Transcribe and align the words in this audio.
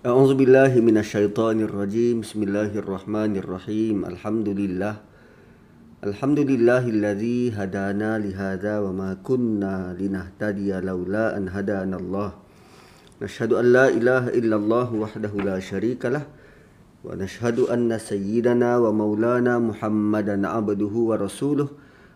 A'udzu 0.00 0.32
billahi 0.32 0.80
minasyaitonir 0.80 1.68
rajim. 1.76 2.24
Bismillahirrahmanirrahim. 2.24 4.08
Alhamdulillah. 4.08 4.96
Alhamdulillahilladzi 6.00 7.52
hadana 7.52 8.16
li 8.16 8.32
hadza 8.32 8.80
wa 8.80 8.96
ma 8.96 9.10
kunna 9.20 9.92
linahtadiya 9.92 10.80
laula 10.80 11.36
an 11.36 11.52
hadana 11.52 12.00
Allah. 12.00 12.32
Nashhadu 13.20 13.60
an 13.60 13.76
la 13.76 13.92
ilaha 13.92 14.32
illallah 14.32 14.88
wahdahu 14.88 15.44
la 15.44 15.60
syarika 15.60 16.08
lah 16.08 16.24
wa 17.04 17.12
nashhadu 17.12 17.68
anna 17.68 18.00
sayyidana 18.00 18.80
wa 18.80 18.96
maulana 18.96 19.60
Muhammadan 19.60 20.48
abduhu 20.48 21.12
wa 21.12 21.20
rasuluh. 21.20 21.68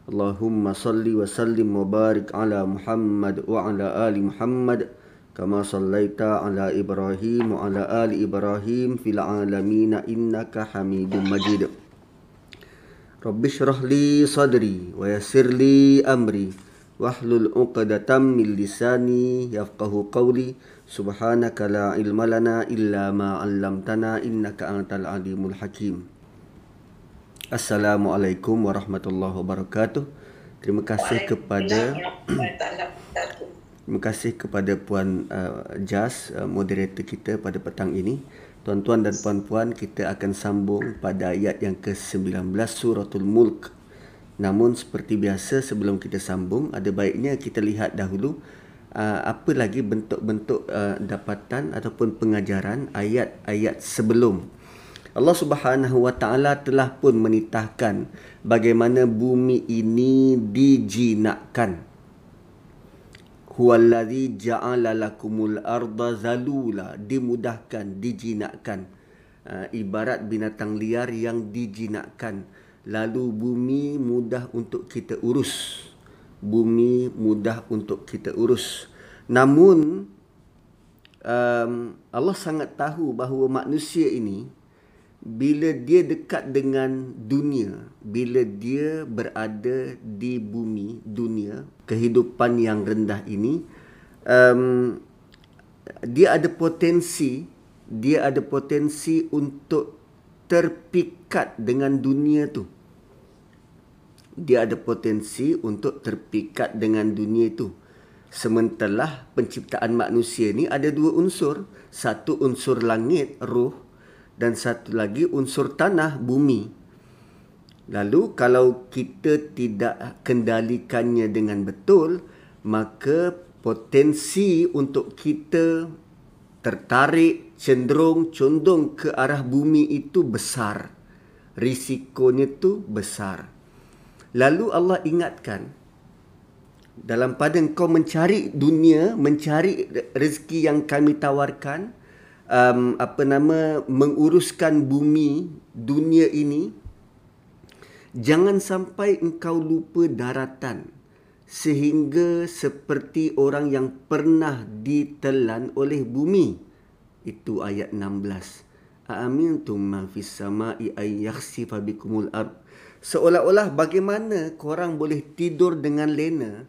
Allahumma 0.08 0.72
salli 0.72 1.12
wa 1.12 1.28
sallim 1.28 1.76
wa 1.76 1.84
barik 1.84 2.32
ala 2.32 2.64
Muhammad 2.64 3.44
wa 3.44 3.68
ala 3.68 4.08
ali 4.08 4.24
Muhammad. 4.24 5.03
كما 5.39 5.63
صليت 5.63 6.19
على 6.21 6.79
إبراهيم 6.83 7.45
وعلى 7.51 7.81
آل 8.03 8.11
إبراهيم 8.23 8.99
في 8.99 9.09
العالمين 9.15 9.93
إنك 10.03 10.51
حميد 10.51 11.15
مجيد 11.15 11.61
رب 13.23 13.41
اشرح 13.45 13.83
لي 13.83 14.25
صدري 14.27 14.99
ويسر 14.99 15.47
لي 15.47 16.03
أمري 16.03 16.49
واحلل 16.99 17.55
عقدة 17.55 18.09
من 18.19 18.47
لساني 18.59 19.55
يفقه 19.55 19.91
قولي 20.11 20.55
سبحانك 20.87 21.57
لا 21.71 21.95
علم 21.95 22.19
لنا 22.19 22.67
إلا 22.67 23.11
ما 23.15 23.39
علمتنا 23.39 24.23
إنك 24.23 24.59
أنت 24.63 24.91
العليم 24.93 25.41
الحكيم 25.47 26.19
Assalamualaikum 27.49 28.69
warahmatullahi 28.69 29.33
wabarakatuh. 29.41 30.05
Terima 30.61 30.85
kasih 30.85 31.25
kepada 31.25 31.97
Terima 33.84 34.00
kasih 34.00 34.40
kepada 34.40 34.80
Puan 34.80 35.28
uh, 35.28 35.76
Jas, 35.84 36.32
uh, 36.32 36.48
moderator 36.48 37.04
kita 37.04 37.36
pada 37.36 37.60
petang 37.60 37.92
ini. 37.92 38.16
Tuan-tuan 38.64 39.04
dan 39.04 39.12
puan-puan, 39.12 39.76
kita 39.76 40.08
akan 40.08 40.32
sambung 40.32 40.96
pada 41.04 41.36
ayat 41.36 41.60
yang 41.60 41.76
ke-19 41.76 42.56
suratul 42.64 43.28
Mulk. 43.28 43.76
Namun 44.40 44.72
seperti 44.72 45.20
biasa 45.20 45.60
sebelum 45.60 46.00
kita 46.00 46.16
sambung, 46.16 46.72
ada 46.72 46.88
baiknya 46.96 47.36
kita 47.36 47.60
lihat 47.60 47.92
dahulu 47.92 48.40
uh, 48.96 49.20
apa 49.20 49.52
lagi 49.52 49.84
bentuk-bentuk 49.84 50.64
uh, 50.64 50.96
dapatan 50.96 51.76
ataupun 51.76 52.16
pengajaran 52.16 52.88
ayat-ayat 52.96 53.84
sebelum. 53.84 54.48
Allah 55.12 55.36
Subhanahu 55.36 56.08
wa 56.08 56.16
taala 56.16 56.56
telah 56.64 56.88
pun 56.88 57.20
menitahkan 57.20 58.08
bagaimana 58.48 59.04
bumi 59.04 59.68
ini 59.68 60.40
dijinakkan 60.40 61.93
huwallazi 63.54 64.34
ja'ala 64.38 64.94
lakumul 64.94 65.62
arda 65.62 66.14
zalula 66.18 66.98
dimudahkan 66.98 68.02
dijinakkan. 68.02 68.86
Uh, 69.44 69.68
ibarat 69.76 70.24
binatang 70.24 70.80
liar 70.80 71.12
yang 71.12 71.52
dijinakkan. 71.52 72.48
Lalu 72.84 73.24
bumi 73.32 73.84
mudah 73.96 74.48
untuk 74.52 74.88
kita 74.88 75.20
urus. 75.20 75.84
Bumi 76.40 77.08
mudah 77.12 77.64
untuk 77.72 78.04
kita 78.04 78.32
urus. 78.36 78.88
Namun 79.28 80.08
um, 81.24 81.72
Allah 82.12 82.36
sangat 82.36 82.76
tahu 82.76 83.16
bahawa 83.16 83.64
manusia 83.64 84.08
ini 84.08 84.48
bila 85.24 85.72
dia 85.72 86.04
dekat 86.04 86.52
dengan 86.52 87.16
dunia, 87.16 87.88
bila 88.04 88.44
dia 88.44 89.08
berada 89.08 89.96
di 89.96 90.36
bumi 90.36 91.00
dunia, 91.00 91.64
kehidupan 91.88 92.60
yang 92.60 92.84
rendah 92.84 93.24
ini, 93.24 93.64
um, 94.28 95.00
dia 96.04 96.36
ada 96.36 96.52
potensi, 96.52 97.48
dia 97.88 98.28
ada 98.28 98.44
potensi 98.44 99.24
untuk 99.32 99.96
terpikat 100.44 101.56
dengan 101.56 101.96
dunia 101.96 102.44
tu. 102.52 102.68
Dia 104.36 104.68
ada 104.68 104.76
potensi 104.76 105.56
untuk 105.56 106.04
terpikat 106.04 106.76
dengan 106.76 107.16
dunia 107.16 107.48
itu. 107.48 107.72
Sementara 108.28 109.30
penciptaan 109.32 109.94
manusia 109.94 110.52
ni 110.52 110.68
ada 110.68 110.90
dua 110.92 111.16
unsur. 111.16 111.64
Satu 111.94 112.34
unsur 112.42 112.82
langit, 112.82 113.38
roh 113.38 113.83
dan 114.34 114.58
satu 114.58 114.94
lagi 114.94 115.26
unsur 115.26 115.74
tanah 115.74 116.18
bumi. 116.18 116.70
Lalu 117.90 118.32
kalau 118.32 118.88
kita 118.88 119.52
tidak 119.52 120.24
kendalikannya 120.24 121.28
dengan 121.28 121.68
betul, 121.68 122.24
maka 122.64 123.36
potensi 123.60 124.64
untuk 124.64 125.12
kita 125.12 125.88
tertarik, 126.64 127.52
cenderung, 127.60 128.32
condong 128.32 128.96
ke 128.96 129.12
arah 129.12 129.44
bumi 129.44 129.84
itu 129.92 130.24
besar. 130.24 130.88
Risikonya 131.60 132.56
tu 132.56 132.80
besar. 132.88 133.52
Lalu 134.34 134.66
Allah 134.72 134.98
ingatkan, 135.04 135.70
dalam 136.98 137.36
pada 137.36 137.60
kau 137.76 137.86
mencari 137.86 138.50
dunia, 138.50 139.12
mencari 139.14 139.86
rezeki 140.16 140.66
yang 140.66 140.88
kami 140.88 141.20
tawarkan, 141.20 141.94
um, 142.48 142.96
apa 143.00 143.22
nama 143.24 143.80
menguruskan 143.88 144.84
bumi 144.84 145.48
dunia 145.72 146.28
ini 146.28 146.72
jangan 148.14 148.60
sampai 148.60 149.20
engkau 149.20 149.58
lupa 149.58 150.06
daratan 150.06 150.92
sehingga 151.44 152.48
seperti 152.48 153.36
orang 153.36 153.68
yang 153.70 153.92
pernah 154.08 154.64
ditelan 154.64 155.70
oleh 155.76 156.02
bumi. 156.02 156.56
Itu 157.24 157.64
ayat 157.64 157.92
16 157.92 158.64
aamintum 159.04 159.76
man 159.76 160.08
fis 160.08 160.28
samai 160.40 160.92
yakhsifa 160.96 161.80
bikumul 161.84 162.32
ard. 162.32 162.56
Seolah-olah 163.04 163.68
bagaimana 163.76 164.56
korang 164.56 164.96
boleh 164.96 165.20
tidur 165.36 165.76
dengan 165.76 166.08
lena 166.08 166.64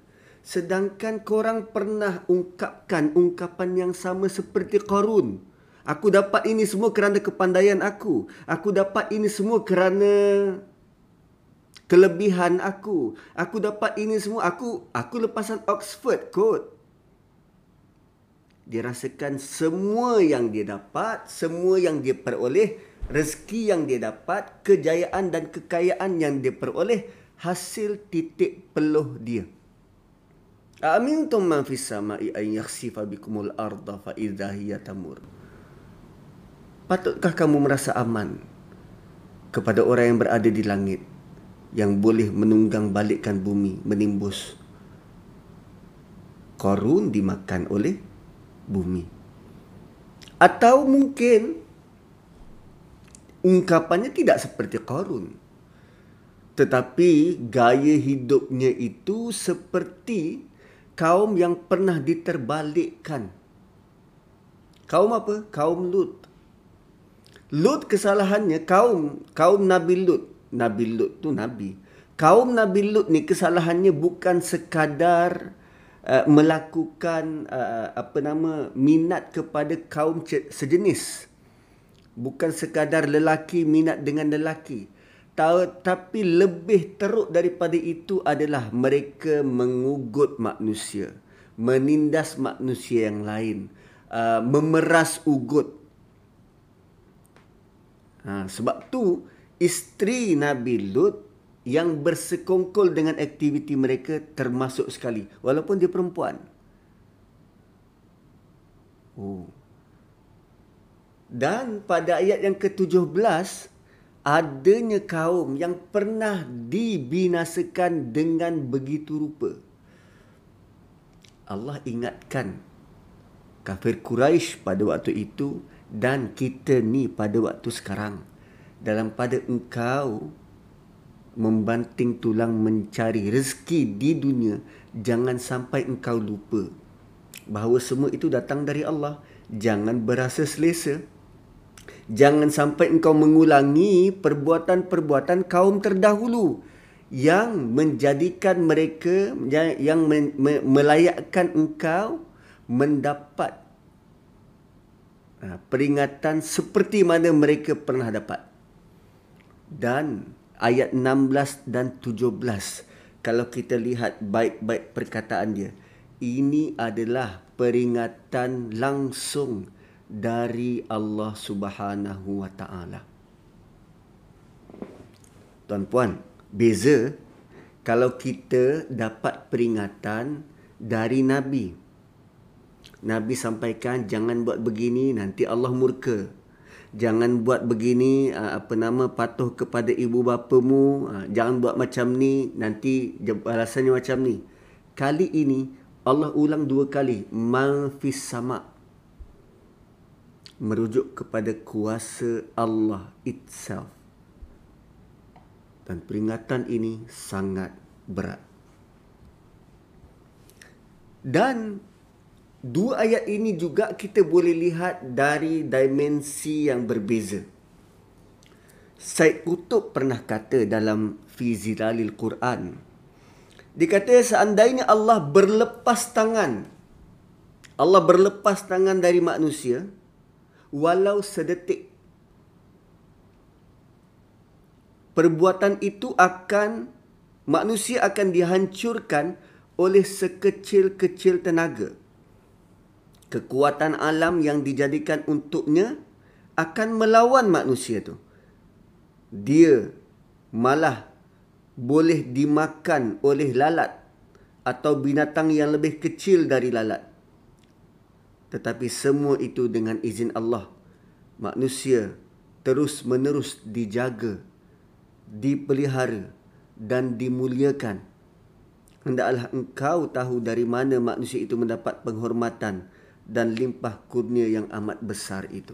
sedangkan 0.46 1.25
korang 1.25 1.72
pernah 1.74 2.22
ungkapkan 2.30 3.16
ungkapan 3.18 3.72
yang 3.74 3.94
sama 3.97 4.30
seperti 4.30 4.78
Qarun 4.78 5.55
Aku 5.85 6.09
dapat 6.09 6.50
ini 6.50 6.66
semua 6.66 6.90
kerana 6.90 7.22
kepandaian 7.22 7.78
aku. 7.85 8.25
Aku 8.50 8.73
dapat 8.73 9.13
ini 9.13 9.29
semua 9.29 9.62
kerana 9.62 10.13
kelebihan 11.85 12.57
aku. 12.57 13.13
Aku 13.38 13.62
dapat 13.62 13.94
ini 14.01 14.18
semua 14.18 14.50
aku 14.50 14.90
aku 14.90 15.16
lepasan 15.22 15.62
Oxford 15.69 16.34
kot. 16.34 16.73
Dia 18.66 18.81
rasakan 18.81 19.38
semua 19.38 20.18
yang 20.25 20.50
dia 20.50 20.66
dapat, 20.66 21.29
semua 21.29 21.78
yang 21.78 22.02
dia 22.02 22.17
peroleh, 22.17 22.81
rezeki 23.13 23.69
yang 23.69 23.85
dia 23.85 24.02
dapat, 24.02 24.66
kejayaan 24.66 25.29
dan 25.29 25.53
kekayaan 25.53 26.17
yang 26.17 26.41
dia 26.41 26.50
peroleh 26.50 27.06
hasil 27.46 28.09
titik 28.09 28.73
peluh 28.73 29.22
dia. 29.22 29.46
Amintum 30.81 31.46
man 31.46 31.62
fis 31.62 31.85
sama'i 31.85 32.34
an 32.34 32.46
yakhsifa 32.57 33.06
bikumul 33.06 33.53
arda 33.53 34.02
fa 34.02 34.17
idza 34.17 34.50
hiya 34.50 34.81
Patutkah 36.85 37.34
kamu 37.34 37.66
merasa 37.66 37.97
aman 37.97 38.38
kepada 39.50 39.81
orang 39.81 40.13
yang 40.13 40.19
berada 40.22 40.50
di 40.53 40.62
langit 40.62 41.01
yang 41.73 41.97
boleh 41.97 42.29
menunggang 42.29 42.94
balikkan 42.94 43.41
bumi 43.41 43.81
menimbus 43.81 44.53
korun 46.62 47.09
dimakan 47.09 47.66
oleh 47.73 47.97
bumi? 48.69 49.01
Atau 50.38 50.85
mungkin 50.85 51.57
ungkapannya 53.41 54.13
tidak 54.13 54.46
seperti 54.46 54.78
korun 54.78 55.41
tetapi 56.53 57.41
gaya 57.50 57.97
hidupnya 57.97 58.69
itu 58.69 59.34
seperti 59.34 60.46
kaum 60.94 61.35
yang 61.35 61.57
pernah 61.66 61.97
diterbalikkan. 62.00 63.34
Kaum 64.88 65.11
apa? 65.17 65.49
Kaum 65.49 65.90
lut 65.91 66.34
Lut 67.53 67.86
kesalahannya 67.86 68.66
kaum 68.66 69.22
kaum 69.38 69.70
Nabi 69.70 70.02
Lut. 70.02 70.34
Nabi 70.50 70.97
Lut 70.97 71.22
tu 71.22 71.30
nabi. 71.30 71.78
Kaum 72.18 72.58
Nabi 72.58 72.90
Lut 72.90 73.14
ni 73.14 73.22
kesalahannya 73.22 73.94
bukan 73.94 74.42
sekadar 74.42 75.53
uh, 76.02 76.26
melakukan 76.26 77.46
uh, 77.46 77.94
apa 77.94 78.18
nama 78.26 78.74
minat 78.74 79.30
kepada 79.30 79.78
kaum 79.78 80.26
sejenis. 80.26 81.30
Bukan 82.18 82.50
sekadar 82.50 83.06
lelaki 83.06 83.62
minat 83.62 84.02
dengan 84.02 84.34
lelaki. 84.34 84.90
Tapi 85.36 86.24
lebih 86.26 86.98
teruk 86.98 87.30
daripada 87.30 87.76
itu 87.78 88.26
adalah 88.26 88.74
mereka 88.74 89.46
mengugut 89.46 90.41
manusia. 90.41 91.14
Menindas 91.62 92.41
manusia 92.41 93.12
yang 93.12 93.22
lain. 93.22 93.70
Uh, 94.09 94.40
memeras 94.41 95.22
ugut 95.28 95.84
Ha, 98.26 98.50
sebab 98.50 98.90
tu 98.90 99.30
isteri 99.62 100.34
Nabi 100.34 100.92
Lut 100.92 101.22
yang 101.66 102.02
bersekongkol 102.02 102.94
dengan 102.94 103.18
aktiviti 103.18 103.74
mereka 103.74 104.22
termasuk 104.38 104.90
sekali 104.90 105.26
walaupun 105.46 105.82
dia 105.82 105.90
perempuan. 105.90 106.38
Oh. 109.18 109.50
Dan 111.26 111.82
pada 111.86 112.22
ayat 112.22 112.46
yang 112.46 112.54
ke-17 112.54 113.74
adanya 114.26 115.00
kaum 115.06 115.58
yang 115.58 115.78
pernah 115.90 116.46
dibinasakan 116.46 118.14
dengan 118.14 118.58
begitu 118.70 119.22
rupa. 119.22 119.54
Allah 121.46 121.78
ingatkan 121.86 122.58
kafir 123.62 124.02
Quraisy 124.02 124.66
pada 124.66 124.82
waktu 124.86 125.14
itu 125.30 125.62
dan 125.90 126.34
kita 126.34 126.82
ni 126.82 127.05
pada 127.09 127.37
waktu 127.41 127.70
sekarang 127.70 128.22
dalam 128.82 129.14
pada 129.14 129.41
engkau 129.46 130.29
membanting 131.35 132.17
tulang 132.22 132.55
mencari 132.55 133.28
rezeki 133.28 133.97
di 133.97 134.11
dunia 134.17 134.55
jangan 134.96 135.35
sampai 135.35 135.84
engkau 135.84 136.16
lupa 136.16 136.85
bahawa 137.49 137.78
semua 137.78 138.09
itu 138.09 138.28
datang 138.29 138.66
dari 138.66 138.82
Allah. 138.82 139.22
Jangan 139.49 140.02
berasa 140.02 140.43
selesa. 140.43 141.02
Jangan 142.09 142.49
sampai 142.53 142.90
engkau 142.93 143.14
mengulangi 143.17 144.14
perbuatan-perbuatan 144.14 145.46
kaum 145.49 145.81
terdahulu 145.81 146.61
yang 147.09 147.73
menjadikan 147.73 148.61
mereka 148.66 149.34
yang 149.78 150.05
melayakkan 150.66 151.53
engkau 151.53 152.22
mendapat 152.66 153.61
peringatan 155.41 156.40
seperti 156.41 157.03
mana 157.03 157.32
mereka 157.32 157.76
pernah 157.76 158.09
dapat. 158.09 158.43
Dan 159.66 160.35
ayat 160.61 160.96
16 160.96 161.67
dan 161.67 161.99
17 161.99 163.22
kalau 163.26 163.49
kita 163.49 163.76
lihat 163.76 164.22
baik-baik 164.22 164.93
perkataan 164.93 165.58
dia, 165.58 165.72
ini 166.22 166.78
adalah 166.78 167.41
peringatan 167.58 168.78
langsung 168.78 169.66
dari 170.05 170.85
Allah 170.85 171.34
Subhanahu 171.34 172.46
wa 172.46 172.49
taala. 172.53 173.02
Tuan-puan, 175.66 176.22
beza 176.53 177.17
kalau 177.81 178.14
kita 178.14 178.85
dapat 178.85 179.49
peringatan 179.49 180.46
dari 180.78 181.26
nabi 181.26 181.84
Nabi 183.05 183.37
sampaikan 183.37 184.09
jangan 184.09 184.41
buat 184.41 184.66
begini 184.66 185.13
nanti 185.13 185.46
Allah 185.46 185.69
murka. 185.69 186.25
Jangan 186.96 187.43
buat 187.43 187.67
begini 187.67 188.31
apa 188.31 188.72
nama 188.73 189.11
patuh 189.11 189.52
kepada 189.52 189.91
ibu 189.91 190.23
bapamu, 190.23 191.11
jangan 191.28 191.59
buat 191.59 191.75
macam 191.75 192.16
ni 192.16 192.55
nanti 192.55 193.19
balasannya 193.19 193.91
macam 193.93 194.17
ni. 194.23 194.40
Kali 194.96 195.28
ini 195.28 195.69
Allah 196.07 196.31
ulang 196.31 196.63
dua 196.66 196.87
kali 196.87 197.28
mafis 197.35 198.23
sama 198.23 198.63
merujuk 200.55 201.19
kepada 201.19 201.52
kuasa 201.52 202.47
Allah 202.55 203.11
itself. 203.28 203.91
Dan 205.84 205.99
peringatan 205.99 206.72
ini 206.72 207.03
sangat 207.11 207.75
berat. 208.07 208.40
Dan 211.19 211.84
Dua 212.66 212.97
ayat 213.06 213.29
ini 213.29 213.53
juga 213.53 213.94
kita 213.94 214.26
boleh 214.26 214.58
lihat 214.58 215.14
dari 215.14 215.62
dimensi 215.62 216.66
yang 216.66 216.90
berbeza. 216.90 217.46
Said 218.97 219.46
Qutub 219.46 219.94
pernah 219.94 220.17
kata 220.17 220.66
dalam 220.66 221.22
Fi 221.29 221.53
Zilalil 221.53 222.17
Quran. 222.17 222.73
Dia 223.78 223.85
kata 223.85 224.17
seandainya 224.17 224.90
Allah 224.90 225.22
berlepas 225.22 226.09
tangan. 226.09 226.66
Allah 227.78 228.02
berlepas 228.02 228.66
tangan 228.66 228.97
dari 228.97 229.22
manusia. 229.22 229.85
Walau 230.73 231.22
sedetik. 231.22 231.94
Perbuatan 235.14 235.78
itu 235.85 236.17
akan, 236.17 236.90
manusia 237.46 238.02
akan 238.02 238.34
dihancurkan 238.34 239.38
oleh 239.78 240.02
sekecil-kecil 240.02 241.46
tenaga 241.46 241.94
kekuatan 243.30 243.98
alam 243.98 244.42
yang 244.42 244.62
dijadikan 244.62 245.26
untuknya 245.26 245.98
akan 246.56 246.96
melawan 246.96 247.52
manusia 247.52 248.00
tu. 248.00 248.16
Dia 249.34 249.92
malah 250.56 251.12
boleh 251.76 252.24
dimakan 252.24 253.20
oleh 253.20 253.52
lalat 253.52 253.92
atau 254.64 254.98
binatang 254.98 255.52
yang 255.52 255.76
lebih 255.76 256.00
kecil 256.00 256.48
dari 256.48 256.72
lalat. 256.72 257.04
Tetapi 258.50 258.88
semua 258.88 259.36
itu 259.38 259.68
dengan 259.68 260.00
izin 260.00 260.32
Allah. 260.32 260.72
Manusia 261.36 262.16
terus 262.63 263.04
menerus 263.04 263.60
dijaga, 263.68 264.39
dipelihara 265.27 266.32
dan 266.80 267.20
dimuliakan. 267.20 268.00
Hendaklah 269.04 269.51
engkau 269.54 270.10
tahu 270.10 270.42
dari 270.42 270.63
mana 270.66 270.98
manusia 270.98 271.44
itu 271.44 271.54
mendapat 271.60 272.01
penghormatan 272.01 272.89
dan 273.25 273.58
limpah 273.58 274.06
kurnia 274.06 274.46
yang 274.46 274.70
amat 274.70 275.01
besar 275.01 275.50
itu. 275.50 275.74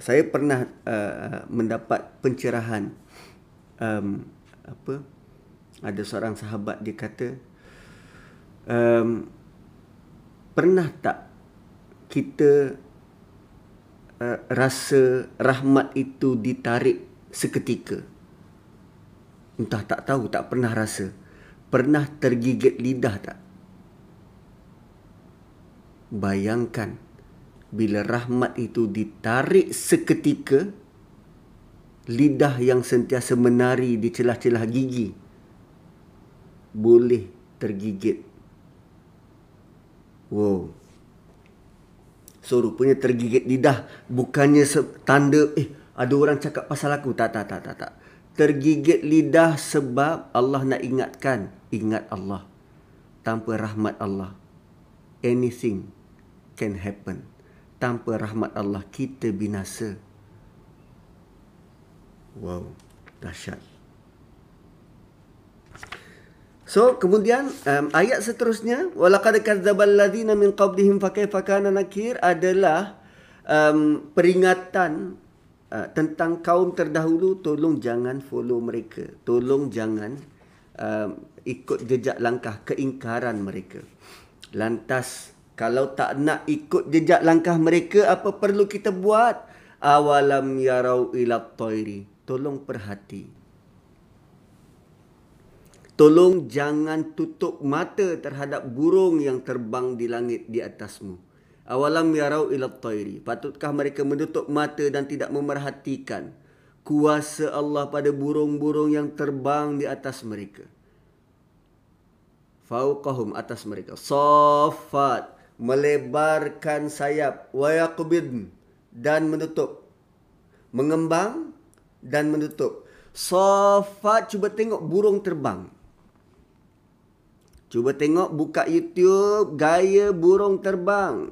Saya 0.00 0.24
pernah 0.24 0.64
uh, 0.88 1.44
mendapat 1.52 2.20
pencerahan 2.24 2.88
um, 3.80 4.24
apa 4.64 5.04
ada 5.84 6.00
seorang 6.00 6.40
sahabat 6.40 6.80
dia 6.80 6.96
kata 6.96 7.36
um, 8.64 9.28
pernah 10.56 10.88
tak 10.88 11.28
kita 12.08 12.80
uh, 14.24 14.38
rasa 14.48 15.28
rahmat 15.36 15.92
itu 16.00 16.32
ditarik 16.32 17.28
seketika? 17.28 18.00
Entah 19.60 19.84
tak 19.84 20.08
tahu 20.08 20.32
tak 20.32 20.48
pernah 20.48 20.72
rasa. 20.72 21.12
Pernah 21.68 22.08
tergigit 22.22 22.80
lidah 22.80 23.16
tak 23.20 23.43
Bayangkan 26.12 27.00
bila 27.74 28.06
rahmat 28.06 28.54
itu 28.60 28.86
ditarik 28.86 29.74
seketika 29.74 30.70
lidah 32.06 32.60
yang 32.60 32.84
sentiasa 32.84 33.34
menari 33.34 33.96
di 33.96 34.12
celah-celah 34.12 34.64
gigi 34.68 35.08
boleh 36.74 37.26
tergigit. 37.58 38.18
Wow. 40.28 40.74
So 42.44 42.60
rupanya 42.60 42.98
tergigit 42.98 43.46
lidah 43.48 43.88
bukannya 44.10 44.66
tanda 45.06 45.54
eh 45.56 45.70
ada 45.94 46.14
orang 46.18 46.42
cakap 46.42 46.66
pasal 46.68 46.92
aku 46.92 47.14
tak 47.16 47.32
tak 47.32 47.46
tak 47.48 47.62
tak 47.62 47.76
tak. 47.78 47.92
Tergigit 48.34 49.00
lidah 49.06 49.54
sebab 49.54 50.34
Allah 50.34 50.62
nak 50.66 50.82
ingatkan 50.82 51.54
ingat 51.70 52.10
Allah 52.10 52.42
tanpa 53.22 53.54
rahmat 53.54 53.94
Allah 54.02 54.34
anything 55.22 55.93
can 56.56 56.78
happen. 56.78 57.26
Tanpa 57.82 58.16
rahmat 58.16 58.54
Allah 58.56 58.80
kita 58.88 59.28
binasa. 59.34 59.98
Wow, 62.40 62.72
dahsyat. 63.22 63.60
So, 66.64 66.96
kemudian 66.96 67.52
um, 67.68 67.86
ayat 67.92 68.24
seterusnya 68.24 68.90
walaqad 68.96 69.38
kadzdzabal 69.44 70.00
ladzina 70.00 70.32
min 70.32 70.56
qablihim 70.56 70.96
fakaifa 70.96 71.44
kana 71.44 71.68
nakir 71.68 72.16
adalah 72.24 72.98
um, 73.44 74.10
peringatan 74.16 75.20
uh, 75.68 75.86
tentang 75.92 76.40
kaum 76.40 76.72
terdahulu 76.72 77.44
tolong 77.44 77.78
jangan 77.78 78.24
follow 78.24 78.58
mereka. 78.64 79.04
Tolong 79.22 79.68
jangan 79.68 80.16
um, 80.80 81.10
ikut 81.44 81.84
jejak 81.84 82.16
langkah 82.18 82.64
keingkaran 82.64 83.44
mereka. 83.44 83.84
Lantas 84.56 85.33
kalau 85.54 85.94
tak 85.94 86.18
nak 86.18 86.42
ikut 86.50 86.90
jejak 86.90 87.22
langkah 87.22 87.54
mereka, 87.54 88.10
apa 88.10 88.34
perlu 88.34 88.66
kita 88.66 88.90
buat? 88.90 89.46
Awalam 89.78 90.58
yarau 90.58 91.14
ila 91.14 91.38
toiri. 91.54 92.02
Tolong 92.26 92.58
perhati. 92.66 93.30
Tolong 95.94 96.50
jangan 96.50 97.14
tutup 97.14 97.62
mata 97.62 98.18
terhadap 98.18 98.66
burung 98.66 99.22
yang 99.22 99.46
terbang 99.46 99.94
di 99.94 100.10
langit 100.10 100.50
di 100.50 100.58
atasmu. 100.58 101.14
Awalam 101.70 102.10
yarau 102.10 102.50
ila 102.50 102.66
toiri. 102.74 103.22
Patutkah 103.22 103.70
mereka 103.70 104.02
menutup 104.02 104.50
mata 104.50 104.82
dan 104.90 105.06
tidak 105.06 105.30
memerhatikan 105.30 106.34
kuasa 106.82 107.54
Allah 107.54 107.86
pada 107.94 108.10
burung-burung 108.10 108.90
yang 108.90 109.14
terbang 109.14 109.78
di 109.78 109.86
atas 109.86 110.26
mereka? 110.26 110.66
Fauqahum 112.66 113.38
atas 113.38 113.62
mereka. 113.62 113.94
Safat 113.94 115.33
melebarkan 115.58 116.90
sayap 116.90 117.50
wayaqbid 117.54 118.50
dan 118.90 119.30
menutup. 119.30 119.86
Mengembang 120.74 121.54
dan 122.02 122.34
menutup. 122.34 122.84
Safat 123.14 124.34
cuba 124.34 124.50
tengok 124.50 124.82
burung 124.82 125.22
terbang. 125.22 125.70
Cuba 127.70 127.94
tengok 127.94 128.30
buka 128.34 128.66
YouTube 128.66 129.54
gaya 129.54 130.10
burung 130.10 130.58
terbang. 130.62 131.30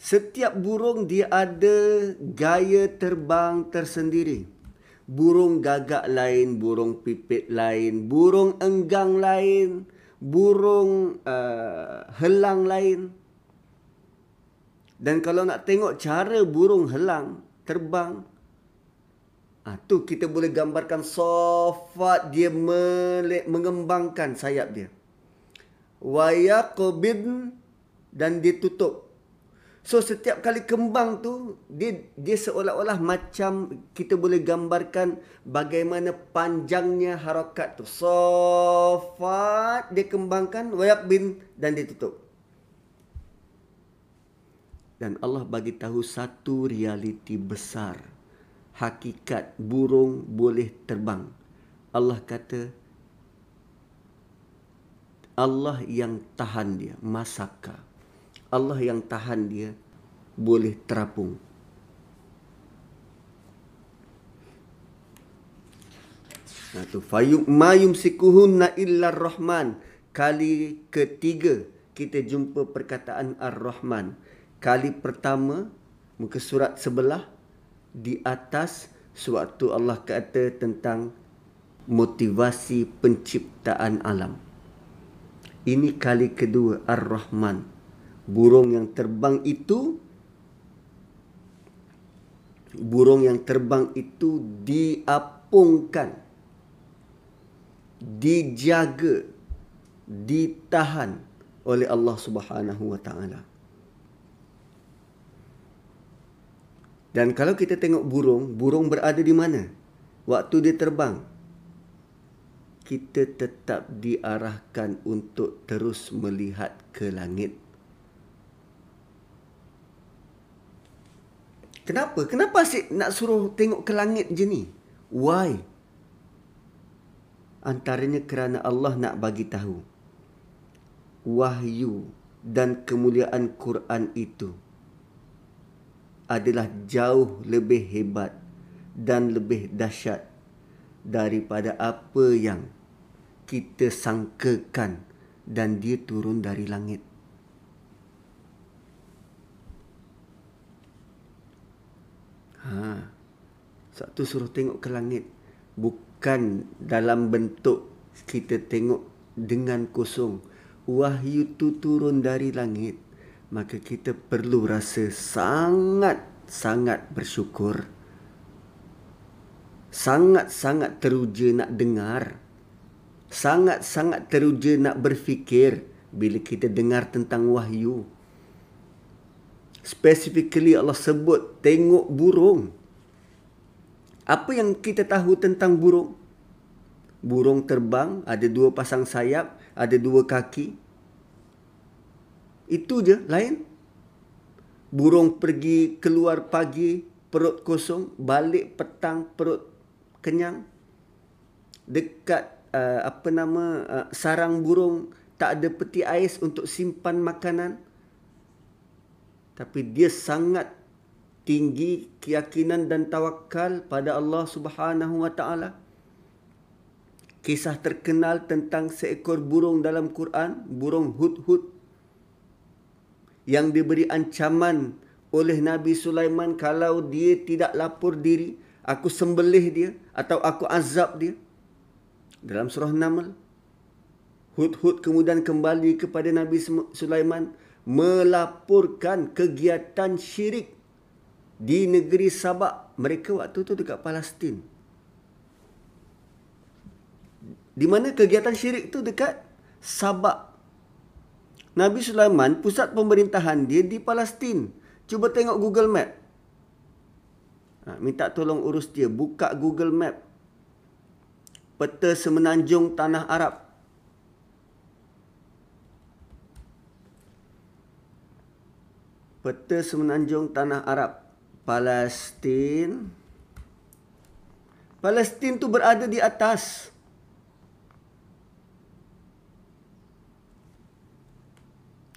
Setiap 0.00 0.52
burung 0.60 1.08
dia 1.08 1.32
ada 1.32 2.12
gaya 2.20 2.84
terbang 2.88 3.64
tersendiri. 3.72 4.44
Burung 5.08 5.64
gagak 5.64 6.04
lain, 6.08 6.60
burung 6.60 7.00
pipit 7.00 7.48
lain, 7.48 8.08
burung 8.08 8.56
enggang 8.60 9.16
lain, 9.20 9.88
burung 10.18 11.22
uh, 11.22 12.10
helang 12.18 12.66
lain. 12.66 13.00
Dan 14.98 15.20
kalau 15.20 15.44
nak 15.44 15.66
tengok 15.68 16.00
cara 16.00 16.40
burung 16.46 16.88
helang 16.88 17.44
terbang, 17.66 18.24
ah 19.64 19.76
tu 19.84 20.04
kita 20.06 20.30
boleh 20.30 20.48
gambarkan 20.52 21.04
sofat 21.04 22.30
dia 22.32 22.48
melek, 22.48 23.44
mengembangkan 23.48 24.36
sayap 24.38 24.72
dia. 24.72 24.88
Wayaqbid 26.04 27.20
dan 28.12 28.44
ditutup. 28.44 29.13
So 29.84 30.00
setiap 30.00 30.40
kali 30.40 30.64
kembang 30.64 31.20
tu 31.20 31.60
dia 31.68 31.92
dia 32.16 32.40
seolah-olah 32.40 32.96
macam 33.04 33.84
kita 33.92 34.16
boleh 34.16 34.40
gambarkan 34.40 35.20
bagaimana 35.44 36.16
panjangnya 36.32 37.20
harakat 37.20 37.76
tu. 37.76 37.84
Sofat 37.84 39.92
dia 39.92 40.08
kembangkan 40.08 40.72
wayaqbid 40.72 41.36
dan 41.60 41.76
ditutup. 41.76 42.16
Dan 44.96 45.20
Allah 45.20 45.44
bagi 45.44 45.76
tahu 45.76 46.00
satu 46.00 46.64
realiti 46.64 47.36
besar. 47.36 48.00
Hakikat 48.80 49.52
burung 49.60 50.24
boleh 50.24 50.72
terbang. 50.88 51.28
Allah 51.92 52.24
kata 52.24 52.72
Allah 55.36 55.84
yang 55.84 56.24
tahan 56.40 56.68
dia 56.80 56.96
masaka. 57.04 57.92
Allah 58.54 58.78
yang 58.78 59.02
tahan 59.02 59.50
dia 59.50 59.74
boleh 60.38 60.78
terapung. 60.86 61.34
Nah 66.74 66.86
tu 66.90 67.02
fayum 67.02 67.46
mayum 67.50 67.98
sikuhunna 67.98 68.74
illa 68.78 69.10
rahman 69.10 69.78
kali 70.14 70.86
ketiga 70.90 71.66
kita 71.94 72.22
jumpa 72.22 72.66
perkataan 72.70 73.38
ar-rahman 73.38 74.18
kali 74.58 74.90
pertama 74.90 75.70
muka 76.18 76.42
surat 76.42 76.74
sebelah 76.78 77.30
di 77.94 78.18
atas 78.26 78.90
sewaktu 79.14 79.70
Allah 79.70 80.02
kata 80.02 80.50
tentang 80.58 81.14
motivasi 81.86 82.90
penciptaan 82.98 84.02
alam. 84.02 84.40
Ini 85.64 85.96
kali 85.96 86.34
kedua 86.36 86.84
Ar-Rahman. 86.84 87.73
Burung 88.24 88.72
yang 88.72 88.88
terbang 88.96 89.44
itu 89.44 90.00
burung 92.74 93.22
yang 93.22 93.38
terbang 93.46 93.94
itu 93.94 94.42
diapungkan 94.66 96.18
dijaga 98.02 99.24
ditahan 100.04 101.22
oleh 101.64 101.88
Allah 101.88 102.16
Subhanahu 102.20 102.92
wa 102.92 103.00
taala. 103.00 103.40
Dan 107.14 107.30
kalau 107.30 107.54
kita 107.54 107.78
tengok 107.78 108.04
burung, 108.04 108.58
burung 108.58 108.90
berada 108.90 109.22
di 109.22 109.30
mana? 109.30 109.70
Waktu 110.26 110.56
dia 110.66 110.74
terbang. 110.74 111.22
Kita 112.84 113.24
tetap 113.24 113.88
diarahkan 113.88 115.00
untuk 115.08 115.64
terus 115.64 116.12
melihat 116.12 116.74
ke 116.92 117.08
langit. 117.08 117.63
Kenapa? 121.84 122.24
Kenapa 122.24 122.64
asyik 122.64 122.88
nak 122.92 123.12
suruh 123.12 123.52
tengok 123.52 123.84
ke 123.84 123.92
langit 123.92 124.32
je 124.32 124.44
ni? 124.48 124.62
Why? 125.12 125.60
Antaranya 127.64 128.24
kerana 128.24 128.60
Allah 128.60 128.96
nak 128.96 129.20
bagi 129.20 129.44
tahu 129.48 129.94
wahyu 131.24 132.12
dan 132.44 132.84
kemuliaan 132.84 133.56
Quran 133.56 134.12
itu 134.12 134.52
adalah 136.28 136.68
jauh 136.84 137.40
lebih 137.48 137.88
hebat 137.88 138.36
dan 138.92 139.32
lebih 139.32 139.72
dahsyat 139.72 140.28
daripada 141.04 141.76
apa 141.80 142.32
yang 142.36 142.68
kita 143.44 143.92
sangkakan 143.92 145.04
dan 145.44 145.80
dia 145.80 146.00
turun 146.00 146.40
dari 146.40 146.64
langit. 146.64 147.00
Ha. 152.64 153.12
Satu 153.94 154.26
suruh 154.26 154.50
tengok 154.50 154.82
ke 154.82 154.88
langit 154.90 155.28
bukan 155.76 156.66
dalam 156.80 157.30
bentuk 157.30 157.92
kita 158.26 158.58
tengok 158.58 159.06
dengan 159.36 159.86
kosong. 159.90 160.42
Wahyu 160.84 161.56
tu 161.56 161.80
turun 161.80 162.20
dari 162.20 162.52
langit 162.52 163.04
maka 163.54 163.78
kita 163.78 164.18
perlu 164.18 164.66
rasa 164.66 165.14
sangat-sangat 165.14 167.14
bersyukur. 167.14 167.86
Sangat-sangat 169.94 170.98
teruja 170.98 171.54
nak 171.54 171.70
dengar. 171.78 172.42
Sangat-sangat 173.30 174.26
teruja 174.26 174.74
nak 174.74 174.98
berfikir 174.98 175.86
bila 176.10 176.42
kita 176.42 176.66
dengar 176.66 177.06
tentang 177.14 177.46
wahyu. 177.46 178.02
Specifically 179.84 180.72
Allah 180.72 180.96
sebut 180.96 181.60
tengok 181.60 182.08
burung. 182.08 182.72
Apa 184.24 184.56
yang 184.56 184.72
kita 184.72 185.04
tahu 185.04 185.36
tentang 185.36 185.76
burung? 185.76 186.16
Burung 187.20 187.68
terbang, 187.68 188.24
ada 188.24 188.48
dua 188.48 188.72
pasang 188.72 189.04
sayap, 189.04 189.60
ada 189.76 189.96
dua 190.00 190.24
kaki, 190.24 190.76
itu 192.68 193.04
je, 193.04 193.20
lain. 193.28 193.64
Burung 194.94 195.36
pergi 195.36 195.98
keluar 196.00 196.48
pagi, 196.48 197.02
perut 197.28 197.66
kosong, 197.66 198.14
balik 198.16 198.78
petang, 198.78 199.26
perut 199.34 199.68
kenyang. 200.22 200.64
Dekat 201.84 202.54
uh, 202.72 203.04
apa 203.04 203.28
nama 203.28 203.64
uh, 203.84 204.06
sarang 204.14 204.64
burung 204.64 205.12
tak 205.36 205.60
ada 205.60 205.68
peti 205.68 206.06
ais 206.06 206.38
untuk 206.40 206.64
simpan 206.64 207.20
makanan. 207.20 207.76
Tapi 209.54 209.86
dia 209.94 210.10
sangat 210.10 210.74
tinggi 211.46 212.10
keyakinan 212.18 212.90
dan 212.90 213.06
tawakal 213.06 213.86
pada 213.86 214.18
Allah 214.18 214.44
Subhanahu 214.50 215.22
wa 215.22 215.30
taala. 215.30 215.78
Kisah 217.44 217.76
terkenal 217.76 218.48
tentang 218.48 218.88
seekor 218.88 219.38
burung 219.38 219.84
dalam 219.84 220.10
Quran, 220.10 220.64
burung 220.64 221.12
hud-hud 221.12 221.68
yang 223.44 223.68
diberi 223.70 224.08
ancaman 224.08 224.96
oleh 225.28 225.60
Nabi 225.60 225.92
Sulaiman 225.92 226.56
kalau 226.56 227.04
dia 227.04 227.36
tidak 227.44 227.76
lapor 227.76 228.16
diri, 228.16 228.56
aku 228.80 229.12
sembelih 229.12 229.66
dia 229.70 229.90
atau 230.16 230.40
aku 230.40 230.64
azab 230.70 231.20
dia. 231.20 231.36
Dalam 232.40 232.72
surah 232.72 232.92
Naml, 232.92 233.32
Hud-Hud 234.54 235.02
kemudian 235.02 235.42
kembali 235.42 235.98
kepada 235.98 236.30
Nabi 236.30 236.62
Sulaiman 236.94 237.50
melaporkan 237.84 239.32
kegiatan 239.32 240.16
syirik 240.16 240.72
di 241.60 241.88
negeri 241.88 242.32
Sabak. 242.32 242.96
Mereka 243.00 243.36
waktu 243.36 243.64
itu 243.64 243.72
dekat 243.76 244.00
Palestin. 244.00 244.64
Di 247.74 247.86
mana 247.90 248.14
kegiatan 248.14 248.54
syirik 248.54 248.88
itu 248.88 249.02
dekat 249.02 249.42
Sabak 249.82 250.54
Nabi 251.74 252.06
Sulaiman 252.06 252.62
pusat 252.62 252.94
pemerintahan 252.94 253.66
dia 253.66 253.82
di 253.82 253.98
Palestin. 253.98 254.70
Cuba 255.10 255.28
tengok 255.34 255.58
Google 255.58 255.90
Map. 255.90 256.10
Ha, 257.84 257.98
minta 257.98 258.30
tolong 258.30 258.62
urus 258.62 258.94
dia. 258.94 259.10
Buka 259.10 259.50
Google 259.58 259.90
Map. 259.90 260.22
Peta 261.74 262.14
semenanjung 262.14 262.94
tanah 262.94 263.26
Arab. 263.26 263.63
Peta 269.44 269.84
semenanjung 269.84 270.56
tanah 270.56 270.88
Arab. 270.88 271.20
Palestin. 271.68 273.12
Palestin 275.04 275.60
tu 275.60 275.68
berada 275.68 276.08
di 276.08 276.16
atas. 276.16 276.88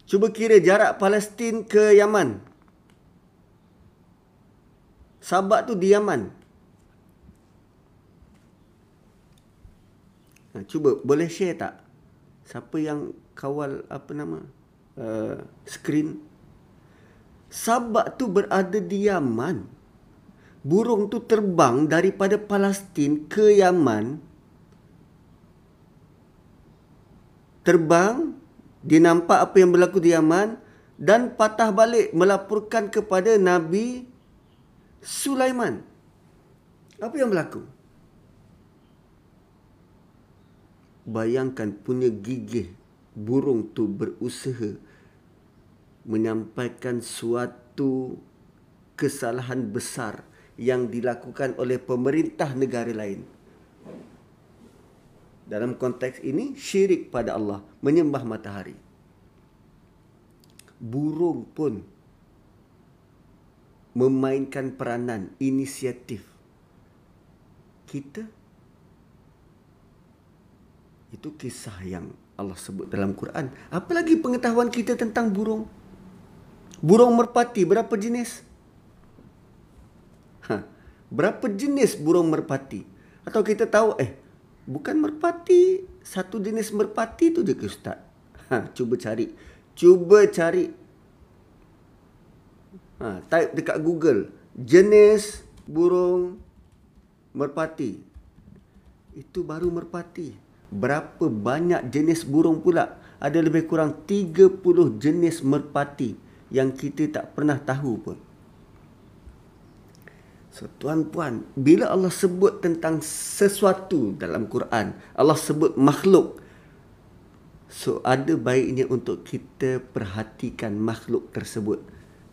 Cuba 0.08 0.32
kira 0.32 0.56
jarak 0.64 0.96
Palestin 0.96 1.68
ke 1.68 2.00
Yaman. 2.00 2.40
Sabak 5.20 5.68
tu 5.68 5.76
di 5.76 5.92
Yaman. 5.92 6.32
Ha, 10.56 10.64
cuba 10.64 10.96
boleh 11.04 11.28
share 11.28 11.60
tak? 11.60 11.84
Siapa 12.48 12.80
yang 12.80 13.12
kawal 13.36 13.84
apa 13.92 14.12
nama? 14.16 14.40
Uh, 14.96 15.44
screen. 15.68 16.24
Sabak 17.48 18.20
tu 18.20 18.28
berada 18.28 18.80
di 18.80 19.08
Yaman. 19.08 19.64
Burung 20.68 21.08
tu 21.08 21.24
terbang 21.24 21.88
daripada 21.88 22.36
Palestin 22.36 23.24
ke 23.28 23.56
Yaman. 23.56 24.20
Terbang, 27.64 28.36
dia 28.84 29.00
nampak 29.00 29.40
apa 29.44 29.56
yang 29.60 29.72
berlaku 29.72 30.00
di 30.00 30.12
Yaman 30.12 30.60
dan 31.00 31.36
patah 31.36 31.72
balik 31.72 32.12
melaporkan 32.12 32.92
kepada 32.92 33.36
Nabi 33.40 34.08
Sulaiman. 35.00 35.84
Apa 37.00 37.16
yang 37.16 37.30
berlaku? 37.32 37.64
Bayangkan 41.08 41.72
punya 41.72 42.12
gigih 42.12 42.76
burung 43.16 43.72
tu 43.72 43.88
berusaha 43.88 44.76
menyampaikan 46.08 47.04
suatu 47.04 48.16
kesalahan 48.96 49.68
besar 49.68 50.24
yang 50.58 50.90
dilakukan 50.90 51.54
oleh 51.62 51.78
pemerintah 51.78 52.56
negara 52.58 52.90
lain. 52.90 53.22
Dalam 55.48 55.80
konteks 55.80 56.24
ini, 56.24 56.58
syirik 56.58 57.14
pada 57.14 57.38
Allah, 57.38 57.64
menyembah 57.80 58.24
matahari. 58.28 58.76
Burung 60.80 61.48
pun 61.52 61.84
memainkan 63.96 64.76
peranan 64.76 65.32
inisiatif. 65.40 66.24
Kita 67.88 68.28
itu 71.08 71.30
kisah 71.40 71.80
yang 71.88 72.12
Allah 72.36 72.60
sebut 72.60 72.92
dalam 72.92 73.16
Quran. 73.16 73.48
Apalagi 73.72 74.20
pengetahuan 74.20 74.68
kita 74.68 75.00
tentang 75.00 75.32
burung? 75.32 75.77
Burung 76.78 77.18
merpati 77.18 77.66
berapa 77.66 77.90
jenis? 77.98 78.46
Ha, 80.46 80.62
berapa 81.10 81.46
jenis 81.50 81.98
burung 81.98 82.30
merpati? 82.30 82.86
Atau 83.26 83.42
kita 83.42 83.66
tahu 83.66 83.98
eh 83.98 84.14
bukan 84.70 85.02
merpati, 85.02 85.82
satu 86.06 86.38
jenis 86.38 86.70
merpati 86.70 87.34
tu 87.34 87.42
je 87.42 87.58
ke 87.58 87.66
ustaz? 87.66 87.98
Ha, 88.54 88.70
cuba 88.78 88.94
cari. 88.96 89.34
Cuba 89.74 90.30
cari. 90.30 90.70
Ha, 93.02 93.26
type 93.26 93.52
dekat 93.58 93.78
Google 93.82 94.30
jenis 94.54 95.42
burung 95.66 96.38
merpati. 97.34 97.98
Itu 99.18 99.42
baru 99.42 99.74
merpati. 99.74 100.30
Berapa 100.70 101.26
banyak 101.26 101.90
jenis 101.90 102.22
burung 102.22 102.62
pula? 102.62 103.02
Ada 103.18 103.42
lebih 103.42 103.66
kurang 103.66 104.06
30 104.06 104.62
jenis 105.02 105.42
merpati 105.42 106.27
yang 106.54 106.72
kita 106.76 107.10
tak 107.12 107.36
pernah 107.36 107.60
tahu 107.60 107.94
pun. 108.00 108.18
So, 110.58 110.66
tuan-puan, 110.82 111.46
bila 111.54 111.94
Allah 111.94 112.10
sebut 112.10 112.66
tentang 112.66 112.98
sesuatu 113.06 114.18
dalam 114.18 114.50
Quran, 114.50 114.98
Allah 115.14 115.38
sebut 115.38 115.78
makhluk. 115.78 116.42
So, 117.70 118.02
ada 118.02 118.34
baiknya 118.34 118.90
untuk 118.90 119.22
kita 119.22 119.78
perhatikan 119.94 120.74
makhluk 120.82 121.30
tersebut 121.30 121.86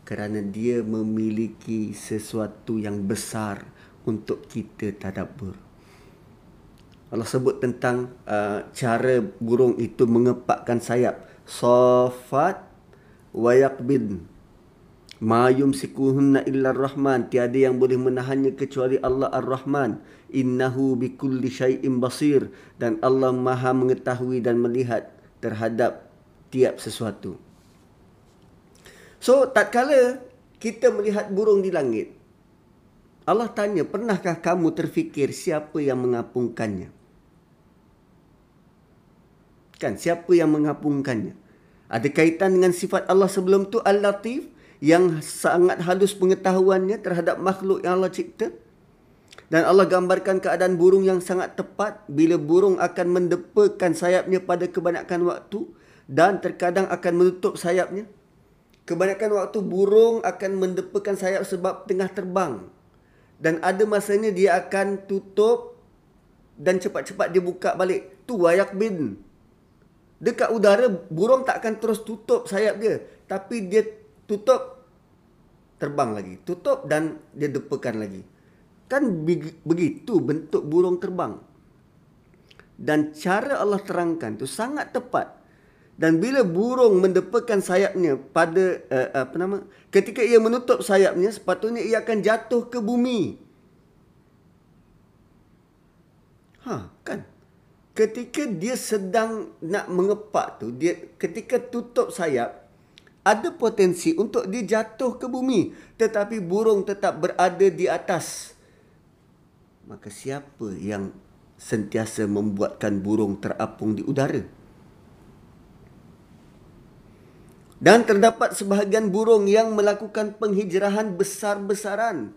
kerana 0.09 0.40
dia 0.40 0.80
memiliki 0.80 1.92
sesuatu 1.92 2.80
yang 2.80 3.04
besar 3.04 3.68
untuk 4.09 4.49
kita 4.49 4.97
tadabbur. 4.97 5.56
Allah 7.12 7.28
sebut 7.28 7.61
tentang 7.61 8.09
uh, 8.25 8.73
cara 8.73 9.21
burung 9.21 9.76
itu 9.76 10.09
mengepakkan 10.09 10.80
sayap. 10.80 11.28
Safat 11.44 12.63
wa 13.35 13.53
yaqbid 13.53 14.23
Ma 15.23 15.49
yumsikuhunna 15.49 16.44
illa 16.44 16.75
ar-Rahman. 16.75 17.33
Tiada 17.33 17.57
yang 17.57 17.81
boleh 17.81 17.97
menahannya 17.97 18.59
kecuali 18.59 19.01
Allah 19.01 19.33
Ar-Rahman. 19.33 20.03
Innahu 20.35 20.99
bikulli 21.01 21.49
syai'in 21.49 22.03
basir. 22.03 22.53
Dan 22.77 23.01
Allah 23.01 23.33
maha 23.33 23.73
mengetahui 23.73 24.44
dan 24.44 24.61
melihat 24.61 25.14
terhadap 25.40 26.12
tiap 26.53 26.77
sesuatu. 26.77 27.40
So, 29.16 29.49
tak 29.49 29.73
kala 29.73 30.20
kita 30.61 30.92
melihat 30.92 31.33
burung 31.33 31.64
di 31.64 31.73
langit, 31.73 32.12
Allah 33.25 33.49
tanya, 33.49 33.88
pernahkah 33.88 34.37
kamu 34.37 34.77
terfikir 34.77 35.33
siapa 35.33 35.81
yang 35.81 36.05
mengapungkannya? 36.05 36.92
Kan, 39.81 39.97
siapa 39.97 40.29
yang 40.37 40.53
mengapungkannya? 40.53 41.33
Ada 41.88 42.09
kaitan 42.09 42.59
dengan 42.59 42.73
sifat 42.73 43.09
Allah 43.09 43.29
sebelum 43.29 43.68
tu 43.68 43.81
Al-Latif? 43.85 44.55
yang 44.85 45.25
sangat 45.25 45.81
halus 45.81 46.12
pengetahuannya 46.12 47.01
terhadap 47.01 47.40
makhluk 47.40 47.81
yang 47.81 47.97
Allah 47.97 48.12
cipta. 48.12 48.53
Dan 49.49 49.64
Allah 49.64 49.88
gambarkan 49.88 50.44
keadaan 50.44 50.77
burung 50.77 51.09
yang 51.09 51.25
sangat 51.25 51.57
tepat 51.57 52.05
bila 52.05 52.37
burung 52.37 52.77
akan 52.77 53.07
mendepakan 53.09 53.97
sayapnya 53.97 54.44
pada 54.44 54.68
kebanyakan 54.68 55.25
waktu 55.25 55.68
dan 56.05 56.44
terkadang 56.44 56.85
akan 56.92 57.12
menutup 57.16 57.57
sayapnya. 57.57 58.05
Kebanyakan 58.85 59.40
waktu 59.40 59.59
burung 59.64 60.20
akan 60.20 60.51
mendepakan 60.61 61.16
sayap 61.16 61.49
sebab 61.49 61.88
tengah 61.88 62.12
terbang. 62.12 62.68
Dan 63.40 63.64
ada 63.64 63.88
masanya 63.88 64.29
dia 64.29 64.61
akan 64.61 65.09
tutup 65.09 65.81
dan 66.61 66.77
cepat-cepat 66.77 67.33
dia 67.33 67.40
buka 67.40 67.73
balik. 67.73 68.25
Tu 68.29 68.37
wayak 68.37 68.77
bin. 68.77 69.16
Dekat 70.25 70.49
udara 70.57 70.89
burung 70.89 71.45
tak 71.45 71.61
akan 71.61 71.75
terus 71.77 72.01
tutup 72.01 72.49
sayap 72.49 72.81
dia. 72.81 72.97
Tapi 73.29 73.69
dia 73.69 73.85
tutup 74.25 74.89
terbang 75.77 76.17
lagi. 76.17 76.35
Tutup 76.41 76.89
dan 76.89 77.21
dia 77.37 77.53
depakan 77.53 78.01
lagi. 78.01 78.25
Kan 78.89 79.29
begitu 79.69 80.25
bentuk 80.25 80.65
burung 80.65 80.97
terbang. 80.97 81.37
Dan 82.81 83.13
cara 83.13 83.61
Allah 83.61 83.85
terangkan 83.85 84.41
tu 84.41 84.49
sangat 84.49 84.97
tepat. 84.97 85.45
Dan 85.95 86.19
bila 86.19 86.43
burung 86.43 86.99
mendepakan 87.05 87.61
sayapnya 87.63 88.17
pada 88.19 88.81
uh, 88.91 89.29
apa 89.29 89.37
nama? 89.39 89.63
Ketika 89.93 90.25
ia 90.25 90.43
menutup 90.43 90.83
sayapnya, 90.83 91.31
sepatutnya 91.31 91.85
ia 91.85 92.03
akan 92.03 92.19
jatuh 92.19 92.67
ke 92.67 92.83
bumi. 92.83 93.39
Ha, 96.67 96.91
kan? 97.05 97.23
Ketika 97.94 98.42
dia 98.50 98.74
sedang 98.74 99.54
nak 99.62 99.87
mengepak 99.87 100.59
tu, 100.59 100.74
dia 100.74 100.98
ketika 101.14 101.62
tutup 101.62 102.11
sayap, 102.11 102.66
ada 103.22 103.54
potensi 103.54 104.11
untuk 104.18 104.50
dia 104.50 104.66
jatuh 104.66 105.14
ke 105.14 105.30
bumi. 105.30 105.70
Tetapi 105.94 106.42
burung 106.42 106.83
tetap 106.83 107.22
berada 107.22 107.66
di 107.70 107.87
atas. 107.87 108.52
Maka 109.87 110.11
siapa 110.11 110.74
yang 110.74 111.14
sentiasa 111.54 112.26
membuatkan 112.26 112.98
burung 112.98 113.38
terapung 113.38 113.94
di 113.94 114.02
udara? 114.02 114.42
Dan 117.78 118.02
terdapat 118.02 118.59
sebahagian 118.59 119.14
burung 119.14 119.46
yang 119.46 119.70
melakukan 119.78 120.35
penghijrahan 120.35 121.14
besar-besaran. 121.14 122.35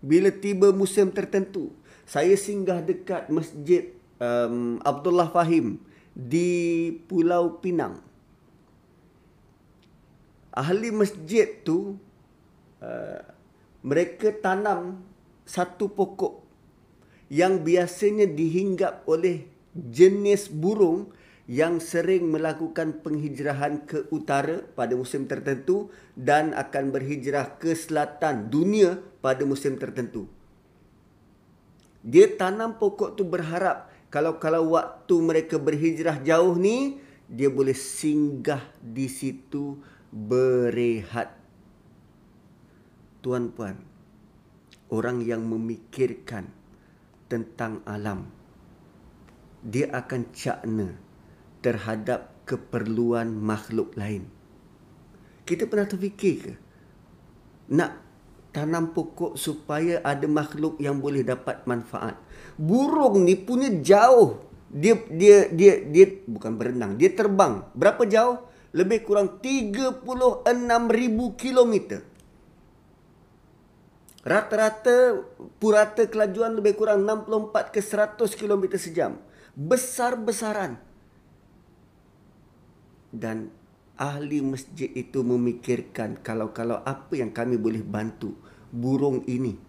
Bila 0.00 0.30
tiba 0.30 0.70
musim 0.70 1.10
tertentu 1.10 1.74
saya 2.10 2.34
singgah 2.34 2.82
dekat 2.82 3.30
masjid 3.30 3.94
um, 4.20 4.78
Abdullah 4.84 5.32
Fahim 5.32 5.80
di 6.14 6.92
Pulau 7.08 7.58
Pinang 7.58 7.98
ahli 10.54 10.92
masjid 10.92 11.46
tu 11.64 11.96
uh, 12.82 13.20
mereka 13.80 14.34
tanam 14.34 15.00
satu 15.48 15.88
pokok 15.90 16.44
yang 17.30 17.62
biasanya 17.62 18.26
dihinggap 18.26 19.06
oleh 19.06 19.46
jenis 19.72 20.50
burung 20.50 21.14
yang 21.50 21.82
sering 21.82 22.30
melakukan 22.30 23.02
penghijrahan 23.02 23.82
ke 23.82 24.06
utara 24.14 24.62
pada 24.78 24.94
musim 24.94 25.26
tertentu 25.26 25.90
dan 26.14 26.54
akan 26.54 26.94
berhijrah 26.94 27.58
ke 27.58 27.74
selatan 27.74 28.46
dunia 28.50 29.02
pada 29.18 29.42
musim 29.42 29.74
tertentu. 29.74 30.30
Dia 32.06 32.30
tanam 32.38 32.78
pokok 32.78 33.18
tu 33.18 33.26
berharap 33.26 33.89
kalau 34.10 34.42
kalau 34.42 34.74
waktu 34.74 35.14
mereka 35.22 35.56
berhijrah 35.62 36.18
jauh 36.26 36.58
ni 36.58 36.98
dia 37.30 37.46
boleh 37.46 37.78
singgah 37.78 38.60
di 38.82 39.06
situ 39.06 39.78
berehat. 40.10 41.38
Tuan-puan, 43.22 43.78
orang 44.90 45.22
yang 45.22 45.46
memikirkan 45.46 46.50
tentang 47.30 47.86
alam, 47.86 48.26
dia 49.62 49.86
akan 49.94 50.34
cakna 50.34 50.98
terhadap 51.62 52.34
keperluan 52.50 53.30
makhluk 53.30 53.94
lain. 53.94 54.26
Kita 55.46 55.70
pernah 55.70 55.86
terfikir 55.86 56.34
ke? 56.42 56.54
Nak 57.70 58.09
tanam 58.50 58.94
pokok 58.94 59.38
supaya 59.38 60.02
ada 60.02 60.26
makhluk 60.26 60.78
yang 60.82 60.98
boleh 60.98 61.22
dapat 61.22 61.62
manfaat. 61.66 62.18
Burung 62.54 63.24
ni 63.24 63.34
punya 63.38 63.70
jauh. 63.82 64.42
Dia 64.70 64.94
dia 65.10 65.50
dia 65.50 65.82
dia 65.82 66.06
bukan 66.30 66.54
berenang, 66.54 66.94
dia 66.94 67.10
terbang. 67.10 67.66
Berapa 67.74 68.06
jauh? 68.06 68.50
lebih 68.70 69.02
kurang 69.02 69.42
36,000 69.42 70.46
kilometer. 71.34 72.00
Rata-rata 74.20 75.24
purata 75.56 76.04
kelajuan 76.04 76.52
lebih 76.54 76.76
kurang 76.76 77.08
64 77.08 77.72
ke 77.72 77.80
100 77.80 78.20
km 78.36 78.64
sejam. 78.76 79.16
Besar-besaran. 79.56 80.78
Dan 83.10 83.50
ahli 84.00 84.40
masjid 84.40 84.88
itu 84.96 85.20
memikirkan 85.20 86.16
kalau-kalau 86.24 86.80
apa 86.80 87.20
yang 87.20 87.30
kami 87.30 87.60
boleh 87.60 87.84
bantu 87.84 88.32
burung 88.72 89.20
ini. 89.28 89.60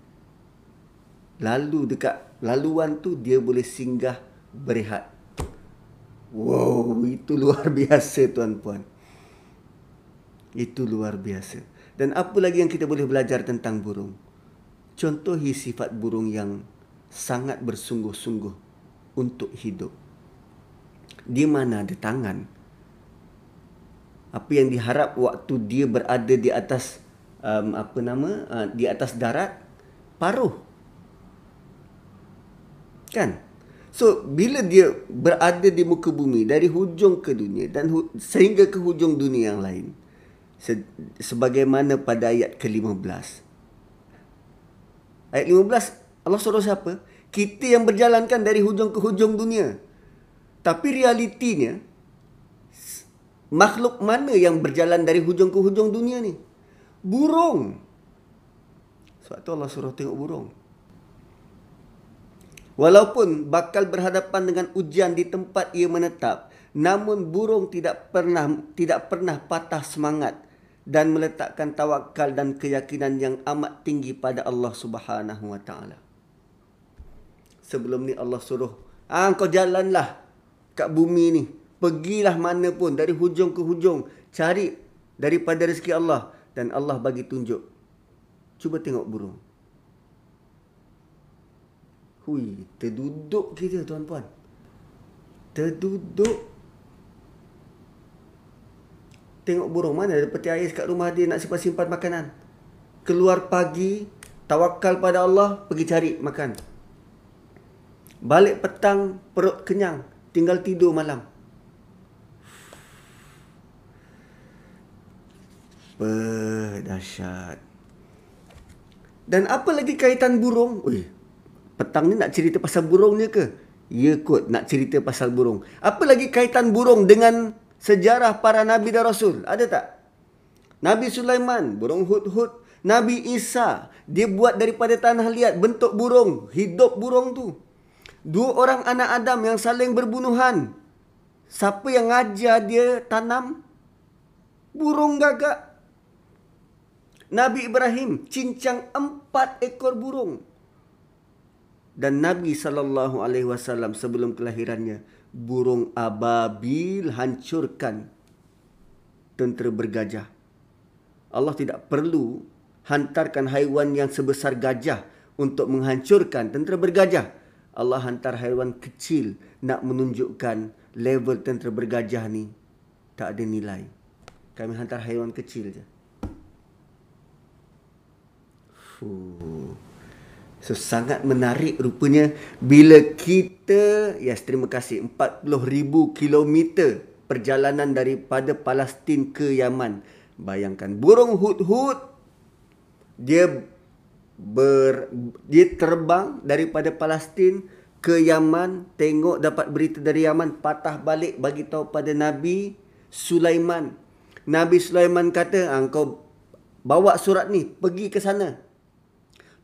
Lalu 1.43 1.91
dekat 1.91 2.39
laluan 2.39 3.03
tu 3.03 3.19
dia 3.19 3.43
boleh 3.43 3.65
singgah 3.65 4.23
berehat. 4.55 5.11
Wow, 6.31 6.95
itu 7.03 7.35
luar 7.35 7.67
biasa 7.83 8.31
tuan-puan. 8.31 8.87
Itu 10.55 10.87
luar 10.87 11.19
biasa. 11.19 11.59
Dan 11.99 12.15
apa 12.15 12.39
lagi 12.39 12.63
yang 12.63 12.71
kita 12.71 12.87
boleh 12.87 13.03
belajar 13.03 13.43
tentang 13.43 13.83
burung? 13.83 14.31
contohi 15.01 15.57
sifat 15.57 15.97
burung 15.97 16.29
yang 16.29 16.61
sangat 17.09 17.57
bersungguh-sungguh 17.65 18.53
untuk 19.17 19.49
hidup. 19.57 19.89
Di 21.25 21.49
mana 21.49 21.81
ada 21.81 21.97
tangan. 21.97 22.60
Apa 24.31 24.51
yang 24.55 24.71
diharap 24.71 25.19
waktu 25.19 25.53
dia 25.67 25.85
berada 25.87 26.35
di 26.35 26.47
atas 26.47 27.03
um, 27.43 27.75
apa 27.75 27.99
nama 27.99 28.29
uh, 28.47 28.67
di 28.71 28.87
atas 28.87 29.19
darat 29.19 29.59
paruh. 30.15 30.55
Kan? 33.11 33.43
So 33.91 34.23
bila 34.23 34.63
dia 34.63 34.95
berada 35.11 35.67
di 35.67 35.83
muka 35.83 36.15
bumi 36.15 36.47
dari 36.47 36.71
hujung 36.71 37.19
ke 37.19 37.35
dunia 37.35 37.67
dan 37.67 37.91
hu- 37.91 38.07
sehingga 38.15 38.71
ke 38.71 38.79
hujung 38.79 39.19
dunia 39.19 39.51
yang 39.51 39.59
lain 39.59 39.91
se- 40.55 40.87
sebagaimana 41.19 41.99
pada 41.99 42.31
ayat 42.31 42.55
ke-15 42.55 43.03
Ayat 45.35 45.47
15 45.47 46.27
Allah 46.27 46.39
suruh 46.39 46.63
siapa? 46.63 47.03
Kita 47.31 47.63
yang 47.63 47.87
berjalankan 47.87 48.43
dari 48.43 48.59
hujung 48.59 48.91
ke 48.91 48.99
hujung 48.99 49.39
dunia. 49.39 49.79
Tapi 50.61 51.01
realitinya 51.01 51.79
makhluk 53.51 53.99
mana 53.99 54.31
yang 54.33 54.63
berjalan 54.63 55.03
dari 55.03 55.19
hujung 55.19 55.51
ke 55.51 55.59
hujung 55.59 55.91
dunia 55.91 56.23
ni? 56.23 56.33
Burung. 57.03 57.77
Sebab 59.27 59.39
tu 59.43 59.49
Allah 59.51 59.69
suruh 59.69 59.93
tengok 59.93 60.15
burung. 60.15 60.47
Walaupun 62.79 63.51
bakal 63.51 63.91
berhadapan 63.91 64.47
dengan 64.47 64.67
ujian 64.73 65.13
di 65.13 65.27
tempat 65.27 65.75
ia 65.75 65.91
menetap, 65.91 66.49
namun 66.71 67.29
burung 67.29 67.67
tidak 67.67 68.09
pernah 68.15 68.47
tidak 68.73 69.11
pernah 69.11 69.37
patah 69.43 69.83
semangat 69.83 70.39
dan 70.87 71.13
meletakkan 71.13 71.75
tawakal 71.75 72.33
dan 72.33 72.57
keyakinan 72.57 73.21
yang 73.21 73.35
amat 73.45 73.85
tinggi 73.85 74.15
pada 74.15 74.47
Allah 74.47 74.73
Subhanahu 74.73 75.51
wa 75.51 75.59
taala. 75.61 75.99
Sebelum 77.61 78.07
ni 78.07 78.13
Allah 78.15 78.39
suruh, 78.39 78.73
"Ah 79.11 79.29
kau 79.35 79.51
jalanlah 79.51 80.23
kat 80.73 80.89
bumi 80.89 81.25
ni. 81.35 81.43
Pergilah 81.81 82.37
mana 82.37 82.69
pun 82.69 82.93
dari 82.93 83.09
hujung 83.09 83.57
ke 83.57 83.61
hujung, 83.65 84.05
cari 84.29 84.77
daripada 85.17 85.65
rezeki 85.65 85.97
Allah 85.97 86.29
dan 86.53 86.69
Allah 86.69 87.01
bagi 87.01 87.25
tunjuk. 87.25 87.57
Cuba 88.61 88.77
tengok 88.77 89.05
burung. 89.09 89.35
Hui, 92.29 92.69
terduduk 92.77 93.57
kita 93.57 93.81
tuan-puan. 93.81 94.21
Terduduk 95.57 96.53
tengok 99.41 99.73
burung 99.73 99.97
mana 99.97 100.13
ada 100.13 100.29
peti 100.29 100.53
air 100.53 100.69
kat 100.69 100.85
rumah 100.85 101.09
dia 101.09 101.25
nak 101.25 101.41
simpan-simpan 101.41 101.89
makanan. 101.89 102.29
Keluar 103.01 103.49
pagi, 103.49 104.05
tawakal 104.45 105.01
pada 105.01 105.25
Allah, 105.25 105.65
pergi 105.65 105.85
cari 105.89 106.11
makan. 106.21 106.53
Balik 108.21 108.61
petang, 108.61 109.17
perut 109.33 109.65
kenyang, 109.65 110.05
tinggal 110.29 110.61
tidur 110.61 110.93
malam. 110.93 111.30
Berdahsyat. 116.01 117.61
Dan 119.29 119.45
apa 119.45 119.69
lagi 119.69 119.93
kaitan 119.93 120.41
burung? 120.41 120.81
Ui, 120.81 121.05
petang 121.77 122.09
ni 122.09 122.17
nak 122.17 122.33
cerita 122.33 122.57
pasal 122.57 122.89
burungnya 122.89 123.29
ke? 123.29 123.53
Ya 123.93 124.17
kot, 124.17 124.49
nak 124.49 124.65
cerita 124.65 124.97
pasal 124.97 125.29
burung. 125.29 125.61
Apa 125.77 126.09
lagi 126.09 126.33
kaitan 126.33 126.73
burung 126.73 127.05
dengan 127.05 127.53
sejarah 127.77 128.41
para 128.41 128.65
nabi 128.65 128.89
dan 128.89 129.05
rasul? 129.05 129.45
Ada 129.45 129.65
tak? 129.69 129.85
Nabi 130.81 131.13
Sulaiman, 131.13 131.77
burung 131.77 132.09
hud-hud. 132.09 132.65
Nabi 132.81 133.21
Isa, 133.37 133.93
dia 134.09 134.25
buat 134.25 134.57
daripada 134.57 134.97
tanah 134.97 135.29
liat 135.29 135.61
bentuk 135.61 135.93
burung, 135.93 136.49
hidup 136.49 136.97
burung 136.97 137.37
tu. 137.37 137.61
Dua 138.25 138.57
orang 138.57 138.81
anak 138.89 139.21
Adam 139.21 139.39
yang 139.53 139.57
saling 139.61 139.93
berbunuhan. 139.93 140.73
Siapa 141.45 141.85
yang 141.93 142.09
ajar 142.09 142.57
dia 142.65 143.05
tanam? 143.05 143.61
Burung 144.73 145.21
gagak. 145.21 145.70
Nabi 147.31 147.71
Ibrahim 147.71 148.27
cincang 148.27 148.91
empat 148.91 149.63
ekor 149.63 149.95
burung. 149.95 150.43
Dan 151.95 152.19
Nabi 152.19 152.51
SAW 152.55 153.95
sebelum 153.95 154.35
kelahirannya 154.35 155.03
burung 155.31 155.95
ababil 155.95 157.07
hancurkan 157.15 158.11
tentera 159.39 159.71
bergajah. 159.71 160.27
Allah 161.31 161.55
tidak 161.55 161.87
perlu 161.87 162.43
hantarkan 162.91 163.47
haiwan 163.47 163.95
yang 163.95 164.11
sebesar 164.11 164.59
gajah 164.59 165.07
untuk 165.39 165.71
menghancurkan 165.71 166.51
tentera 166.51 166.75
bergajah. 166.75 167.31
Allah 167.71 168.03
hantar 168.03 168.35
haiwan 168.43 168.75
kecil 168.75 169.39
nak 169.63 169.79
menunjukkan 169.87 170.75
level 170.99 171.39
tentera 171.39 171.71
bergajah 171.71 172.27
ni 172.27 172.51
tak 173.15 173.39
ada 173.39 173.43
nilai. 173.47 173.87
Kami 174.51 174.75
hantar 174.75 174.99
haiwan 175.07 175.31
kecil 175.31 175.71
je. 175.71 175.83
Fuh. 179.01 179.73
So 180.61 180.77
sangat 180.77 181.25
menarik 181.25 181.81
rupanya 181.81 182.29
bila 182.61 183.01
kita 183.17 184.13
yes 184.21 184.45
terima 184.45 184.69
kasih 184.69 185.09
40,000 185.17 186.13
kilometer 186.13 187.01
perjalanan 187.25 187.97
daripada 187.97 188.53
Palestin 188.53 189.33
ke 189.33 189.57
Yaman. 189.57 190.05
Bayangkan 190.37 191.01
burung 191.01 191.33
hud-hud 191.41 191.97
dia 193.17 193.65
ber 194.37 195.09
dia 195.49 195.65
terbang 195.73 196.37
daripada 196.45 196.93
Palestin 196.93 197.65
ke 198.05 198.21
Yaman 198.21 198.85
tengok 199.01 199.41
dapat 199.41 199.65
berita 199.73 199.97
dari 199.97 200.29
Yaman 200.29 200.61
patah 200.61 201.01
balik 201.01 201.41
bagi 201.41 201.65
tahu 201.65 201.89
pada 201.89 202.13
Nabi 202.13 202.77
Sulaiman. 203.09 203.97
Nabi 204.45 204.77
Sulaiman 204.77 205.33
kata, 205.33 205.73
"Engkau 205.73 206.21
bawa 206.85 207.17
surat 207.17 207.49
ni 207.49 207.65
pergi 207.65 208.13
ke 208.13 208.21
sana." 208.21 208.70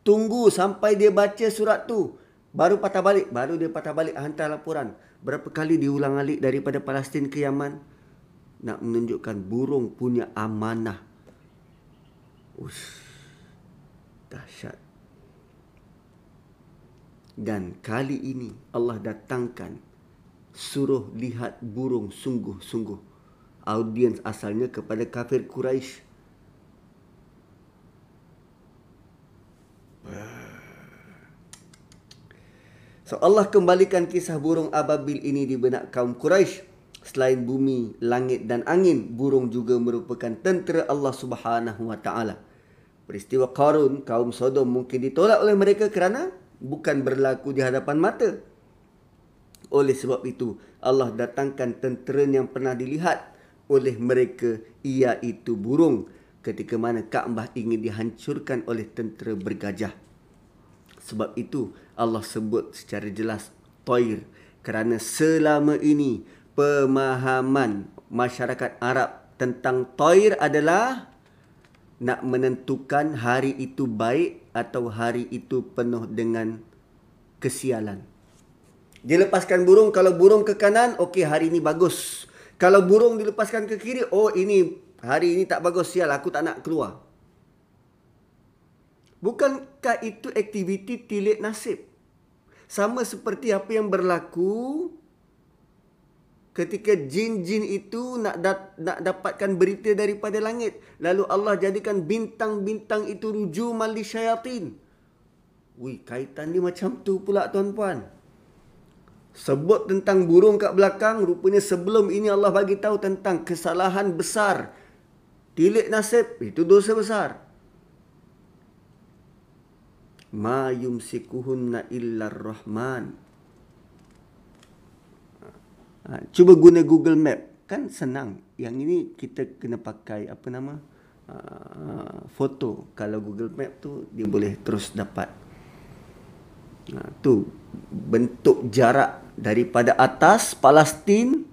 Tunggu 0.07 0.47
sampai 0.47 0.95
dia 0.95 1.11
baca 1.11 1.51
surat 1.51 1.83
tu. 1.83 2.15
Baru 2.55 2.79
patah 2.79 3.03
balik. 3.03 3.27
Baru 3.27 3.59
dia 3.59 3.67
patah 3.67 3.91
balik 3.91 4.15
hantar 4.15 4.47
laporan. 4.47 4.95
Berapa 5.19 5.51
kali 5.51 5.75
diulang 5.75 6.15
alik 6.15 6.39
daripada 6.39 6.79
Palestin 6.79 7.27
ke 7.27 7.43
Yaman. 7.43 7.75
Nak 8.63 8.79
menunjukkan 8.79 9.35
burung 9.43 9.91
punya 9.99 10.31
amanah. 10.31 11.03
Ush. 12.55 13.03
Dahsyat. 14.31 14.79
Dan 17.35 17.75
kali 17.83 18.15
ini 18.15 18.55
Allah 18.71 19.03
datangkan 19.03 19.75
suruh 20.55 21.11
lihat 21.19 21.59
burung 21.59 22.15
sungguh-sungguh. 22.15 23.19
Audiens 23.67 24.23
asalnya 24.23 24.71
kepada 24.71 25.03
kafir 25.03 25.51
Quraisy 25.51 26.06
So 33.07 33.15
Allah 33.23 33.47
kembalikan 33.47 34.03
kisah 34.03 34.35
burung 34.35 34.67
ababil 34.75 35.23
ini 35.23 35.47
di 35.47 35.55
benak 35.55 35.95
kaum 35.95 36.11
Quraisy. 36.11 36.67
Selain 37.07 37.39
bumi, 37.39 37.95
langit 38.03 38.51
dan 38.51 38.67
angin, 38.67 39.15
burung 39.15 39.47
juga 39.47 39.79
merupakan 39.79 40.35
tentera 40.43 40.83
Allah 40.91 41.15
Subhanahu 41.15 41.87
wa 41.87 41.95
taala. 41.95 42.35
Peristiwa 43.07 43.47
Qarun, 43.55 44.03
kaum 44.03 44.35
Sodom 44.35 44.67
mungkin 44.67 44.99
ditolak 45.07 45.39
oleh 45.39 45.55
mereka 45.55 45.87
kerana 45.87 46.35
bukan 46.59 47.07
berlaku 47.07 47.55
di 47.55 47.63
hadapan 47.63 47.95
mata. 47.95 48.43
Oleh 49.71 49.95
sebab 49.95 50.27
itu, 50.27 50.59
Allah 50.83 51.07
datangkan 51.15 51.79
tentera 51.79 52.27
yang 52.27 52.51
pernah 52.51 52.75
dilihat 52.75 53.23
oleh 53.71 53.95
mereka 53.95 54.59
iaitu 54.83 55.55
burung 55.55 56.11
ketika 56.47 56.79
mana 56.79 57.03
Kaabah 57.03 57.51
ingin 57.59 57.83
dihancurkan 57.83 58.63
oleh 58.71 58.87
tentera 58.87 59.35
bergajah. 59.35 59.91
Sebab 61.03 61.35
itu 61.35 61.75
Allah 61.99 62.23
sebut 62.23 62.71
secara 62.71 63.11
jelas 63.11 63.51
Toir 63.83 64.23
kerana 64.63 64.95
selama 64.95 65.75
ini 65.83 66.23
pemahaman 66.55 67.91
masyarakat 68.07 68.79
Arab 68.79 69.27
tentang 69.35 69.91
Toir 69.99 70.39
adalah 70.39 71.11
nak 71.99 72.23
menentukan 72.23 73.19
hari 73.19 73.51
itu 73.59 73.83
baik 73.83 74.47
atau 74.55 74.87
hari 74.87 75.27
itu 75.27 75.67
penuh 75.75 76.07
dengan 76.07 76.63
kesialan. 77.43 78.07
Dia 79.03 79.19
lepaskan 79.19 79.67
burung, 79.67 79.91
kalau 79.91 80.15
burung 80.15 80.47
ke 80.47 80.55
kanan, 80.55 80.95
okey 80.99 81.27
hari 81.27 81.51
ini 81.51 81.59
bagus. 81.59 82.27
Kalau 82.57 82.81
burung 82.81 83.21
dilepaskan 83.21 83.69
ke 83.69 83.77
kiri, 83.77 84.01
oh 84.09 84.33
ini 84.33 84.86
hari 85.01 85.37
ini 85.37 85.43
tak 85.49 85.61
bagus, 85.65 85.93
sial 85.93 86.09
aku 86.13 86.29
tak 86.33 86.45
nak 86.45 86.61
keluar. 86.65 87.01
Bukankah 89.17 90.05
itu 90.05 90.29
aktiviti 90.29 91.01
tilik 91.01 91.41
nasib? 91.41 91.81
Sama 92.69 93.01
seperti 93.01 93.49
apa 93.49 93.71
yang 93.73 93.89
berlaku 93.89 94.91
ketika 96.57 96.97
jin-jin 96.97 97.61
itu 97.61 98.17
nak 98.17 98.41
dat, 98.41 98.73
nak 98.81 98.97
dapatkan 99.05 99.61
berita 99.61 99.93
daripada 99.93 100.41
langit 100.41 100.81
lalu 100.97 101.21
Allah 101.29 101.53
jadikan 101.53 102.01
bintang-bintang 102.01 103.05
itu 103.05 103.29
ruju 103.29 103.77
mali 103.77 104.01
syayatin 104.01 104.73
Wih, 105.77 106.01
kaitan 106.01 106.49
dia 106.49 106.57
macam 106.57 106.97
tu 107.05 107.21
pula 107.21 107.45
tuan-puan 107.53 108.09
sebut 109.37 109.85
tentang 109.85 110.25
burung 110.25 110.57
kat 110.57 110.73
belakang 110.73 111.21
rupanya 111.21 111.61
sebelum 111.61 112.09
ini 112.09 112.33
Allah 112.33 112.49
bagi 112.49 112.73
tahu 112.81 112.97
tentang 112.97 113.45
kesalahan 113.45 114.17
besar 114.17 114.73
tilik 115.57 115.89
nasib 115.89 116.37
itu 116.45 116.61
dosa 116.61 116.93
besar 116.93 117.41
ma 120.37 120.69
yumsikuhunna 120.69 121.89
illa 121.89 122.29
rahman 122.29 123.27
Ha, 126.07 126.23
cuba 126.31 126.55
guna 126.55 126.87
Google 126.87 127.19
Map 127.19 127.67
kan 127.67 127.91
senang. 127.91 128.39
Yang 128.55 128.75
ini 128.87 128.97
kita 129.19 129.59
kena 129.59 129.75
pakai 129.75 130.31
apa 130.31 130.47
nama? 130.47 130.79
Uh, 131.27 132.23
foto. 132.31 132.95
Kalau 132.95 133.19
Google 133.19 133.51
Map 133.51 133.83
tu 133.83 134.07
dia 134.15 134.23
boleh 134.23 134.55
terus 134.63 134.95
dapat. 134.95 135.27
Uh, 136.87 137.11
tu 137.19 137.43
bentuk 137.91 138.71
jarak 138.71 139.35
daripada 139.35 139.99
atas 139.99 140.55
Palestin 140.55 141.43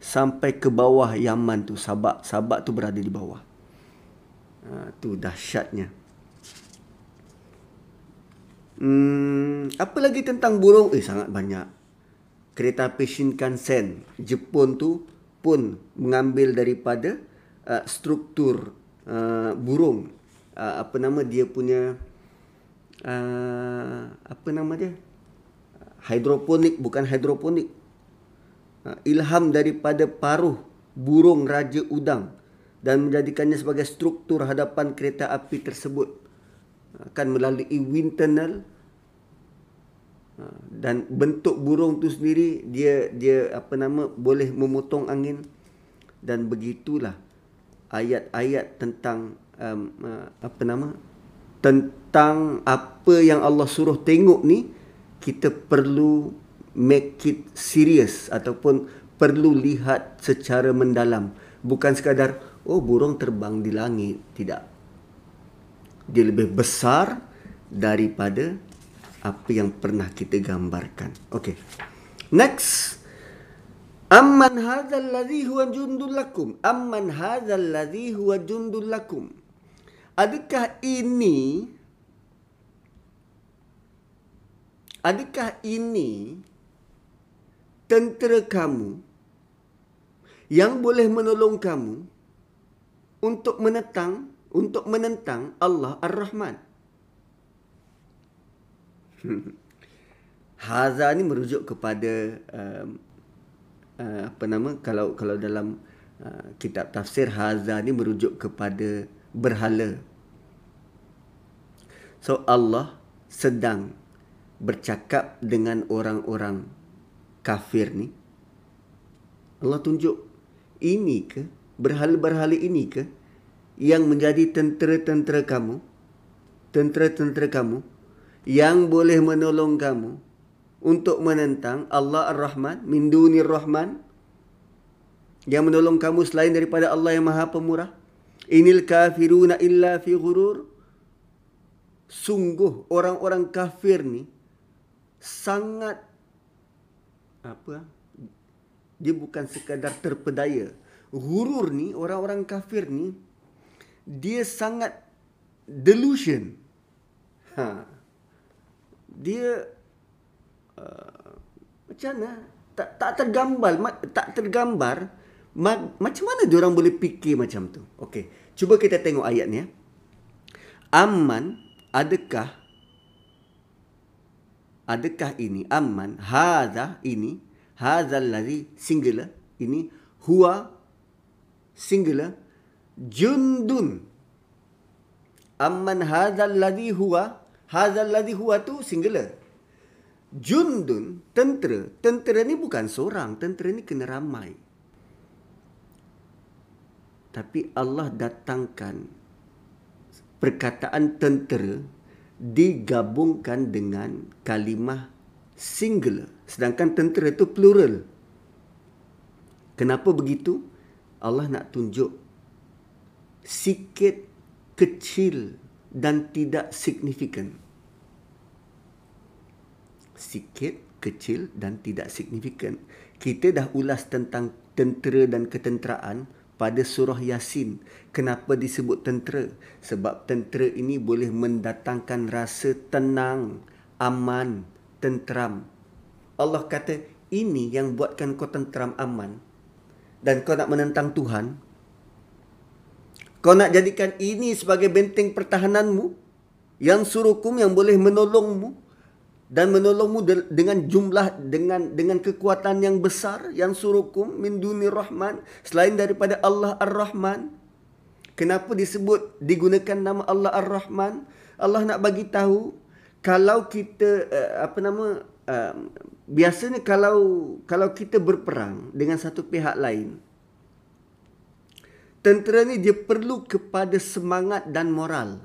sampai 0.00 0.56
ke 0.56 0.72
bawah 0.72 1.12
Yaman 1.12 1.68
tu 1.68 1.76
Sabak 1.76 2.24
Sabak 2.24 2.64
tu 2.64 2.72
berada 2.72 2.98
di 2.98 3.12
bawah. 3.12 3.44
Uh, 4.64 4.88
tu 4.98 5.14
dahsyatnya. 5.14 5.92
Hmm, 8.80 9.68
apa 9.76 9.98
lagi 10.00 10.24
tentang 10.24 10.56
burung? 10.56 10.90
Eh 10.96 11.04
sangat 11.04 11.28
banyak 11.28 11.80
kereta 12.60 12.92
api 12.92 13.08
Shinkansen 13.08 14.04
Jepun 14.20 14.76
tu 14.76 15.08
pun 15.40 15.80
mengambil 15.96 16.52
daripada 16.52 17.16
uh, 17.64 17.80
struktur 17.88 18.76
uh, 19.08 19.56
burung 19.56 20.12
uh, 20.60 20.84
apa 20.84 21.00
nama 21.00 21.24
dia 21.24 21.48
punya 21.48 21.96
uh, 23.00 24.02
apa 24.12 24.48
nama 24.52 24.72
dia 24.76 24.92
hidroponik 26.12 26.76
bukan 26.76 27.08
hidroponik 27.08 27.72
ilham 29.04 29.52
daripada 29.52 30.08
paruh 30.08 30.60
burung 30.96 31.44
raja 31.44 31.84
udang 31.88 32.32
dan 32.80 33.08
menjadikannya 33.08 33.56
sebagai 33.60 33.84
struktur 33.84 34.48
hadapan 34.48 34.96
kereta 34.96 35.28
api 35.28 35.60
tersebut 35.60 36.08
akan 36.98 37.26
melalui 37.36 37.68
wind 37.68 38.18
tunnel. 38.18 38.64
Ha, 40.40 40.44
dan 40.72 41.04
bentuk 41.12 41.60
burung 41.60 42.00
tu 42.00 42.08
sendiri 42.08 42.64
dia 42.64 43.12
dia 43.12 43.52
apa 43.52 43.76
nama 43.76 44.08
boleh 44.08 44.48
memotong 44.50 45.06
angin. 45.12 45.44
Dan 46.20 46.52
begitulah 46.52 47.16
ayat-ayat 47.88 48.76
tentang 48.76 49.40
um, 49.56 49.88
uh, 50.04 50.28
apa 50.44 50.62
nama 50.68 50.92
tentang 51.64 52.64
apa 52.64 53.20
yang 53.20 53.40
Allah 53.44 53.64
suruh 53.68 54.00
tengok 54.00 54.44
ni 54.44 54.68
kita 55.20 55.48
perlu 55.52 56.32
make 56.80 57.20
it 57.28 57.44
serious 57.52 58.32
ataupun 58.32 58.88
perlu 59.20 59.52
lihat 59.52 60.24
secara 60.24 60.72
mendalam 60.72 61.36
bukan 61.60 61.92
sekadar 61.92 62.40
oh 62.64 62.80
burung 62.80 63.20
terbang 63.20 63.60
di 63.60 63.68
langit 63.68 64.16
tidak 64.32 64.64
dia 66.10 66.24
lebih 66.26 66.50
besar 66.50 67.20
daripada 67.70 68.58
apa 69.22 69.50
yang 69.52 69.70
pernah 69.70 70.10
kita 70.10 70.42
gambarkan. 70.42 71.14
Okey. 71.30 71.54
Next. 72.34 72.98
Amman 74.10 74.58
hadzal 74.58 75.06
ladzi 75.14 75.46
huwa 75.46 75.70
jundul 75.70 76.10
lakum? 76.10 76.58
Amman 76.66 77.14
hadzal 77.14 77.62
ladzi 77.70 78.10
huwa 78.10 78.42
jundul 78.42 78.90
lakum? 78.90 79.30
Adakah 80.18 80.82
ini 80.82 81.70
Adakah 85.00 85.56
ini 85.64 86.42
tentera 87.90 88.38
kamu 88.46 89.02
yang 90.46 90.78
boleh 90.78 91.10
menolong 91.10 91.58
kamu 91.58 92.06
untuk 93.18 93.58
menentang 93.58 94.30
untuk 94.54 94.86
menentang 94.86 95.58
Allah 95.58 95.98
Ar-Rahman? 95.98 96.54
Haza 100.70 101.10
ni 101.18 101.22
merujuk 101.26 101.66
kepada 101.66 102.38
um, 102.54 103.00
uh, 103.98 104.22
apa 104.30 104.44
nama 104.46 104.76
kalau 104.78 105.18
kalau 105.18 105.34
dalam 105.34 105.82
uh, 106.22 106.46
kitab 106.62 106.94
tafsir 106.94 107.26
Haza 107.26 107.82
ni 107.82 107.90
merujuk 107.90 108.38
kepada 108.38 109.10
berhala. 109.34 109.98
So 112.20 112.44
Allah 112.46 112.94
sedang 113.32 113.96
bercakap 114.60 115.40
dengan 115.40 115.88
orang-orang 115.88 116.79
kafir 117.50 117.90
ni. 117.90 118.14
Allah 119.58 119.82
tunjuk 119.82 120.22
ini 120.78 121.26
ke 121.26 121.50
berhala-berhala 121.82 122.54
ini 122.54 122.86
ke 122.86 123.10
yang 123.74 124.06
menjadi 124.06 124.54
tentera-tentera 124.54 125.42
kamu? 125.42 125.82
Tentera-tentera 126.70 127.50
kamu 127.50 127.82
yang 128.46 128.86
boleh 128.86 129.18
menolong 129.18 129.74
kamu 129.74 130.22
untuk 130.80 131.18
menentang 131.20 131.90
Allah 131.90 132.30
Ar-Rahman 132.30 132.86
min 132.86 133.10
dunir 133.10 133.44
Rahman 133.44 133.98
yang 135.50 135.66
menolong 135.66 135.98
kamu 135.98 136.22
selain 136.22 136.54
daripada 136.54 136.94
Allah 136.94 137.18
yang 137.18 137.26
Maha 137.26 137.50
Pemurah 137.50 137.90
inil 138.48 138.86
kafiruna 138.86 139.60
illa 139.60 139.98
fi 140.00 140.16
ghurur 140.16 140.70
sungguh 142.08 142.88
orang-orang 142.88 143.50
kafir 143.52 144.06
ni 144.06 144.24
sangat 145.20 146.09
apa? 147.40 147.84
Dia 149.00 149.12
bukan 149.16 149.48
sekadar 149.48 149.96
terpedaya. 149.98 150.72
Ghurur 151.10 151.74
ni 151.74 151.96
orang-orang 151.96 152.46
kafir 152.46 152.86
ni 152.86 153.16
dia 154.06 154.46
sangat 154.46 154.94
delusion. 155.66 156.54
Ha. 157.56 157.84
Dia 159.10 159.66
uh, 160.78 161.30
macam 161.90 162.10
mana? 162.14 162.32
Tak 162.78 162.88
tak 162.96 163.10
tergambar 163.20 163.72
tak 164.14 164.32
tergambar 164.32 165.12
ma, 165.52 165.76
macam 166.00 166.24
mana 166.24 166.48
dia 166.48 166.56
orang 166.62 166.72
boleh 166.72 166.96
fikir 166.96 167.36
macam 167.36 167.68
tu? 167.68 167.82
Okey 168.00 168.40
cuba 168.60 168.76
kita 168.76 169.00
tengok 169.00 169.24
ayat 169.24 169.48
ni 169.48 169.64
ya 169.64 169.66
aman 170.92 171.56
adakah 171.96 172.59
adakah 174.90 175.38
ini 175.38 175.62
aman 175.70 176.18
hadza 176.18 176.98
ini 177.06 177.38
hadzal 177.78 178.26
ladzi 178.34 178.66
singular 178.74 179.30
ini 179.62 179.86
huwa 180.26 180.74
singular 181.78 182.34
jundun 182.98 184.02
amman 185.62 186.02
hadzal 186.02 186.58
ladzi 186.58 186.90
huwa 186.90 187.40
Hazal 187.70 188.10
ladhi 188.10 188.34
huwa 188.34 188.58
tu 188.66 188.82
singular. 188.82 189.30
Jundun, 190.34 191.22
tentera. 191.30 191.86
Tentera 192.02 192.42
ni 192.42 192.58
bukan 192.58 192.90
seorang. 192.90 193.38
Tentera 193.38 193.70
ni 193.70 193.86
kena 193.86 194.10
ramai. 194.10 194.50
Tapi 197.30 197.70
Allah 197.78 198.10
datangkan 198.10 199.06
perkataan 200.42 201.14
tentera 201.22 201.78
digabungkan 202.40 203.68
dengan 203.68 204.24
kalimah 204.42 205.12
singular. 205.52 206.32
Sedangkan 206.48 206.96
tentera 206.96 207.28
itu 207.28 207.44
plural. 207.44 208.08
Kenapa 209.76 210.16
begitu? 210.16 210.64
Allah 211.20 211.52
nak 211.52 211.68
tunjuk 211.68 212.16
sikit 213.44 214.24
kecil 214.76 215.60
dan 215.92 216.32
tidak 216.32 216.72
signifikan. 216.72 217.56
Sikit, 220.16 221.00
kecil 221.00 221.48
dan 221.56 221.80
tidak 221.80 222.12
signifikan. 222.12 222.80
Kita 223.20 223.52
dah 223.52 223.68
ulas 223.76 224.08
tentang 224.08 224.52
tentera 224.76 225.28
dan 225.28 225.48
ketenteraan 225.48 226.28
pada 226.60 226.84
surah 226.84 227.16
Yasin. 227.16 227.80
Kenapa 228.12 228.52
disebut 228.52 229.00
tentera? 229.00 229.48
Sebab 229.80 230.28
tentera 230.28 230.68
ini 230.68 231.00
boleh 231.00 231.32
mendatangkan 231.32 232.28
rasa 232.28 232.76
tenang, 232.92 233.64
aman, 233.96 234.68
tenteram. 235.00 235.64
Allah 236.36 236.68
kata, 236.68 237.00
ini 237.32 237.72
yang 237.72 237.96
buatkan 237.96 238.36
kau 238.36 238.52
tenteram 238.52 238.92
aman. 239.00 239.40
Dan 240.20 240.44
kau 240.44 240.52
nak 240.52 240.68
menentang 240.68 241.16
Tuhan. 241.16 241.56
Kau 243.40 243.56
nak 243.56 243.72
jadikan 243.72 244.12
ini 244.20 244.52
sebagai 244.52 244.92
benteng 244.92 245.32
pertahananmu. 245.32 246.12
Yang 246.76 247.16
suruhkum 247.16 247.56
yang 247.56 247.72
boleh 247.72 247.96
menolongmu 247.96 248.89
dan 249.50 249.74
menolongmu 249.74 250.22
dengan 250.46 250.86
jumlah 250.86 251.42
dengan 251.50 251.90
dengan 251.98 252.22
kekuatan 252.22 252.86
yang 252.86 253.02
besar 253.02 253.50
yang 253.50 253.74
suruhkum 253.74 254.38
min 254.38 254.62
duni 254.62 254.86
rahman 254.86 255.42
selain 255.66 255.98
daripada 255.98 256.38
Allah 256.38 256.78
Ar-Rahman. 256.78 257.50
Kenapa 258.38 258.72
disebut 258.78 259.42
digunakan 259.42 259.98
nama 259.98 260.22
Allah 260.30 260.54
Ar-Rahman? 260.54 261.26
Allah 261.58 261.82
nak 261.82 261.98
bagi 261.98 262.30
tahu 262.30 262.72
kalau 263.20 263.66
kita 263.66 264.30
uh, 264.30 264.50
apa 264.70 264.78
nama 264.78 265.04
uh, 265.26 265.74
biasanya 266.30 266.80
kalau 266.86 267.58
kalau 267.66 267.90
kita 267.90 268.22
berperang 268.22 268.94
dengan 268.94 269.18
satu 269.18 269.42
pihak 269.42 269.74
lain 269.74 270.22
tentera 272.22 272.64
ni 272.64 272.78
dia 272.78 272.94
perlu 272.94 273.44
kepada 273.44 273.98
semangat 273.98 274.68
dan 274.70 274.92
moral. 274.94 275.42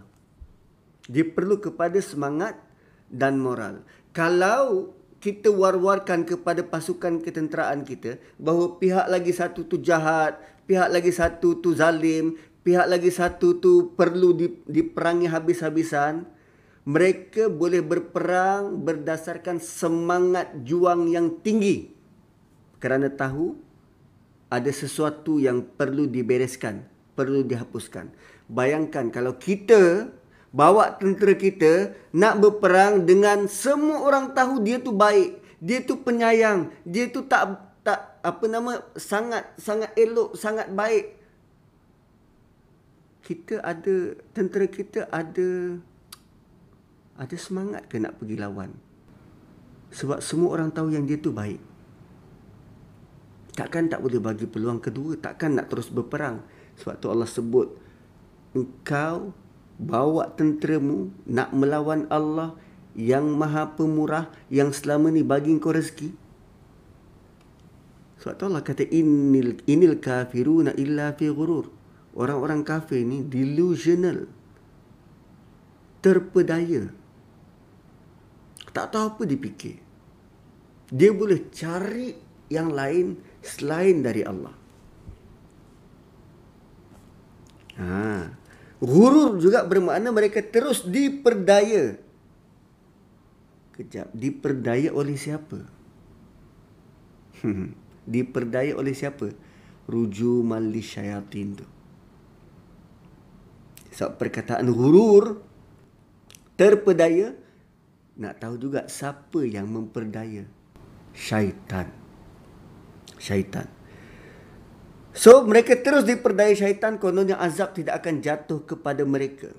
Dia 1.05 1.25
perlu 1.25 1.61
kepada 1.61 1.97
semangat 2.01 2.64
dan 3.09 3.37
moral. 3.41 3.85
Kalau 4.15 4.93
kita 5.19 5.49
war-warkan 5.49 6.21
kepada 6.21 6.61
pasukan 6.61 7.17
ketenteraan 7.21 7.81
kita 7.81 8.21
bahawa 8.37 8.77
pihak 8.77 9.07
lagi 9.09 9.33
satu 9.33 9.65
tu 9.65 9.81
jahat, 9.81 10.37
pihak 10.69 10.93
lagi 10.93 11.09
satu 11.09 11.57
tu 11.57 11.73
zalim, 11.73 12.37
pihak 12.61 12.85
lagi 12.85 13.09
satu 13.09 13.57
tu 13.57 13.97
perlu 13.97 14.37
diperangi 14.69 15.25
habis-habisan, 15.25 16.29
mereka 16.85 17.49
boleh 17.49 17.81
berperang 17.81 18.85
berdasarkan 18.85 19.57
semangat 19.57 20.53
juang 20.61 21.09
yang 21.09 21.41
tinggi 21.41 21.89
kerana 22.77 23.09
tahu 23.09 23.57
ada 24.53 24.69
sesuatu 24.69 25.41
yang 25.41 25.65
perlu 25.65 26.05
dibereskan, 26.05 26.85
perlu 27.17 27.41
dihapuskan. 27.41 28.13
Bayangkan 28.45 29.09
kalau 29.09 29.41
kita 29.41 30.13
bawa 30.55 30.95
tentera 30.95 31.35
kita 31.35 31.91
nak 32.15 32.39
berperang 32.39 33.03
dengan 33.03 33.51
semua 33.51 34.07
orang 34.07 34.31
tahu 34.31 34.63
dia 34.63 34.79
tu 34.79 34.95
baik, 34.95 35.43
dia 35.59 35.83
tu 35.83 35.99
penyayang, 35.99 36.71
dia 36.87 37.11
tu 37.11 37.27
tak 37.27 37.59
tak 37.83 38.23
apa 38.23 38.45
nama 38.47 38.79
sangat 38.95 39.51
sangat 39.59 39.91
elok, 39.99 40.39
sangat 40.39 40.71
baik. 40.71 41.19
Kita 43.19 43.59
ada 43.59 44.15
tentera 44.31 44.65
kita 44.71 45.11
ada 45.11 45.75
ada 47.19 47.35
semangat 47.35 47.91
ke 47.91 47.99
nak 47.99 48.15
pergi 48.15 48.39
lawan? 48.39 48.71
Sebab 49.91 50.23
semua 50.23 50.55
orang 50.55 50.71
tahu 50.71 50.95
yang 50.95 51.03
dia 51.03 51.19
tu 51.19 51.35
baik. 51.35 51.59
Takkan 53.55 53.91
tak 53.91 54.03
boleh 54.03 54.19
bagi 54.19 54.47
peluang 54.47 54.79
kedua, 54.79 55.19
takkan 55.19 55.55
nak 55.55 55.67
terus 55.71 55.91
berperang. 55.91 56.43
Sebab 56.75 56.95
tu 56.99 57.07
Allah 57.07 57.27
sebut 57.27 57.71
engkau 58.51 59.31
bawa 59.75 60.31
tenteramu 60.33 61.11
nak 61.27 61.51
melawan 61.51 62.07
Allah 62.07 62.55
yang 62.95 63.35
maha 63.35 63.75
pemurah 63.75 64.31
yang 64.47 64.71
selama 64.71 65.11
ni 65.11 65.21
bagi 65.21 65.51
kau 65.59 65.75
rezeki. 65.75 66.15
Sebab 68.23 68.33
tu 68.39 68.43
Allah 68.47 68.63
kata 68.63 68.87
inil 68.87 69.59
inil 69.67 69.99
kafiruna 69.99 70.73
illa 70.79 71.11
fi 71.13 71.27
ghurur. 71.29 71.69
Orang-orang 72.15 72.63
kafir 72.63 73.03
ni 73.03 73.21
delusional. 73.27 74.25
Terpedaya. 75.99 76.87
Tak 78.71 78.95
tahu 78.95 79.03
apa 79.19 79.23
dipikir. 79.27 79.83
Dia 80.87 81.11
boleh 81.11 81.51
cari 81.51 82.15
yang 82.47 82.71
lain 82.71 83.19
selain 83.43 83.99
dari 83.99 84.23
Allah. 84.23 84.55
Ha. 87.75 88.44
Gurur 88.83 89.39
juga 89.39 89.63
bermakna 89.63 90.11
mereka 90.11 90.43
terus 90.43 90.83
diperdaya. 90.83 91.95
Kejap, 93.75 94.11
diperdaya 94.11 94.91
oleh 94.91 95.15
siapa? 95.15 95.67
Hmm, 97.43 97.75
diperdaya 98.07 98.75
oleh 98.75 98.95
siapa? 98.95 99.31
Ruju 99.87 100.43
mali 100.43 100.83
syayatin 100.83 101.59
tu. 101.59 101.65
Sebab 103.95 104.19
perkataan 104.19 104.67
gurur 104.75 105.39
terpedaya 106.59 107.35
nak 108.19 108.39
tahu 108.39 108.55
juga 108.59 108.87
siapa 108.91 109.43
yang 109.43 109.67
memperdaya? 109.71 110.43
Syaitan. 111.15 111.91
Syaitan. 113.15 113.67
So 115.15 115.47
mereka 115.47 115.79
terus 115.79 116.03
diperdaya 116.03 116.51
syaitan 116.51 116.99
kononnya 116.99 117.39
azab 117.39 117.71
tidak 117.71 118.03
akan 118.03 118.19
jatuh 118.19 118.67
kepada 118.67 119.07
mereka. 119.07 119.55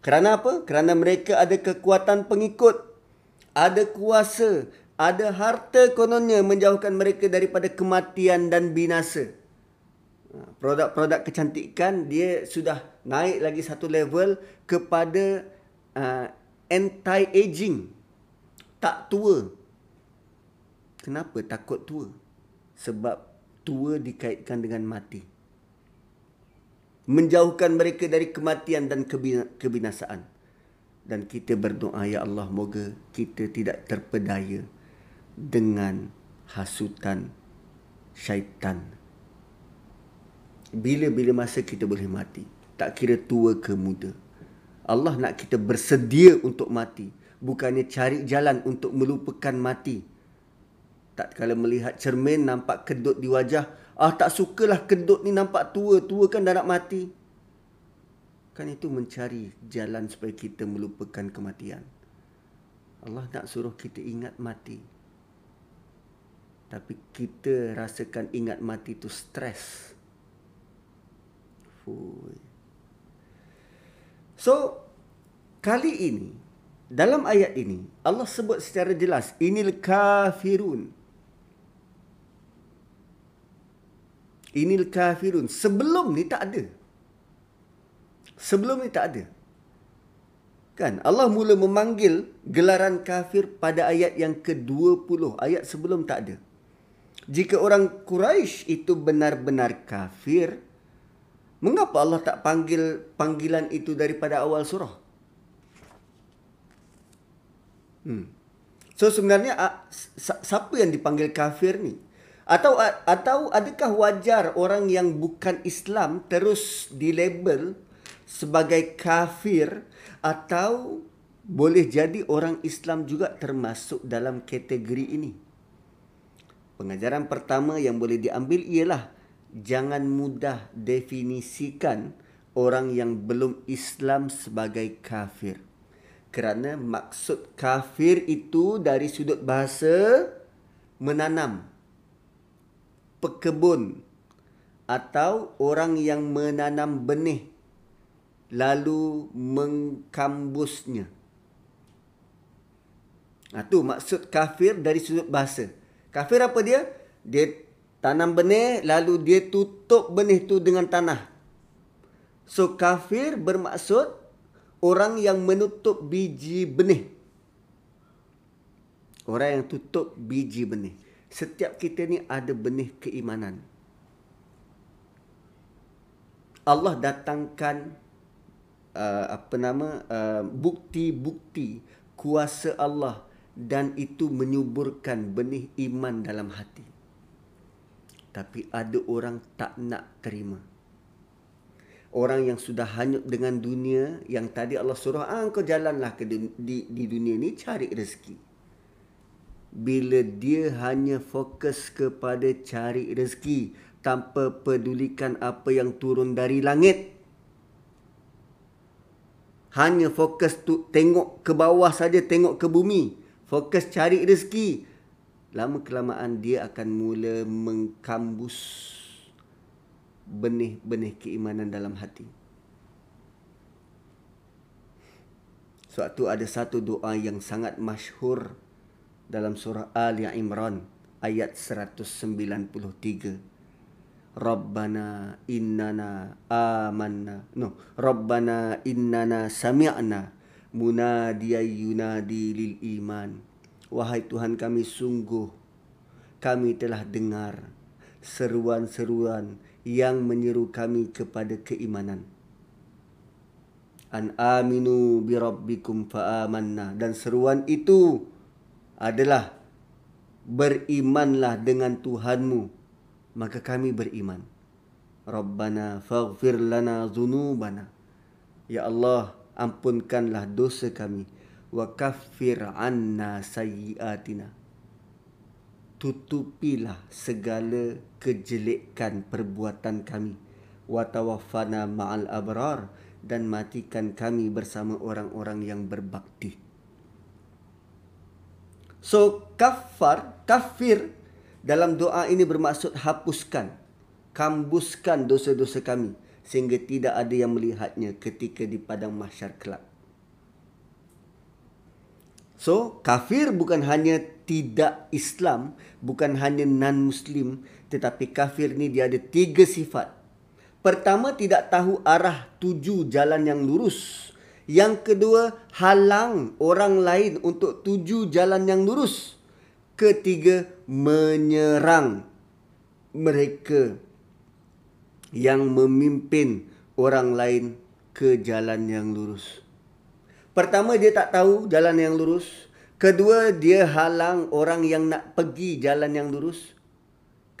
Kerana 0.00 0.40
apa? 0.40 0.64
Kerana 0.64 0.96
mereka 0.96 1.36
ada 1.36 1.52
kekuatan 1.60 2.24
pengikut, 2.24 2.80
ada 3.52 3.84
kuasa, 3.84 4.64
ada 4.96 5.36
harta 5.36 5.92
kononnya 5.92 6.40
menjauhkan 6.40 6.96
mereka 6.96 7.28
daripada 7.28 7.68
kematian 7.68 8.48
dan 8.48 8.72
binasa. 8.72 9.36
Ha, 10.32 10.48
produk-produk 10.64 11.20
kecantikan 11.28 12.08
dia 12.08 12.48
sudah 12.48 12.80
naik 13.04 13.44
lagi 13.44 13.60
satu 13.60 13.84
level 13.84 14.40
kepada 14.64 15.44
uh, 15.92 16.26
anti-aging. 16.72 17.92
Tak 18.80 19.12
tua. 19.12 19.52
Kenapa 21.04 21.36
takut 21.44 21.84
tua? 21.84 22.08
Sebab 22.80 23.33
tua 23.64 23.96
dikaitkan 23.98 24.60
dengan 24.60 24.84
mati. 24.84 25.24
Menjauhkan 27.04 27.76
mereka 27.76 28.08
dari 28.08 28.32
kematian 28.32 28.88
dan 28.88 29.04
kebinasaan. 29.58 30.24
Dan 31.04 31.28
kita 31.28 31.52
berdoa, 31.52 32.08
Ya 32.08 32.24
Allah, 32.24 32.48
moga 32.48 32.96
kita 33.12 33.52
tidak 33.52 33.84
terpedaya 33.84 34.64
dengan 35.36 36.08
hasutan 36.48 37.28
syaitan. 38.16 38.88
Bila-bila 40.72 41.44
masa 41.44 41.60
kita 41.60 41.84
boleh 41.84 42.08
mati. 42.08 42.48
Tak 42.80 42.96
kira 42.96 43.20
tua 43.20 43.60
ke 43.60 43.76
muda. 43.76 44.16
Allah 44.88 45.14
nak 45.20 45.36
kita 45.36 45.60
bersedia 45.60 46.40
untuk 46.40 46.72
mati. 46.72 47.12
Bukannya 47.44 47.84
cari 47.84 48.24
jalan 48.24 48.64
untuk 48.64 48.96
melupakan 48.96 49.52
mati 49.52 50.13
tak 51.14 51.38
kala 51.38 51.54
melihat 51.54 51.94
cermin 51.94 52.46
nampak 52.46 52.86
kedut 52.86 53.22
di 53.22 53.30
wajah. 53.30 53.70
Ah 53.94 54.10
tak 54.14 54.34
sukalah 54.34 54.86
kedut 54.86 55.22
ni 55.22 55.30
nampak 55.30 55.70
tua. 55.70 56.02
Tua 56.02 56.26
kan 56.26 56.42
dah 56.42 56.58
nak 56.58 56.66
mati. 56.66 57.06
Kan 58.54 58.70
itu 58.70 58.86
mencari 58.86 59.50
jalan 59.66 60.06
supaya 60.06 60.34
kita 60.34 60.66
melupakan 60.66 61.26
kematian. 61.30 61.82
Allah 63.02 63.26
nak 63.30 63.46
suruh 63.46 63.74
kita 63.74 63.98
ingat 64.02 64.38
mati. 64.38 64.78
Tapi 66.70 66.94
kita 67.14 67.78
rasakan 67.78 68.34
ingat 68.34 68.58
mati 68.58 68.98
itu 68.98 69.06
stres. 69.06 69.94
Fui. 71.84 72.34
So, 74.34 74.82
kali 75.62 76.10
ini, 76.10 76.28
dalam 76.90 77.28
ayat 77.28 77.54
ini, 77.54 77.86
Allah 78.02 78.26
sebut 78.26 78.58
secara 78.58 78.96
jelas, 78.96 79.36
inil 79.38 79.78
kafirun. 79.78 81.03
Inil 84.54 84.86
kafirun. 84.88 85.50
Sebelum 85.50 86.14
ni 86.14 86.24
tak 86.30 86.50
ada. 86.50 86.62
Sebelum 88.38 88.82
ni 88.82 88.90
tak 88.90 89.04
ada. 89.10 89.22
Kan? 90.74 90.98
Allah 91.06 91.30
mula 91.30 91.54
memanggil 91.54 92.34
gelaran 92.46 93.06
kafir 93.06 93.46
pada 93.46 93.90
ayat 93.90 94.18
yang 94.18 94.38
ke-20. 94.42 95.38
Ayat 95.38 95.62
sebelum 95.66 96.02
tak 96.06 96.18
ada. 96.26 96.34
Jika 97.30 97.56
orang 97.56 98.04
Quraisy 98.04 98.68
itu 98.68 98.98
benar-benar 98.98 99.86
kafir, 99.88 100.60
mengapa 101.62 102.02
Allah 102.02 102.20
tak 102.20 102.42
panggil 102.44 103.00
panggilan 103.16 103.70
itu 103.72 103.96
daripada 103.96 104.44
awal 104.44 104.66
surah? 104.66 104.92
Hmm. 108.04 108.28
So 108.94 109.08
sebenarnya 109.08 109.56
siapa 110.20 110.74
yang 110.76 110.92
dipanggil 110.92 111.32
kafir 111.32 111.80
ni? 111.80 111.96
Atau 112.44 112.76
atau 113.08 113.48
adakah 113.48 113.90
wajar 113.96 114.44
orang 114.52 114.92
yang 114.92 115.16
bukan 115.16 115.64
Islam 115.64 116.28
terus 116.28 116.92
dilabel 116.92 117.72
sebagai 118.28 119.00
kafir 119.00 119.88
atau 120.20 121.00
boleh 121.44 121.88
jadi 121.88 122.24
orang 122.28 122.60
Islam 122.60 123.08
juga 123.08 123.32
termasuk 123.32 124.04
dalam 124.04 124.44
kategori 124.44 125.06
ini? 125.08 125.32
Pengajaran 126.76 127.32
pertama 127.32 127.80
yang 127.80 127.96
boleh 127.96 128.20
diambil 128.20 128.60
ialah 128.60 129.08
jangan 129.54 130.04
mudah 130.04 130.68
definisikan 130.74 132.12
orang 132.58 132.90
yang 132.92 133.24
belum 133.24 133.62
Islam 133.70 134.28
sebagai 134.28 134.98
kafir. 135.00 135.62
Kerana 136.34 136.74
maksud 136.74 137.54
kafir 137.54 138.26
itu 138.26 138.82
dari 138.82 139.06
sudut 139.06 139.38
bahasa 139.46 140.26
menanam, 140.98 141.73
pekebun 143.24 144.04
atau 144.84 145.56
orang 145.56 145.96
yang 145.96 146.20
menanam 146.20 147.08
benih 147.08 147.48
lalu 148.52 149.32
mengkambusnya. 149.32 151.08
Nah, 153.54 153.64
tu 153.64 153.80
maksud 153.80 154.28
kafir 154.28 154.76
dari 154.76 155.00
sudut 155.00 155.30
bahasa. 155.30 155.72
Kafir 156.12 156.44
apa 156.44 156.60
dia? 156.60 156.84
Dia 157.24 157.54
tanam 158.04 158.36
benih 158.36 158.84
lalu 158.84 159.16
dia 159.24 159.40
tutup 159.48 160.12
benih 160.12 160.44
tu 160.44 160.60
dengan 160.60 160.84
tanah. 160.84 161.24
So 162.44 162.76
kafir 162.76 163.40
bermaksud 163.40 164.12
orang 164.84 165.16
yang 165.16 165.40
menutup 165.40 166.04
biji 166.04 166.68
benih. 166.68 167.08
Orang 169.24 169.48
yang 169.48 169.64
tutup 169.64 170.12
biji 170.20 170.68
benih. 170.68 170.92
Setiap 171.34 171.82
kita 171.82 172.06
ni 172.06 172.22
ada 172.30 172.54
benih 172.54 172.94
keimanan. 173.02 173.58
Allah 176.62 176.94
datangkan 176.94 177.90
uh, 178.94 179.26
apa 179.34 179.56
nama 179.58 180.06
uh, 180.06 180.42
bukti-bukti 180.46 181.82
kuasa 182.14 182.78
Allah 182.78 183.26
dan 183.58 183.98
itu 183.98 184.30
menyuburkan 184.30 185.34
benih 185.34 185.74
iman 185.90 186.22
dalam 186.22 186.54
hati. 186.54 186.86
Tapi 188.30 188.70
ada 188.70 189.02
orang 189.10 189.42
tak 189.58 189.74
nak 189.74 190.22
terima. 190.22 190.62
Orang 192.14 192.46
yang 192.46 192.62
sudah 192.62 192.86
hanyut 192.94 193.26
dengan 193.26 193.58
dunia 193.58 194.22
yang 194.30 194.46
tadi 194.54 194.78
Allah 194.78 194.94
suruh 194.94 195.26
ah 195.26 195.50
kau 195.50 195.66
jalanlah 195.66 196.14
ke 196.14 196.22
di, 196.22 196.46
di, 196.86 197.04
dunia 197.10 197.34
ni 197.34 197.58
cari 197.58 197.90
rezeki. 197.90 198.53
Bila 199.74 200.22
dia 200.22 200.70
hanya 200.86 201.18
fokus 201.18 201.90
kepada 201.90 202.46
cari 202.62 203.10
rezeki, 203.10 203.74
tanpa 204.04 204.52
pedulikan 204.52 205.40
apa 205.40 205.72
yang 205.72 205.96
turun 205.96 206.36
dari 206.36 206.60
langit. 206.60 207.16
Hanya 209.74 210.12
fokus 210.12 210.62
tu 210.62 210.86
tengok 210.94 211.42
ke 211.42 211.50
bawah 211.56 211.90
saja, 211.90 212.22
tengok 212.22 212.60
ke 212.60 212.70
bumi. 212.70 213.18
Fokus 213.50 213.90
cari 213.90 214.22
rezeki. 214.22 214.86
Lama 215.56 215.82
kelamaan 215.82 216.38
dia 216.38 216.62
akan 216.68 216.88
mula 216.94 217.42
mengkambus 217.42 218.54
benih-benih 220.28 221.18
keimanan 221.18 221.72
dalam 221.72 221.98
hati. 221.98 222.28
Sebab 225.90 226.10
tu 226.14 226.26
ada 226.26 226.42
satu 226.42 226.82
doa 226.82 227.14
yang 227.14 227.38
sangat 227.38 227.78
masyhur 227.78 228.54
dalam 229.28 229.56
surah 229.56 229.90
Ali 229.96 230.28
Imran 230.28 230.84
ayat 231.24 231.56
193. 231.56 233.54
Rabbana 234.34 235.38
innana 235.46 236.34
amanna. 236.50 237.46
No 237.54 237.78
Rabbana 237.94 238.82
innana 238.82 239.46
sami'na 239.46 240.34
munadiyan 240.74 241.62
yunadi 241.62 242.44
lil 242.50 242.74
iman. 242.98 243.38
Wahai 243.94 244.26
Tuhan 244.26 244.58
kami 244.58 244.82
sungguh 244.82 245.46
kami 246.42 246.76
telah 246.76 247.06
dengar 247.06 247.70
seruan-seruan 248.20 249.56
yang 249.86 250.20
menyeru 250.26 250.68
kami 250.74 251.14
kepada 251.14 251.56
keimanan. 251.62 252.26
An 254.10 254.34
aminu 254.34 255.22
bi 255.22 255.38
rabbikum 255.38 256.10
fa 256.10 256.42
amanna. 256.42 256.90
Dan 256.92 257.14
seruan 257.14 257.62
itu 257.70 258.33
adalah 259.04 259.52
berimanlah 260.48 261.60
dengan 261.60 262.00
Tuhanmu 262.00 262.84
maka 263.34 263.60
kami 263.60 263.90
beriman. 263.90 264.46
Rabbana 265.26 266.00
faghfir 266.00 266.56
lana 266.56 267.10
dhunubana. 267.10 267.90
Ya 268.70 268.86
Allah, 268.88 269.34
ampunkanlah 269.58 270.48
dosa 270.48 270.94
kami 270.94 271.26
wa 271.74 271.92
kaffir 271.98 272.62
anna 272.62 273.42
sayyiatina. 273.42 274.48
Tutupilah 275.98 277.00
segala 277.10 277.98
kejelekan 278.20 279.24
perbuatan 279.26 280.04
kami 280.04 280.36
wa 280.84 281.02
tawaffana 281.08 281.88
ma'al 281.88 282.28
abrar 282.28 282.92
dan 283.24 283.48
matikan 283.48 284.12
kami 284.12 284.52
bersama 284.52 285.00
orang-orang 285.00 285.64
yang 285.64 285.88
berbakti. 285.88 286.63
So 289.04 289.52
kafar, 289.60 290.32
kafir 290.48 291.12
dalam 291.60 292.00
doa 292.00 292.24
ini 292.24 292.48
bermaksud 292.48 292.96
hapuskan, 293.04 293.68
kambuskan 294.32 295.28
dosa-dosa 295.28 295.84
kami 295.84 296.16
sehingga 296.40 296.80
tidak 296.80 297.12
ada 297.12 297.34
yang 297.36 297.52
melihatnya 297.52 298.16
ketika 298.16 298.64
di 298.64 298.80
padang 298.80 299.12
mahsyar 299.12 299.56
kelak. 299.60 299.84
So, 302.56 303.04
kafir 303.04 303.52
bukan 303.52 303.84
hanya 303.84 304.24
tidak 304.48 305.08
Islam, 305.12 305.76
bukan 306.00 306.40
hanya 306.40 306.64
non-Muslim, 306.64 307.60
tetapi 307.92 308.32
kafir 308.32 308.72
ni 308.72 308.88
dia 308.88 309.04
ada 309.04 309.20
tiga 309.20 309.68
sifat. 309.68 310.08
Pertama, 310.80 311.36
tidak 311.36 311.68
tahu 311.68 312.00
arah 312.04 312.48
tuju 312.60 313.08
jalan 313.12 313.44
yang 313.44 313.60
lurus. 313.64 314.32
Yang 314.64 315.12
kedua, 315.12 315.52
halang 315.76 316.56
orang 316.56 317.04
lain 317.04 317.32
untuk 317.44 317.84
tuju 317.84 318.32
jalan 318.32 318.64
yang 318.64 318.88
lurus. 318.88 319.36
Ketiga, 319.94 320.64
menyerang 320.88 322.24
mereka 323.12 324.00
yang 325.30 325.68
memimpin 325.68 326.64
orang 326.96 327.36
lain 327.36 327.64
ke 328.16 328.40
jalan 328.40 328.88
yang 328.88 329.12
lurus. 329.12 329.60
Pertama, 330.56 330.96
dia 330.96 331.12
tak 331.12 331.34
tahu 331.34 331.68
jalan 331.68 332.00
yang 332.00 332.16
lurus. 332.16 332.48
Kedua, 332.96 333.52
dia 333.52 333.84
halang 333.84 334.48
orang 334.48 334.80
yang 334.86 335.12
nak 335.12 335.36
pergi 335.36 335.76
jalan 335.76 336.14
yang 336.16 336.32
lurus. 336.32 336.72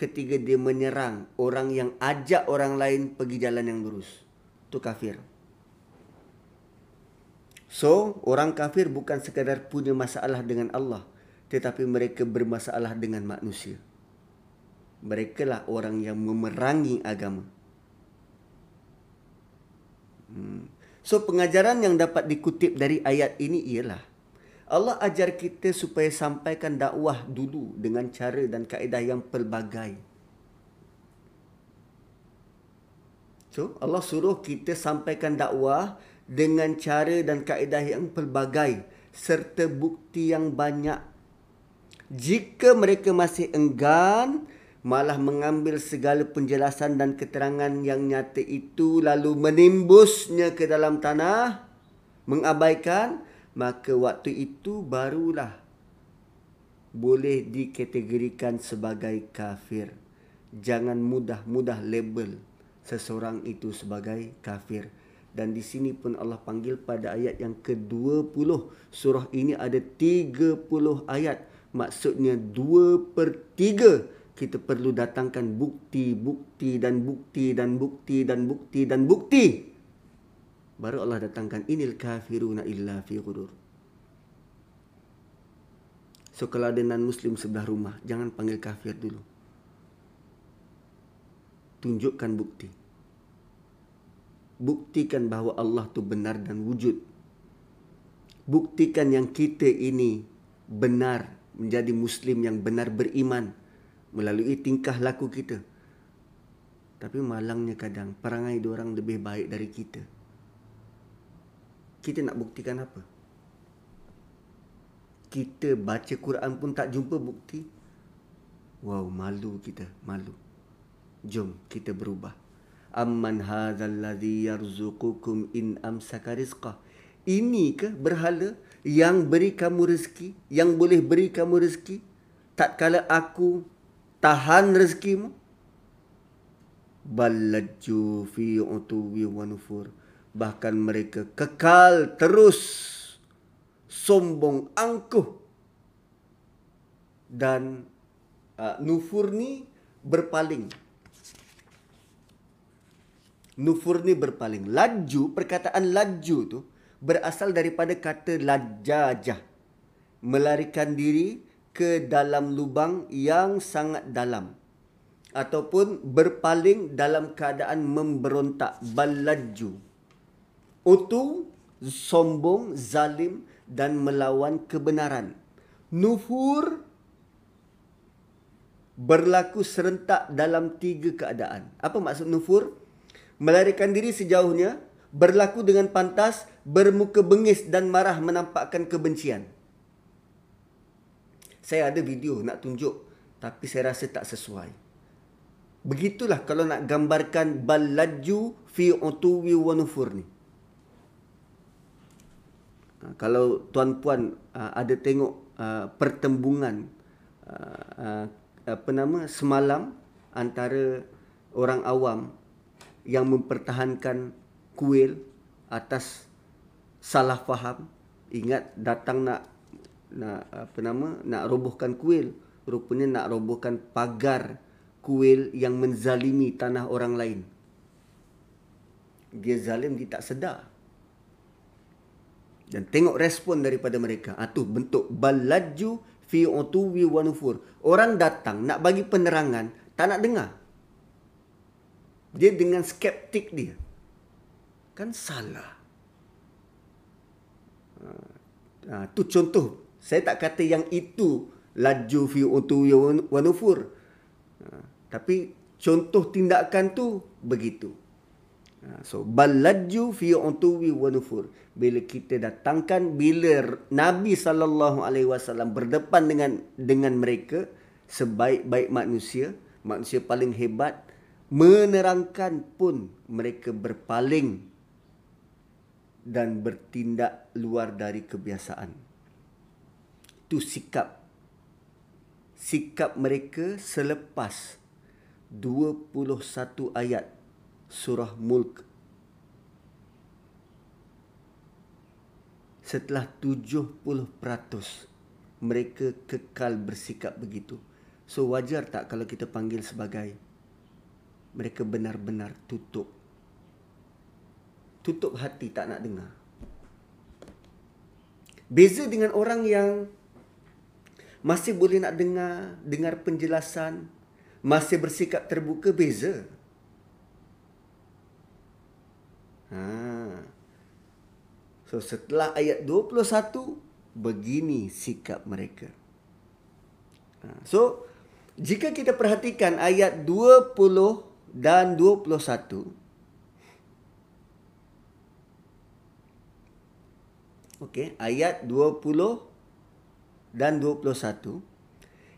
Ketiga, 0.00 0.40
dia 0.40 0.56
menyerang 0.56 1.28
orang 1.36 1.68
yang 1.68 1.92
ajak 2.00 2.48
orang 2.48 2.80
lain 2.80 3.12
pergi 3.12 3.36
jalan 3.44 3.66
yang 3.68 3.84
lurus. 3.84 4.08
Itu 4.72 4.80
kafir. 4.80 5.33
So, 7.74 8.22
orang 8.22 8.54
kafir 8.54 8.86
bukan 8.86 9.18
sekadar 9.18 9.66
punya 9.66 9.90
masalah 9.90 10.46
dengan 10.46 10.70
Allah 10.70 11.02
tetapi 11.54 11.86
mereka 11.86 12.26
bermasalah 12.26 12.98
dengan 12.98 13.22
manusia. 13.22 13.78
Mereka 15.06 15.46
lah 15.46 15.62
orang 15.70 16.02
yang 16.02 16.18
memerangi 16.18 17.04
agama. 17.06 17.46
Hmm. 20.34 20.66
So 21.04 21.22
pengajaran 21.22 21.84
yang 21.84 21.94
dapat 22.00 22.26
dikutip 22.26 22.80
dari 22.80 23.04
ayat 23.04 23.36
ini 23.36 23.60
ialah 23.76 24.00
Allah 24.66 24.96
ajar 25.04 25.36
kita 25.36 25.70
supaya 25.76 26.08
sampaikan 26.08 26.80
dakwah 26.80 27.22
dulu 27.28 27.76
dengan 27.76 28.08
cara 28.08 28.48
dan 28.48 28.64
kaedah 28.64 29.02
yang 29.04 29.20
pelbagai. 29.20 30.00
So 33.52 33.76
Allah 33.78 34.00
suruh 34.00 34.40
kita 34.40 34.72
sampaikan 34.72 35.36
dakwah 35.36 36.00
dengan 36.24 36.76
cara 36.80 37.20
dan 37.20 37.44
kaedah 37.44 37.84
yang 37.84 38.08
pelbagai 38.12 38.84
serta 39.12 39.68
bukti 39.68 40.32
yang 40.32 40.56
banyak. 40.56 40.98
Jika 42.10 42.76
mereka 42.76 43.12
masih 43.12 43.48
enggan 43.52 44.44
malah 44.84 45.16
mengambil 45.16 45.80
segala 45.80 46.28
penjelasan 46.28 47.00
dan 47.00 47.16
keterangan 47.16 47.72
yang 47.80 48.04
nyata 48.04 48.44
itu 48.44 49.00
lalu 49.00 49.32
menimbusnya 49.32 50.52
ke 50.52 50.68
dalam 50.68 51.00
tanah 51.00 51.64
mengabaikan 52.28 53.24
maka 53.56 53.96
waktu 53.96 54.44
itu 54.44 54.84
barulah 54.84 55.56
boleh 56.94 57.42
dikategorikan 57.48 58.60
sebagai 58.60 59.32
kafir. 59.34 59.90
Jangan 60.54 61.00
mudah-mudah 61.00 61.82
label 61.82 62.38
seseorang 62.86 63.42
itu 63.48 63.74
sebagai 63.74 64.36
kafir 64.38 64.86
dan 65.34 65.50
di 65.50 65.60
sini 65.60 65.90
pun 65.90 66.14
Allah 66.14 66.38
panggil 66.38 66.78
pada 66.78 67.12
ayat 67.18 67.42
yang 67.42 67.58
ke-20 67.58 68.48
surah 68.94 69.26
ini 69.34 69.58
ada 69.58 69.82
30 69.82 70.70
ayat 71.10 71.42
maksudnya 71.74 72.38
dua 72.38 73.02
per 73.02 73.34
tiga 73.58 74.06
kita 74.34 74.58
perlu 74.58 74.90
datangkan 74.90 75.46
bukti, 75.58 76.14
bukti 76.14 76.78
dan 76.78 77.02
bukti 77.06 77.54
dan 77.54 77.78
bukti 77.78 78.26
dan 78.26 78.50
bukti 78.50 78.80
dan 78.82 79.06
bukti. 79.06 79.44
Baru 80.74 81.06
Allah 81.06 81.30
datangkan 81.30 81.70
inil 81.70 81.94
kafiruna 81.94 82.66
illa 82.66 82.98
fi 83.06 83.22
ghudur. 83.22 83.46
So 86.34 86.50
kalau 86.50 86.74
ada 86.74 86.82
non 86.82 87.06
muslim 87.06 87.38
sebelah 87.38 87.62
rumah, 87.62 87.94
jangan 88.02 88.34
panggil 88.34 88.58
kafir 88.58 88.98
dulu. 88.98 89.22
tunjukkan 91.84 92.30
bukti. 92.32 92.83
Buktikan 94.58 95.26
bahawa 95.26 95.58
Allah 95.58 95.90
tu 95.90 96.00
benar 96.00 96.38
dan 96.38 96.62
wujud. 96.62 97.02
Buktikan 98.44 99.10
yang 99.10 99.32
kita 99.32 99.66
ini 99.66 100.22
benar 100.68 101.32
menjadi 101.58 101.90
Muslim 101.90 102.44
yang 102.44 102.60
benar 102.60 102.90
beriman 102.90 103.54
melalui 104.14 104.54
tingkah 104.60 104.94
laku 105.02 105.26
kita. 105.26 105.58
Tapi 107.02 107.18
malangnya 107.18 107.74
kadang 107.74 108.14
perangai 108.14 108.62
orang 108.64 108.94
lebih 108.94 109.18
baik 109.18 109.46
dari 109.50 109.68
kita. 109.68 110.02
Kita 112.04 112.20
nak 112.22 112.36
buktikan 112.38 112.78
apa? 112.84 113.02
Kita 115.32 115.74
baca 115.74 116.14
Quran 116.14 116.52
pun 116.62 116.70
tak 116.76 116.94
jumpa 116.94 117.16
bukti. 117.18 117.64
Wow, 118.84 119.08
malu 119.08 119.58
kita, 119.58 119.88
malu. 120.04 120.36
Jom 121.24 121.56
kita 121.66 121.96
berubah. 121.96 122.43
Amman 122.94 123.42
hadzal 123.42 123.98
ladzi 123.98 124.46
yarzuqukum 124.46 125.50
in 125.50 125.82
amsaka 125.82 126.38
rizqah. 126.38 126.78
Ini 127.26 127.74
ke 127.74 127.90
berhala 127.90 128.54
yang 128.86 129.26
beri 129.26 129.58
kamu 129.58 129.90
rezeki, 129.90 130.38
yang 130.52 130.78
boleh 130.78 131.02
beri 131.02 131.34
kamu 131.34 131.58
rezeki 131.58 132.14
tak 132.54 132.78
kala 132.78 133.02
aku 133.10 133.66
tahan 134.22 134.78
rezekimu? 134.78 135.34
Ballaju 137.04 138.30
fi 138.30 138.62
utuwi 138.62 139.26
wa 139.26 139.44
nufur. 139.44 139.90
Bahkan 140.34 140.74
mereka 140.78 141.26
kekal 141.34 142.14
terus 142.14 142.60
sombong 143.90 144.70
angkuh 144.74 145.38
dan 147.30 147.86
uh, 148.58 148.78
nufur 148.78 149.30
ni 149.34 149.66
berpaling 150.06 150.70
Nufur 153.54 154.02
ni 154.02 154.18
berpaling. 154.18 154.66
Laju, 154.66 155.30
perkataan 155.30 155.94
laju 155.94 156.38
tu 156.50 156.58
berasal 156.98 157.54
daripada 157.54 157.94
kata 157.94 158.42
lajajah. 158.42 159.38
Melarikan 160.24 160.98
diri 160.98 161.44
ke 161.70 162.02
dalam 162.02 162.56
lubang 162.58 163.06
yang 163.12 163.62
sangat 163.62 164.10
dalam. 164.10 164.58
Ataupun 165.34 166.02
berpaling 166.02 166.98
dalam 166.98 167.34
keadaan 167.38 167.86
memberontak. 167.86 168.82
Balaju. 168.94 169.78
Utu, 170.82 171.46
sombong, 171.82 172.74
zalim 172.74 173.46
dan 173.70 173.98
melawan 173.98 174.66
kebenaran. 174.66 175.38
Nufur 175.94 176.82
berlaku 178.94 179.62
serentak 179.66 180.30
dalam 180.30 180.78
tiga 180.78 181.14
keadaan. 181.14 181.70
Apa 181.82 181.98
maksud 181.98 182.26
nufur? 182.30 182.83
Melarikan 183.42 183.90
diri 183.90 184.14
sejauhnya, 184.14 184.78
berlaku 185.10 185.66
dengan 185.66 185.90
pantas, 185.90 186.46
bermuka 186.66 187.22
bengis 187.22 187.66
dan 187.70 187.90
marah 187.90 188.18
menampakkan 188.18 188.86
kebencian. 188.86 189.46
Saya 191.64 191.88
ada 191.88 192.00
video 192.04 192.44
nak 192.44 192.60
tunjuk 192.60 193.08
tapi 193.40 193.64
saya 193.68 193.92
rasa 193.92 194.08
tak 194.08 194.24
sesuai. 194.28 194.68
Begitulah 195.84 196.44
kalau 196.48 196.64
nak 196.64 196.88
gambarkan 196.88 197.64
balaju 197.64 198.56
fi 198.72 198.92
utuwi 198.92 199.52
wa 199.52 199.76
nufur 199.76 200.16
ni. 200.16 200.24
Ha, 203.04 203.12
kalau 203.20 203.68
tuan-puan 203.68 204.36
ha, 204.56 204.72
ada 204.72 204.96
tengok 204.96 205.32
ha, 205.60 205.88
pertembungan 205.88 206.88
apa 208.64 208.90
nama 208.96 209.28
semalam 209.28 209.92
antara 210.32 211.04
orang 211.52 211.84
awam 211.84 212.32
yang 213.04 213.28
mempertahankan 213.28 214.32
kuil 214.74 215.20
atas 215.68 216.24
salah 216.98 217.38
faham. 217.44 217.86
Ingat 218.34 218.74
datang 218.74 219.22
nak 219.22 219.46
nak 220.14 220.48
apa 220.50 220.78
nama 220.80 221.20
nak 221.22 221.44
robohkan 221.46 221.94
kuil. 221.94 222.34
Rupanya 222.64 223.20
nak 223.20 223.28
robohkan 223.28 223.76
pagar 223.76 224.56
kuil 225.04 225.52
yang 225.52 225.76
menzalimi 225.76 226.56
tanah 226.56 226.88
orang 226.88 227.14
lain. 227.14 227.40
Dia 229.36 229.60
zalim 229.60 230.00
dia 230.00 230.08
tak 230.08 230.24
sedar. 230.24 230.64
Dan 232.64 232.88
tengok 232.88 233.20
respon 233.20 233.60
daripada 233.60 234.00
mereka. 234.00 234.32
Ah 234.40 234.48
tu 234.48 234.64
bentuk 234.64 235.12
balaju 235.12 236.00
fi 236.24 236.48
utuwi 236.48 237.04
wa 237.04 237.20
nufur. 237.20 237.60
Orang 237.84 238.16
datang 238.16 238.64
nak 238.64 238.80
bagi 238.80 239.04
penerangan 239.04 239.92
tak 239.92 240.08
nak 240.08 240.20
dengar 240.24 240.63
dia 242.34 242.50
dengan 242.50 242.82
skeptik 242.82 243.54
dia. 243.54 243.78
Kan 244.98 245.14
salah. 245.14 245.78
Ha, 248.90 249.08
tu 249.14 249.24
contoh. 249.30 249.80
Saya 250.02 250.20
tak 250.20 250.42
kata 250.42 250.60
yang 250.66 250.84
itu 250.92 251.48
laju 251.78 252.20
fi 252.28 252.42
utu 252.44 252.84
wa 253.32 253.40
nufur 253.42 253.90
ha, 254.62 254.78
tapi 255.10 255.56
contoh 255.80 256.28
tindakan 256.28 256.92
tu 256.92 257.24
begitu. 257.40 257.96
Ha, 258.84 259.00
so 259.00 259.24
balaju 259.24 260.12
fi 260.12 260.36
utu 260.36 260.84
wa 260.92 261.08
nufur 261.08 261.48
bila 261.74 261.98
kita 262.04 262.38
datangkan 262.38 263.18
bila 263.18 263.80
nabi 263.90 264.36
sallallahu 264.36 265.02
alaihi 265.02 265.26
wasallam 265.26 265.74
berdepan 265.74 266.30
dengan 266.30 266.52
dengan 266.78 267.18
mereka 267.18 267.66
sebaik-baik 268.06 268.94
manusia 268.94 269.56
manusia 269.82 270.22
paling 270.22 270.54
hebat 270.54 271.02
menerangkan 271.52 272.64
pun 272.76 273.12
mereka 273.28 273.72
berpaling 273.72 274.64
dan 276.24 276.64
bertindak 276.64 277.52
luar 277.52 277.92
dari 277.92 278.24
kebiasaan. 278.24 278.90
Itu 280.48 280.60
sikap 280.60 281.24
sikap 282.64 283.20
mereka 283.20 283.76
selepas 283.76 284.80
21 285.52 286.16
ayat 286.96 287.28
surah 287.92 288.32
Mulk. 288.40 288.80
Setelah 292.80 293.28
70% 293.36 294.00
mereka 295.60 296.16
kekal 296.24 296.80
bersikap 296.80 297.36
begitu. 297.36 297.76
So 298.24 298.48
wajar 298.48 298.88
tak 298.88 299.12
kalau 299.12 299.28
kita 299.28 299.44
panggil 299.44 299.84
sebagai 299.84 300.32
mereka 301.54 301.86
benar-benar 301.86 302.50
tutup. 302.66 303.06
Tutup 305.06 305.38
hati 305.38 305.70
tak 305.70 305.86
nak 305.86 306.02
dengar. 306.02 306.30
Beza 308.66 309.06
dengan 309.06 309.30
orang 309.36 309.62
yang 309.62 310.10
masih 311.44 311.76
boleh 311.76 312.00
nak 312.00 312.16
dengar, 312.16 312.74
dengar 312.82 313.20
penjelasan, 313.22 314.08
masih 314.64 314.96
bersikap 314.98 315.44
terbuka, 315.44 315.92
beza. 315.92 316.48
Ha. 319.68 320.40
So 321.84 322.00
setelah 322.00 322.56
ayat 322.56 322.82
21, 322.88 323.76
begini 324.16 324.88
sikap 324.88 325.44
mereka. 325.44 325.92
Ha. 327.44 327.60
So, 327.68 328.08
jika 328.56 328.94
kita 328.96 329.12
perhatikan 329.12 329.76
ayat 329.76 330.24
20 330.24 331.33
dan 331.54 331.94
21 331.94 332.90
Okey, 337.84 338.18
ayat 338.18 338.66
20 338.66 338.98
dan 340.50 340.82
21 340.82 341.62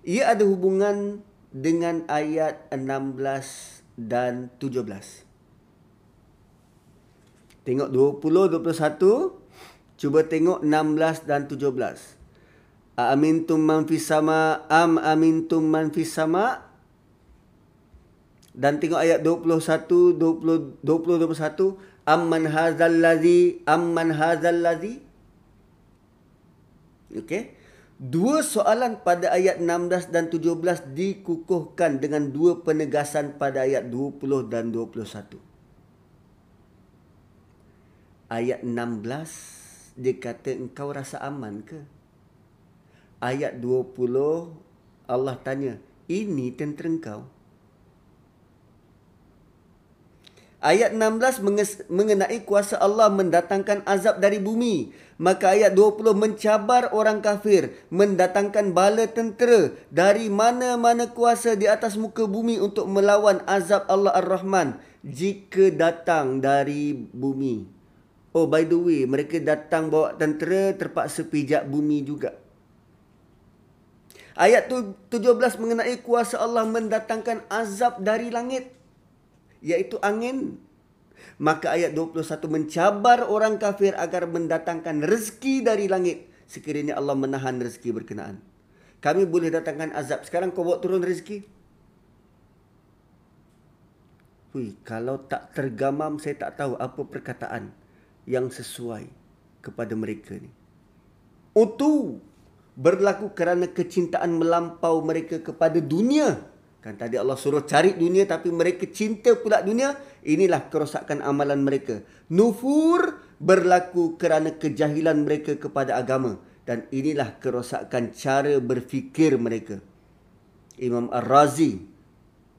ia 0.07 0.31
ada 0.31 0.45
hubungan 0.47 1.25
dengan 1.51 2.05
ayat 2.07 2.69
16 2.71 3.17
dan 3.97 4.53
17. 4.61 4.85
Tengok 7.65 7.89
20 7.91 8.61
21 8.61 9.99
cuba 9.99 10.21
tengok 10.29 10.61
16 10.61 11.27
dan 11.27 11.49
17. 11.49 12.17
Amintum 12.97 13.61
man 13.61 13.89
fis 13.89 14.07
sama 14.09 14.65
am 14.69 15.01
amintum 15.01 15.65
man 15.65 15.89
fis 15.91 16.13
sama 16.13 16.66
dan 18.57 18.81
tengok 18.81 18.99
ayat 18.99 19.21
21 19.21 20.17
20 20.17 20.81
20 20.81 21.29
21 21.29 22.09
amman 22.09 22.45
hadzal 22.49 22.97
ladzi 23.05 23.61
amman 23.69 24.17
hadzal 24.17 24.59
ladzi 24.65 25.05
okey. 27.13 27.53
Dua 27.97 28.45
soalan 28.45 29.01
pada 29.01 29.33
ayat 29.33 29.57
16 29.57 30.13
dan 30.13 30.29
17 30.29 30.93
dikukuhkan 30.93 31.97
dengan 31.97 32.29
dua 32.29 32.61
penegasan 32.61 33.41
pada 33.41 33.65
ayat 33.65 33.89
20 33.89 34.53
dan 34.53 34.69
21 34.69 35.41
ayat 38.27 38.63
16 38.63 39.97
dia 39.97 40.15
kata 40.19 40.53
engkau 40.53 40.93
rasa 40.93 41.23
aman 41.25 41.65
ke? 41.65 41.81
Ayat 43.17 43.57
20 43.65 43.97
Allah 45.09 45.37
tanya 45.41 45.81
ini 46.05 46.53
tentera 46.53 46.91
engkau 46.93 47.21
Ayat 50.57 50.97
16 50.97 51.93
mengenai 51.93 52.41
kuasa 52.49 52.81
Allah 52.81 53.13
mendatangkan 53.13 53.85
azab 53.85 54.25
dari 54.25 54.41
bumi. 54.41 54.89
Maka 55.21 55.53
ayat 55.53 55.73
20 55.77 56.17
mencabar 56.17 56.93
orang 56.93 57.25
kafir, 57.25 57.73
mendatangkan 57.93 58.73
bala 58.73 59.09
tentera 59.09 59.73
dari 59.93 60.29
mana-mana 60.29 61.13
kuasa 61.13 61.57
di 61.57 61.65
atas 61.69 61.97
muka 61.97 62.25
bumi 62.29 62.61
untuk 62.61 62.89
melawan 62.89 63.41
azab 63.49 63.89
Allah 63.89 64.13
Ar-Rahman 64.17 64.77
jika 65.05 65.73
datang 65.73 66.41
dari 66.41 66.93
bumi. 66.93 67.69
Oh 68.37 68.45
by 68.45 68.69
the 68.69 68.77
way, 68.77 69.09
mereka 69.09 69.41
datang 69.41 69.89
bawa 69.89 70.13
tentera 70.17 70.77
terpaksa 70.77 71.25
pijak 71.25 71.65
bumi 71.65 72.05
juga. 72.05 72.37
Ayat 74.37 74.69
17 74.69 75.09
mengenai 75.57 75.97
kuasa 76.05 76.37
Allah 76.37 76.69
mendatangkan 76.69 77.49
azab 77.49 78.05
dari 78.05 78.29
langit 78.29 78.69
iaitu 79.67 79.99
angin. 79.99 80.63
Maka 81.43 81.75
ayat 81.75 81.93
21 81.93 82.23
mencabar 82.47 83.27
orang 83.27 83.59
kafir 83.59 83.93
agar 83.99 84.31
mendatangkan 84.31 85.03
rezeki 85.03 85.67
dari 85.67 85.91
langit 85.91 86.31
sekiranya 86.47 86.95
Allah 86.95 87.19
menahan 87.19 87.59
rezeki 87.59 87.91
berkenaan. 87.91 88.39
Kami 89.03 89.27
boleh 89.27 89.51
datangkan 89.51 89.93
azab. 89.93 90.23
Sekarang 90.25 90.55
kau 90.55 90.63
bawa 90.65 90.79
turun 90.79 91.03
rezeki. 91.03 91.45
Hui, 94.55 94.73
kalau 94.87 95.21
tak 95.21 95.53
tergamam 95.53 96.17
saya 96.17 96.49
tak 96.49 96.57
tahu 96.57 96.81
apa 96.81 97.01
perkataan 97.05 97.77
yang 98.25 98.49
sesuai 98.49 99.05
kepada 99.61 99.93
mereka 99.93 100.33
ni. 100.41 100.49
Utu 101.53 102.25
berlaku 102.73 103.37
kerana 103.37 103.69
kecintaan 103.69 104.41
melampau 104.41 105.05
mereka 105.05 105.45
kepada 105.45 105.77
dunia 105.81 106.41
Kan 106.87 106.95
tadi 106.95 107.19
Allah 107.19 107.35
suruh 107.35 107.67
cari 107.67 107.99
dunia 107.99 108.31
tapi 108.31 108.55
mereka 108.55 108.87
cinta 108.87 109.35
pula 109.35 109.59
dunia. 109.59 109.99
Inilah 110.23 110.71
kerosakan 110.71 111.19
amalan 111.19 111.67
mereka. 111.67 112.07
Nufur 112.31 113.27
berlaku 113.43 114.15
kerana 114.15 114.55
kejahilan 114.55 115.27
mereka 115.27 115.59
kepada 115.59 115.99
agama. 115.99 116.39
Dan 116.63 116.87
inilah 116.95 117.43
kerosakan 117.43 118.15
cara 118.15 118.63
berfikir 118.63 119.35
mereka. 119.35 119.83
Imam 120.79 121.11
Ar-Razi 121.11 121.83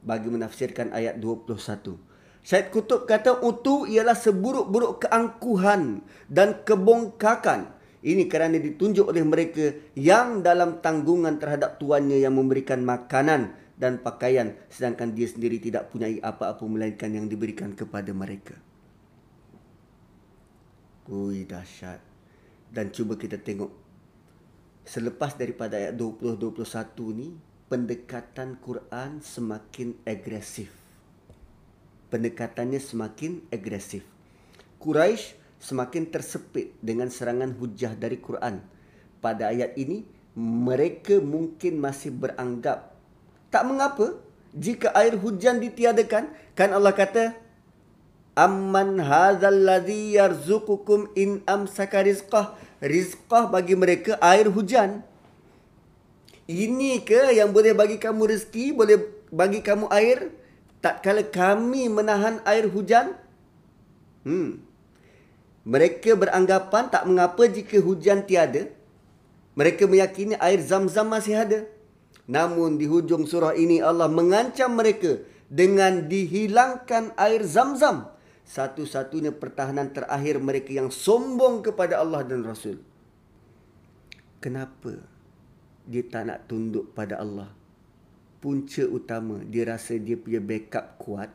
bagi 0.04 0.28
menafsirkan 0.28 0.92
ayat 0.92 1.24
21. 1.24 1.96
Syed 2.44 2.68
Kutub 2.68 3.08
kata 3.08 3.40
utu 3.40 3.88
ialah 3.88 4.16
seburuk-buruk 4.16 5.08
keangkuhan 5.08 6.04
dan 6.28 6.68
kebongkakan. 6.68 7.80
Ini 8.04 8.28
kerana 8.28 8.60
ditunjuk 8.60 9.08
oleh 9.08 9.24
mereka 9.24 9.72
yang 9.96 10.44
dalam 10.44 10.84
tanggungan 10.84 11.40
terhadap 11.40 11.80
tuannya 11.80 12.20
yang 12.20 12.36
memberikan 12.36 12.84
makanan 12.84 13.67
dan 13.78 14.02
pakaian 14.02 14.58
sedangkan 14.74 15.14
dia 15.14 15.30
sendiri 15.30 15.62
tidak 15.62 15.94
punya 15.94 16.10
apa-apa 16.26 16.66
melainkan 16.66 17.14
yang 17.14 17.30
diberikan 17.30 17.78
kepada 17.78 18.10
mereka. 18.10 18.58
Ui 21.08 21.46
dahsyat. 21.46 22.02
Dan 22.68 22.92
cuba 22.92 23.16
kita 23.16 23.40
tengok 23.40 23.72
selepas 24.84 25.38
daripada 25.40 25.80
ayat 25.80 25.96
20-21 25.96 27.16
ni 27.16 27.30
pendekatan 27.72 28.60
Quran 28.60 29.24
semakin 29.24 29.96
agresif. 30.04 30.74
Pendekatannya 32.12 32.80
semakin 32.82 33.46
agresif. 33.54 34.04
Quraisy 34.80 35.38
semakin 35.60 36.08
tersepit 36.08 36.76
dengan 36.80 37.12
serangan 37.12 37.56
hujah 37.56 37.96
dari 37.96 38.20
Quran. 38.20 38.64
Pada 39.20 39.52
ayat 39.52 39.76
ini 39.80 40.08
mereka 40.38 41.18
mungkin 41.18 41.82
masih 41.82 42.14
beranggap 42.14 42.87
tak 43.54 43.64
mengapa 43.68 44.16
jika 44.56 44.92
air 44.98 45.16
hujan 45.16 45.62
ditiadakan 45.62 46.32
kan 46.58 46.70
Allah 46.74 46.94
kata 46.96 47.36
amman 48.38 49.02
hadzal 49.02 49.54
ladzi 49.54 50.18
yarzuqukum 50.18 51.10
in 51.18 51.42
amsaka 51.46 52.02
rizqah. 52.06 52.54
Rizqah 52.78 53.50
bagi 53.50 53.74
mereka 53.74 54.22
air 54.22 54.46
hujan. 54.50 55.02
Ini 56.48 57.04
ke 57.04 57.36
yang 57.36 57.52
boleh 57.52 57.74
bagi 57.76 57.98
kamu 58.00 58.30
rezeki 58.32 58.66
boleh 58.72 58.98
bagi 59.34 59.60
kamu 59.60 59.90
air? 59.92 60.32
Tak 60.80 61.02
kala 61.02 61.26
kami 61.26 61.90
menahan 61.90 62.40
air 62.46 62.70
hujan 62.70 63.18
hmm 64.22 64.62
mereka 65.68 66.16
beranggapan 66.16 66.88
tak 66.88 67.04
mengapa 67.04 67.44
jika 67.44 67.76
hujan 67.84 68.24
tiada. 68.24 68.72
Mereka 69.60 69.84
meyakini 69.90 70.40
air 70.40 70.64
zam-zam 70.64 71.12
masih 71.12 71.36
ada 71.36 71.60
Namun 72.28 72.76
di 72.76 72.86
hujung 72.92 73.24
surah 73.24 73.56
ini 73.56 73.80
Allah 73.80 74.12
mengancam 74.12 74.76
mereka 74.76 75.24
dengan 75.48 76.12
dihilangkan 76.12 77.16
air 77.16 77.48
zam-zam. 77.48 78.12
Satu-satunya 78.44 79.32
pertahanan 79.36 79.92
terakhir 79.92 80.40
mereka 80.40 80.76
yang 80.76 80.92
sombong 80.92 81.64
kepada 81.64 82.00
Allah 82.04 82.24
dan 82.28 82.44
Rasul. 82.44 82.80
Kenapa 84.44 85.04
dia 85.88 86.04
tak 86.04 86.28
nak 86.28 86.40
tunduk 86.52 86.92
pada 86.92 87.20
Allah? 87.20 87.52
Punca 88.44 88.84
utama 88.88 89.42
dia 89.44 89.64
rasa 89.68 89.96
dia 89.96 90.20
punya 90.20 90.44
backup 90.44 91.00
kuat. 91.00 91.32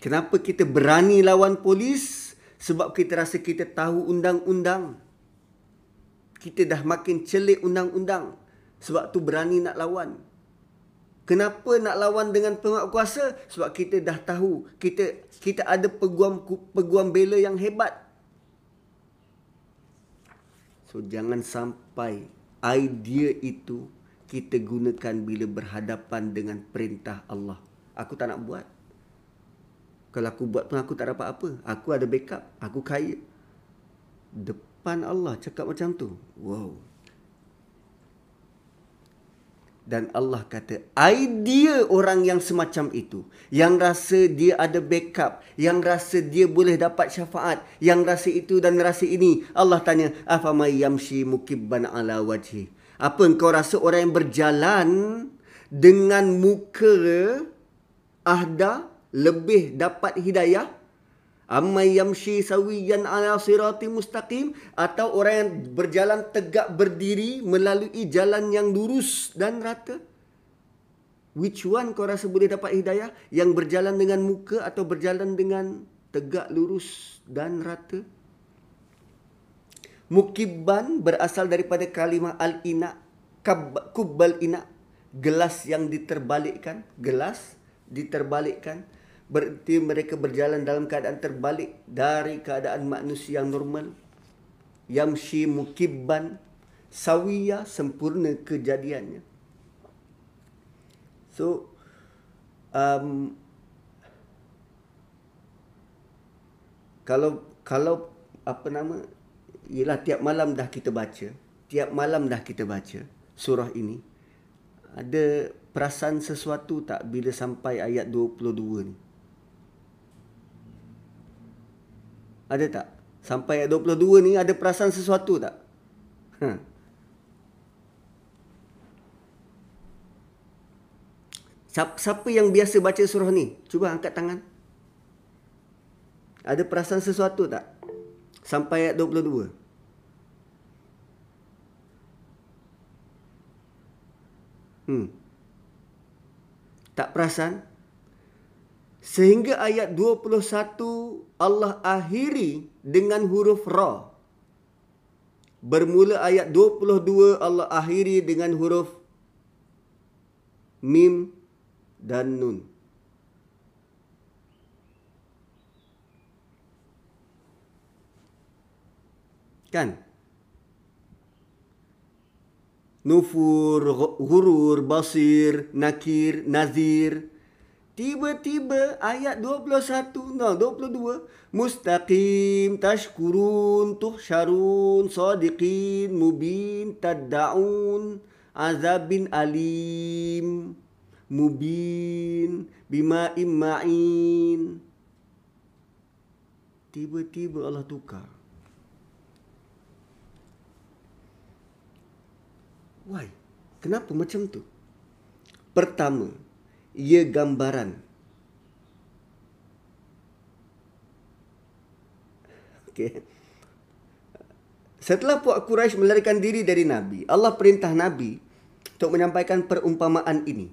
Kenapa 0.00 0.40
kita 0.40 0.64
berani 0.64 1.20
lawan 1.20 1.60
polis? 1.60 2.32
Sebab 2.60 2.96
kita 2.96 3.20
rasa 3.20 3.40
kita 3.40 3.68
tahu 3.68 4.08
undang-undang 4.08 5.09
kita 6.40 6.64
dah 6.64 6.80
makin 6.82 7.22
celik 7.28 7.60
undang-undang 7.60 8.34
sebab 8.80 9.12
tu 9.12 9.20
berani 9.20 9.60
nak 9.60 9.76
lawan. 9.76 10.16
Kenapa 11.28 11.78
nak 11.78 11.94
lawan 11.94 12.34
dengan 12.34 12.58
penguasa? 12.58 13.38
Sebab 13.52 13.70
kita 13.70 14.02
dah 14.02 14.18
tahu 14.18 14.66
kita 14.82 15.30
kita 15.38 15.62
ada 15.62 15.86
peguam 15.86 16.42
peguam 16.74 17.12
bela 17.14 17.38
yang 17.38 17.54
hebat. 17.60 17.94
So 20.90 20.98
jangan 21.04 21.44
sampai 21.46 22.26
idea 22.66 23.30
itu 23.46 23.86
kita 24.26 24.58
gunakan 24.58 25.14
bila 25.22 25.46
berhadapan 25.46 26.34
dengan 26.34 26.58
perintah 26.66 27.22
Allah. 27.30 27.62
Aku 27.94 28.18
tak 28.18 28.34
nak 28.34 28.42
buat. 28.42 28.66
Kalau 30.10 30.26
aku 30.26 30.42
buat 30.50 30.66
pun 30.66 30.82
aku 30.82 30.98
tak 30.98 31.14
dapat 31.14 31.30
apa. 31.30 31.48
Aku 31.62 31.94
ada 31.94 32.06
backup. 32.10 32.42
Aku 32.58 32.82
kaya. 32.82 33.14
The 34.34 34.54
depan 34.80 35.04
Allah 35.04 35.36
cakap 35.36 35.68
macam 35.68 35.92
tu. 35.92 36.16
Wow. 36.40 36.72
Dan 39.84 40.08
Allah 40.16 40.40
kata, 40.48 40.80
idea 40.96 41.84
orang 41.84 42.24
yang 42.24 42.40
semacam 42.40 42.88
itu, 42.96 43.28
yang 43.52 43.76
rasa 43.76 44.24
dia 44.24 44.56
ada 44.56 44.80
backup, 44.80 45.44
yang 45.60 45.84
rasa 45.84 46.24
dia 46.24 46.48
boleh 46.48 46.80
dapat 46.80 47.12
syafaat, 47.12 47.60
yang 47.76 48.06
rasa 48.08 48.32
itu 48.32 48.56
dan 48.62 48.80
rasa 48.80 49.04
ini, 49.04 49.44
Allah 49.52 49.84
tanya, 49.84 50.16
afamay 50.24 50.80
yamshi 50.80 51.28
mukibban 51.28 51.84
ala 51.84 52.24
wajhi. 52.24 52.72
Apa 52.96 53.28
engkau 53.28 53.52
rasa 53.52 53.76
orang 53.76 54.08
yang 54.08 54.14
berjalan 54.16 54.88
dengan 55.68 56.38
muka 56.38 57.44
ahda 58.24 58.88
lebih 59.12 59.76
dapat 59.76 60.16
hidayah? 60.22 60.79
Amma 61.50 61.82
yamshi 61.82 62.46
sawiyan 62.46 63.10
ala 63.10 63.34
sirati 63.42 63.90
mustaqim 63.90 64.54
atau 64.78 65.18
orang 65.18 65.34
yang 65.34 65.50
berjalan 65.74 66.22
tegak 66.30 66.70
berdiri 66.78 67.42
melalui 67.42 68.06
jalan 68.06 68.54
yang 68.54 68.70
lurus 68.70 69.34
dan 69.34 69.58
rata? 69.58 69.98
Which 71.34 71.66
one 71.66 71.90
kau 71.98 72.06
rasa 72.06 72.30
boleh 72.30 72.54
dapat 72.54 72.78
hidayah? 72.78 73.10
Yang 73.34 73.50
berjalan 73.58 73.98
dengan 73.98 74.22
muka 74.22 74.62
atau 74.62 74.86
berjalan 74.86 75.34
dengan 75.34 75.82
tegak 76.14 76.54
lurus 76.54 77.18
dan 77.26 77.66
rata? 77.66 78.06
Mukibban 80.06 81.02
berasal 81.02 81.50
daripada 81.50 81.82
kalimah 81.90 82.38
al-ina, 82.38 82.94
kubbal 83.90 84.38
ina, 84.38 84.66
gelas 85.10 85.66
yang 85.66 85.90
diterbalikkan, 85.90 86.86
gelas 86.94 87.58
diterbalikkan 87.90 88.86
berarti 89.30 89.78
mereka 89.78 90.18
berjalan 90.18 90.66
dalam 90.66 90.90
keadaan 90.90 91.22
terbalik 91.22 91.78
dari 91.86 92.42
keadaan 92.42 92.90
manusia 92.90 93.40
yang 93.40 93.54
normal. 93.54 93.94
Yamshi 94.90 95.46
mukibban 95.46 96.42
sawiya 96.90 97.62
sempurna 97.62 98.34
kejadiannya. 98.42 99.22
So 101.30 101.70
um, 102.74 103.38
kalau 107.06 107.46
kalau 107.62 108.10
apa 108.42 108.66
nama 108.66 109.06
ialah 109.70 110.02
tiap 110.02 110.22
malam 110.26 110.58
dah 110.58 110.66
kita 110.66 110.90
baca 110.90 111.30
tiap 111.70 111.94
malam 111.94 112.26
dah 112.26 112.42
kita 112.42 112.66
baca 112.66 113.06
surah 113.38 113.70
ini 113.78 114.02
ada 114.98 115.54
perasaan 115.70 116.18
sesuatu 116.18 116.82
tak 116.82 117.06
bila 117.06 117.30
sampai 117.30 117.78
ayat 117.78 118.10
22 118.10 118.90
ni 118.90 118.94
Ada 122.50 122.66
tak? 122.66 122.86
Sampai 123.22 123.62
ayat 123.62 123.70
22 123.70 124.26
ni 124.26 124.32
ada 124.34 124.50
perasaan 124.50 124.90
sesuatu 124.90 125.38
tak? 125.38 125.54
Ha. 126.42 126.58
Siapa 131.70 132.26
yang 132.26 132.50
biasa 132.50 132.82
baca 132.82 132.98
surah 133.06 133.30
ni? 133.30 133.54
Cuba 133.70 133.94
angkat 133.94 134.10
tangan. 134.10 134.42
Ada 136.42 136.66
perasaan 136.66 136.98
sesuatu 136.98 137.46
tak? 137.46 137.62
Sampai 138.42 138.90
ayat 138.90 138.98
22. 138.98 139.54
Hmm. 144.90 145.06
Tak 146.98 147.14
perasan? 147.14 147.69
Sehingga 149.00 149.56
ayat 149.56 149.96
21 149.96 151.24
Allah 151.40 151.80
akhiri 151.80 152.68
dengan 152.84 153.24
huruf 153.24 153.64
Ra. 153.64 154.12
Bermula 155.64 156.20
ayat 156.20 156.52
22 156.52 157.40
Allah 157.40 157.68
akhiri 157.68 158.20
dengan 158.24 158.52
huruf 158.56 158.92
Mim 160.80 161.32
dan 162.00 162.40
nun. 162.40 162.64
Kan? 169.70 169.96
Nufur, 173.00 173.80
Gurur, 174.20 174.84
Basir, 174.84 175.72
Nakir, 175.72 176.44
Nazir. 176.44 177.32
Tiba-tiba 177.98 178.96
ayat 179.02 179.42
21, 179.42 180.38
no, 180.38 180.56
22. 180.56 181.26
Mustaqim, 181.50 182.78
Tashkurun, 182.78 183.98
Tuhsharun, 183.98 185.10
Sadiqin, 185.10 186.14
Mubin, 186.14 186.94
Tadda'un, 186.96 188.22
Azabin 188.54 189.26
Alim 189.34 190.78
mubin 191.30 192.66
bima 192.90 193.30
imma'in 193.38 194.82
tiba-tiba 196.90 197.70
Allah 197.70 197.86
tukar. 197.86 198.26
Why? 203.06 203.30
Kenapa 203.78 204.10
macam 204.10 204.50
tu? 204.50 204.66
Pertama 205.70 206.34
ia 206.94 207.22
gambaran 207.26 207.98
okey 212.90 213.22
setelah 215.00 215.40
puak 215.40 215.64
Quraisy 215.64 215.96
melarikan 215.96 216.38
diri 216.44 216.60
dari 216.60 216.84
Nabi, 216.84 217.24
Allah 217.24 217.56
perintah 217.56 217.88
Nabi 217.88 218.36
untuk 219.00 219.16
menyampaikan 219.16 219.64
perumpamaan 219.64 220.44
ini. 220.44 220.68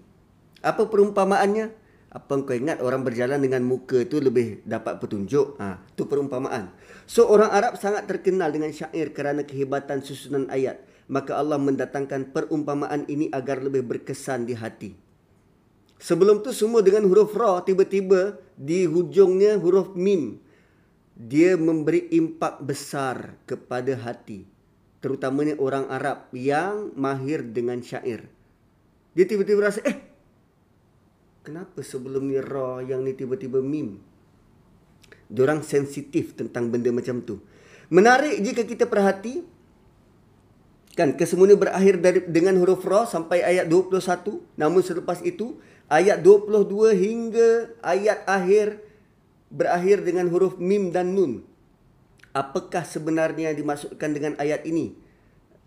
Apa 0.60 0.92
perumpamaannya? 0.92 1.72
Apa 2.12 2.36
kau 2.44 2.52
ingat 2.52 2.84
orang 2.84 3.08
berjalan 3.08 3.40
dengan 3.40 3.64
muka 3.64 4.04
itu 4.04 4.20
lebih 4.20 4.68
dapat 4.68 5.00
petunjuk? 5.00 5.56
Ha, 5.64 5.80
itu 5.80 6.12
perumpamaan. 6.12 6.76
So 7.08 7.24
orang 7.32 7.56
Arab 7.56 7.80
sangat 7.80 8.04
terkenal 8.04 8.52
dengan 8.52 8.76
syair 8.76 9.16
kerana 9.16 9.48
kehebatan 9.48 10.04
susunan 10.04 10.52
ayat. 10.52 10.84
Maka 11.08 11.40
Allah 11.40 11.56
mendatangkan 11.56 12.36
perumpamaan 12.36 13.08
ini 13.08 13.32
agar 13.32 13.64
lebih 13.64 13.88
berkesan 13.88 14.44
di 14.44 14.60
hati. 14.60 14.92
Sebelum 15.98 16.46
tu 16.46 16.54
semua 16.54 16.86
dengan 16.86 17.10
huruf 17.10 17.34
ra 17.34 17.62
tiba-tiba 17.66 18.38
di 18.54 18.86
hujungnya 18.86 19.58
huruf 19.58 19.98
mim. 19.98 20.38
Dia 21.18 21.58
memberi 21.58 22.14
impak 22.14 22.62
besar 22.62 23.42
kepada 23.50 23.98
hati. 23.98 24.46
Terutamanya 25.02 25.58
orang 25.58 25.90
Arab 25.90 26.30
yang 26.34 26.94
mahir 26.94 27.42
dengan 27.42 27.82
syair. 27.82 28.30
Dia 29.18 29.26
tiba-tiba 29.26 29.66
rasa, 29.66 29.82
eh 29.82 30.08
kenapa 31.48 31.80
sebelum 31.80 32.28
ni 32.28 32.36
ra 32.44 32.84
yang 32.84 33.08
ni 33.08 33.16
tiba-tiba 33.16 33.64
mim 33.64 34.04
Diorang 35.32 35.64
sensitif 35.64 36.36
tentang 36.36 36.68
benda 36.68 36.92
macam 36.92 37.24
tu 37.24 37.40
menarik 37.88 38.44
jika 38.44 38.68
kita 38.68 38.84
perhati 38.84 39.48
kan 41.00 41.16
kesemuanya 41.16 41.56
berakhir 41.56 42.04
dari 42.04 42.20
dengan 42.28 42.60
huruf 42.60 42.84
ra 42.84 43.08
sampai 43.08 43.48
ayat 43.48 43.72
21 43.72 43.96
namun 44.60 44.84
selepas 44.84 45.24
itu 45.24 45.56
ayat 45.88 46.24
22 46.24 46.96
hingga 46.96 47.50
ayat 47.84 48.24
akhir 48.28 48.84
berakhir 49.48 50.04
dengan 50.04 50.28
huruf 50.28 50.60
mim 50.60 50.92
dan 50.92 51.16
nun 51.16 51.48
apakah 52.36 52.84
sebenarnya 52.84 53.52
yang 53.52 53.58
dimaksudkan 53.58 54.12
dengan 54.14 54.34
ayat 54.38 54.62
ini 54.68 55.08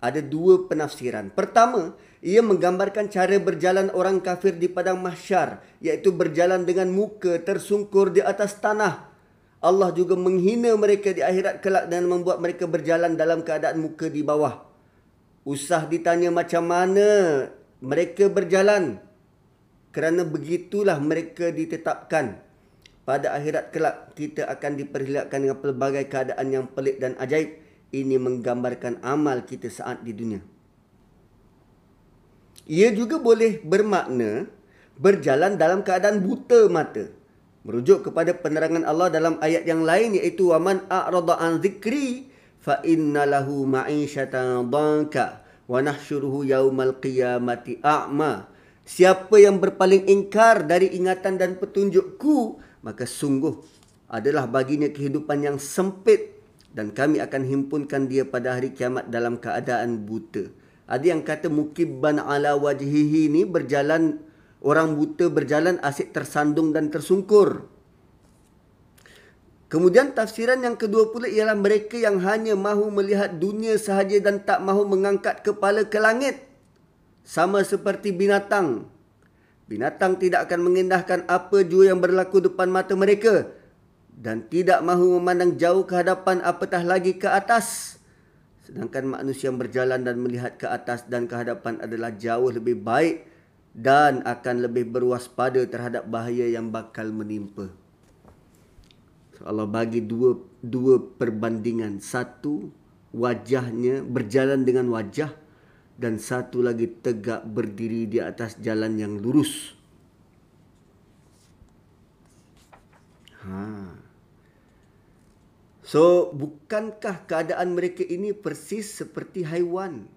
ada 0.00 0.24
dua 0.24 0.64
penafsiran. 0.64 1.28
Pertama, 1.30 1.92
ia 2.24 2.40
menggambarkan 2.40 3.12
cara 3.12 3.36
berjalan 3.36 3.92
orang 3.92 4.24
kafir 4.24 4.56
di 4.56 4.66
padang 4.66 4.98
mahsyar, 5.04 5.60
iaitu 5.84 6.10
berjalan 6.10 6.64
dengan 6.64 6.88
muka 6.88 7.36
tersungkur 7.44 8.08
di 8.10 8.24
atas 8.24 8.56
tanah. 8.58 9.12
Allah 9.60 9.92
juga 9.92 10.16
menghina 10.16 10.72
mereka 10.72 11.12
di 11.12 11.20
akhirat 11.20 11.60
kelak 11.60 11.92
dan 11.92 12.08
membuat 12.08 12.40
mereka 12.40 12.64
berjalan 12.64 13.12
dalam 13.12 13.44
keadaan 13.44 13.76
muka 13.76 14.08
di 14.08 14.24
bawah. 14.24 14.64
Usah 15.44 15.84
ditanya 15.84 16.32
macam 16.32 16.64
mana 16.64 17.08
mereka 17.84 18.32
berjalan. 18.32 19.04
Kerana 19.90 20.22
begitulah 20.22 20.98
mereka 21.02 21.50
ditetapkan. 21.50 22.38
Pada 23.02 23.34
akhirat 23.34 23.74
kelak, 23.74 24.14
kita 24.14 24.46
akan 24.46 24.78
diperlihatkan 24.78 25.42
dengan 25.42 25.58
pelbagai 25.58 26.06
keadaan 26.06 26.46
yang 26.54 26.66
pelik 26.70 27.02
dan 27.02 27.18
ajaib 27.18 27.58
ini 27.90 28.16
menggambarkan 28.22 29.02
amal 29.02 29.42
kita 29.42 29.66
saat 29.66 30.06
di 30.06 30.14
dunia. 30.14 30.38
Ia 32.70 32.94
juga 32.94 33.18
boleh 33.18 33.58
bermakna 33.66 34.46
berjalan 34.94 35.58
dalam 35.58 35.82
keadaan 35.82 36.22
buta 36.22 36.70
mata. 36.70 37.10
Merujuk 37.66 38.06
kepada 38.08 38.30
penerangan 38.30 38.86
Allah 38.86 39.10
dalam 39.10 39.42
ayat 39.42 39.66
yang 39.66 39.82
lain 39.82 40.16
iaitu 40.16 40.54
waman 40.54 40.86
a'rada 40.86 41.36
an 41.42 41.58
zikri 41.58 42.30
fa 42.62 42.78
inna 42.86 43.26
lahu 43.26 43.66
ma'isyatan 43.68 44.70
dhanka 44.70 45.44
wa 45.66 45.82
nahsyuruhu 45.82 46.46
yaumal 46.46 46.94
qiyamati 47.02 47.82
a'ma. 47.82 48.48
Siapa 48.90 49.38
yang 49.38 49.62
berpaling 49.62 50.10
ingkar 50.10 50.66
dari 50.66 50.90
ingatan 50.98 51.38
dan 51.38 51.62
petunjukku 51.62 52.58
maka 52.82 53.06
sungguh 53.06 53.62
adalah 54.10 54.50
baginya 54.50 54.90
kehidupan 54.90 55.46
yang 55.46 55.62
sempit 55.62 56.42
dan 56.74 56.90
kami 56.90 57.22
akan 57.22 57.46
himpunkan 57.46 58.10
dia 58.10 58.26
pada 58.26 58.58
hari 58.58 58.74
kiamat 58.74 59.06
dalam 59.06 59.38
keadaan 59.38 60.02
buta. 60.02 60.50
Ada 60.90 61.06
yang 61.06 61.22
kata 61.22 61.46
mukibban 61.46 62.18
ala 62.18 62.58
wajhihi 62.58 63.30
ni 63.30 63.46
berjalan 63.46 64.26
orang 64.58 64.98
buta 64.98 65.30
berjalan 65.30 65.78
asyik 65.86 66.10
tersandung 66.10 66.74
dan 66.74 66.90
tersungkur. 66.90 67.70
Kemudian 69.70 70.18
tafsiran 70.18 70.66
yang 70.66 70.74
kedua 70.74 71.14
pula 71.14 71.30
ialah 71.30 71.54
mereka 71.54 71.94
yang 71.94 72.18
hanya 72.26 72.58
mahu 72.58 72.90
melihat 72.90 73.38
dunia 73.38 73.78
sahaja 73.78 74.18
dan 74.18 74.42
tak 74.42 74.58
mahu 74.66 74.82
mengangkat 74.82 75.46
kepala 75.46 75.86
ke 75.86 76.02
langit. 76.02 76.49
Sama 77.30 77.62
seperti 77.62 78.10
binatang. 78.10 78.90
Binatang 79.70 80.18
tidak 80.18 80.50
akan 80.50 80.66
mengendahkan 80.66 81.22
apa 81.30 81.62
jua 81.62 81.94
yang 81.94 82.02
berlaku 82.02 82.42
depan 82.42 82.66
mata 82.66 82.98
mereka 82.98 83.46
dan 84.10 84.50
tidak 84.50 84.82
mahu 84.82 85.22
memandang 85.22 85.54
jauh 85.54 85.86
ke 85.86 85.94
hadapan 85.94 86.42
apatah 86.42 86.82
lagi 86.82 87.14
ke 87.14 87.30
atas. 87.30 87.96
Sedangkan 88.66 89.14
manusia 89.14 89.46
yang 89.46 89.62
berjalan 89.62 90.02
dan 90.02 90.18
melihat 90.18 90.58
ke 90.58 90.66
atas 90.66 91.06
dan 91.06 91.30
ke 91.30 91.38
hadapan 91.38 91.78
adalah 91.78 92.10
jauh 92.10 92.50
lebih 92.50 92.82
baik 92.82 93.22
dan 93.78 94.26
akan 94.26 94.66
lebih 94.66 94.90
berwaspada 94.90 95.62
terhadap 95.70 96.10
bahaya 96.10 96.50
yang 96.50 96.74
bakal 96.74 97.14
menimpa. 97.14 97.70
So 99.38 99.46
Allah 99.46 99.70
bagi 99.70 100.02
dua 100.02 100.34
dua 100.66 100.98
perbandingan. 100.98 102.02
Satu 102.02 102.74
wajahnya 103.14 104.02
berjalan 104.02 104.66
dengan 104.66 104.90
wajah 104.90 105.39
dan 106.00 106.16
satu 106.16 106.64
lagi 106.64 106.88
tegak 106.88 107.44
berdiri 107.44 108.08
di 108.08 108.24
atas 108.24 108.56
jalan 108.56 108.96
yang 108.96 109.20
lurus. 109.20 109.76
Ha. 113.44 113.92
So, 115.84 116.32
bukankah 116.32 117.28
keadaan 117.28 117.76
mereka 117.76 118.00
ini 118.00 118.32
persis 118.32 118.96
seperti 118.96 119.44
haiwan 119.44 120.08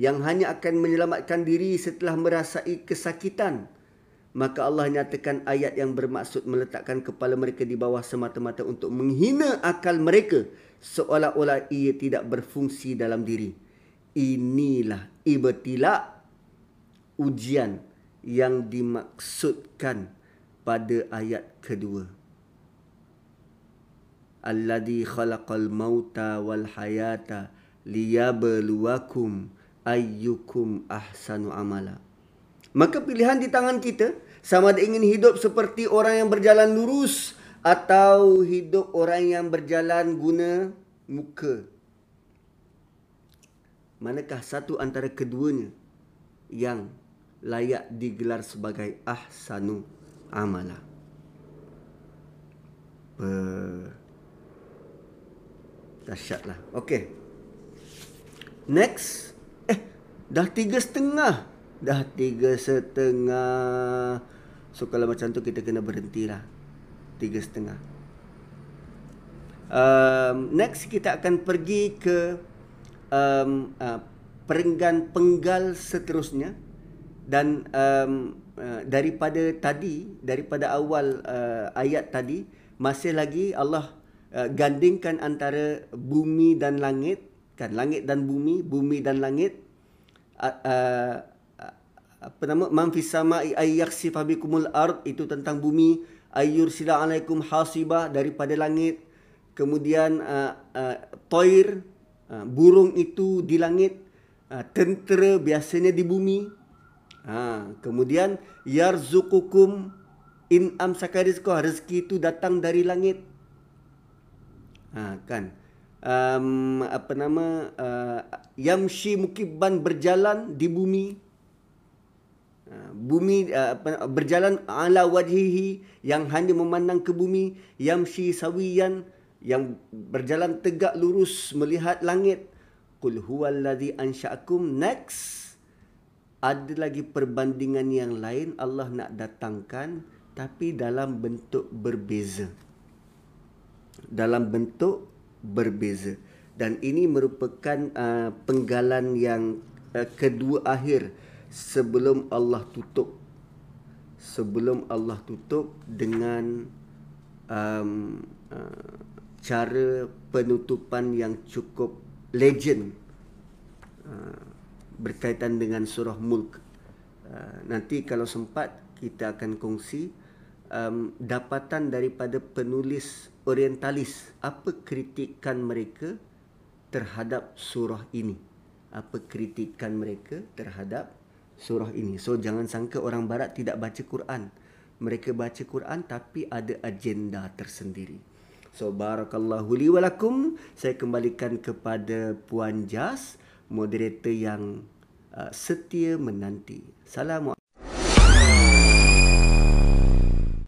yang 0.00 0.24
hanya 0.24 0.56
akan 0.56 0.80
menyelamatkan 0.80 1.44
diri 1.44 1.76
setelah 1.76 2.16
merasai 2.16 2.80
kesakitan? 2.88 3.68
Maka 4.30 4.62
Allah 4.62 4.86
nyatakan 4.86 5.42
ayat 5.42 5.74
yang 5.74 5.92
bermaksud 5.92 6.46
meletakkan 6.46 7.02
kepala 7.02 7.34
mereka 7.34 7.66
di 7.66 7.74
bawah 7.74 8.00
semata-mata 8.00 8.62
untuk 8.62 8.94
menghina 8.94 9.58
akal 9.58 9.98
mereka 9.98 10.46
seolah-olah 10.78 11.66
ia 11.68 11.92
tidak 11.98 12.24
berfungsi 12.30 12.94
dalam 12.94 13.26
diri. 13.26 13.69
Inilah 14.16 15.06
ibtila 15.22 16.22
ujian 17.20 17.78
yang 18.26 18.66
dimaksudkan 18.66 20.10
pada 20.66 21.06
ayat 21.14 21.46
kedua 21.62 22.20
alladhi 24.40 25.04
khalaqal 25.04 25.68
mauta 25.68 26.40
wal 26.40 26.64
hayata 26.64 27.52
liyabluwakum 27.84 29.52
ayyukum 29.84 30.84
ahsanu 30.88 31.52
amala 31.52 32.00
Maka 32.70 33.02
pilihan 33.02 33.42
di 33.42 33.50
tangan 33.50 33.82
kita 33.82 34.14
sama 34.40 34.70
ada 34.70 34.78
ingin 34.78 35.02
hidup 35.02 35.36
seperti 35.42 35.90
orang 35.90 36.22
yang 36.22 36.28
berjalan 36.30 36.70
lurus 36.70 37.34
atau 37.66 38.46
hidup 38.46 38.94
orang 38.94 39.26
yang 39.26 39.46
berjalan 39.50 40.14
guna 40.14 40.70
muka. 41.10 41.66
Manakah 44.00 44.40
satu 44.40 44.80
antara 44.80 45.12
keduanya 45.12 45.68
yang 46.48 46.88
layak 47.44 47.92
digelar 47.92 48.40
sebagai 48.40 48.98
ahsanu 49.04 49.84
amala? 50.32 50.80
Ber... 53.20 53.92
Dahsyatlah. 56.08 56.58
Okey. 56.74 57.12
Next. 58.66 59.36
Eh, 59.68 59.78
dah 60.32 60.48
tiga 60.48 60.80
setengah 60.80 61.50
dah 61.80 62.04
tiga 62.04 62.54
setengah. 62.60 64.20
So 64.70 64.86
kalau 64.86 65.08
macam 65.08 65.32
tu 65.32 65.40
kita 65.40 65.64
kena 65.64 65.80
berhenti 65.80 66.28
lah. 66.28 66.44
Tiga 67.16 67.40
setengah. 67.40 67.78
Um, 69.70 70.50
next 70.54 70.86
kita 70.90 71.18
akan 71.18 71.42
pergi 71.42 71.94
ke 71.96 72.38
um, 73.10 73.74
uh, 73.78 73.98
perenggan 74.46 75.14
penggal 75.14 75.78
seterusnya 75.78 76.54
dan 77.26 77.66
um, 77.70 78.34
uh, 78.58 78.82
daripada 78.86 79.54
tadi 79.58 80.10
daripada 80.24 80.74
awal 80.74 81.22
uh, 81.22 81.70
ayat 81.78 82.10
tadi 82.10 82.46
masih 82.80 83.14
lagi 83.14 83.54
Allah 83.54 83.94
uh, 84.34 84.48
gandingkan 84.50 85.22
antara 85.22 85.86
bumi 85.94 86.58
dan 86.58 86.82
langit 86.82 87.22
kan 87.54 87.76
langit 87.76 88.08
dan 88.08 88.24
bumi 88.24 88.64
bumi 88.64 89.04
dan 89.04 89.20
langit 89.20 89.60
uh, 90.40 90.56
uh, 90.64 91.16
apa 92.20 92.42
nama 92.44 92.68
man 92.68 92.92
fis 92.92 93.08
sama'i 93.08 93.56
ay 93.56 93.80
yakhsifa 93.80 94.24
bikumul 94.28 94.68
ard 94.76 95.00
itu 95.08 95.24
tentang 95.24 95.56
bumi 95.56 96.04
ayyur 96.36 96.68
sila 96.68 97.00
alaikum 97.00 97.40
hasiba 97.40 98.12
daripada 98.12 98.52
langit 98.56 99.00
kemudian 99.56 100.20
uh, 100.20 100.52
uh, 100.76 100.96
toir 101.32 101.80
uh, 102.30 102.46
burung 102.46 102.94
itu 102.94 103.42
di 103.42 103.58
langit 103.58 103.98
uh, 104.48 104.62
tentera 104.70 105.36
biasanya 105.36 105.90
di 105.90 106.06
bumi. 106.06 106.38
Ha 107.26 107.76
kemudian 107.84 108.40
yarzuqukum 108.64 109.92
in 110.48 110.72
amsaka 110.80 111.20
rizqa 111.20 111.60
rezeki 111.60 112.08
itu 112.08 112.14
datang 112.16 112.62
dari 112.62 112.86
langit. 112.86 113.20
Ha 114.96 115.20
kan? 115.28 115.52
Um, 116.00 116.80
apa 116.88 117.12
nama 117.12 117.68
uh, 117.76 118.20
yamshi 118.56 119.20
mukibban 119.20 119.84
berjalan 119.84 120.56
di 120.56 120.70
bumi. 120.70 121.06
Bumi 122.94 123.50
uh, 123.50 123.74
berjalan 124.06 124.62
ala 124.70 125.02
wajhihi 125.02 125.82
yang 126.06 126.30
hanya 126.30 126.54
memandang 126.54 127.02
ke 127.02 127.10
bumi. 127.10 127.58
Yamshi 127.76 128.30
sawiyan 128.30 129.04
yang 129.40 129.80
berjalan 129.92 130.60
tegak 130.60 130.96
lurus 130.96 131.56
melihat 131.56 132.04
langit. 132.04 132.48
Qul 133.00 133.24
huwallazi 133.24 133.96
ansha'akum 133.96 134.76
next. 134.76 135.56
Ada 136.40 136.72
lagi 136.76 137.04
perbandingan 137.04 137.88
yang 137.92 138.12
lain 138.16 138.56
Allah 138.56 138.88
nak 138.88 139.10
datangkan 139.16 140.04
tapi 140.32 140.72
dalam 140.72 141.20
bentuk 141.20 141.68
berbeza. 141.68 142.48
Dalam 144.08 144.48
bentuk 144.48 145.08
berbeza. 145.44 146.16
Dan 146.56 146.76
ini 146.84 147.08
merupakan 147.08 147.88
uh, 147.96 148.32
penggalan 148.44 149.16
yang 149.16 149.64
uh, 149.96 150.08
kedua 150.16 150.64
akhir 150.64 151.12
sebelum 151.48 152.28
Allah 152.28 152.64
tutup. 152.72 153.16
Sebelum 154.20 154.84
Allah 154.92 155.16
tutup 155.24 155.72
dengan 155.88 156.68
um, 157.48 158.20
uh, 158.52 158.92
cara 159.40 160.04
penutupan 160.30 161.16
yang 161.16 161.40
cukup 161.48 161.96
legend 162.36 162.92
uh, 164.04 164.44
berkaitan 165.00 165.56
dengan 165.56 165.88
surah 165.88 166.16
mulk 166.16 166.60
uh, 167.28 167.58
nanti 167.66 168.04
kalau 168.04 168.28
sempat 168.28 168.76
kita 169.00 169.34
akan 169.34 169.56
kongsi 169.56 170.12
um, 170.68 171.16
dapatan 171.16 171.88
daripada 171.88 172.36
penulis 172.36 173.32
orientalis 173.48 174.30
apa 174.44 174.76
kritikan 174.84 175.58
mereka 175.64 176.20
terhadap 176.92 177.56
surah 177.56 178.04
ini 178.12 178.50
apa 178.90 179.22
kritikan 179.30 179.94
mereka 179.94 180.42
terhadap 180.58 181.14
surah 181.60 181.92
ini. 181.94 182.18
So 182.18 182.40
jangan 182.40 182.66
sangka 182.66 182.98
orang 182.98 183.30
barat 183.30 183.54
tidak 183.54 183.78
baca 183.78 184.02
Quran. 184.02 184.50
Mereka 185.00 185.32
baca 185.32 185.62
Quran 185.64 186.04
tapi 186.04 186.44
ada 186.50 186.76
agenda 186.84 187.46
tersendiri. 187.54 188.18
So 188.74 188.94
barakallahu 188.94 189.70
li 189.76 189.92
walakum. 189.92 190.56
Saya 190.74 190.96
kembalikan 190.96 191.60
kepada 191.60 192.34
Puan 192.48 192.86
Jas, 192.88 193.36
moderator 193.68 194.32
yang 194.32 194.86
uh, 195.36 195.50
setia 195.52 196.16
menanti. 196.16 196.82
Assalamualaikum. 197.04 197.59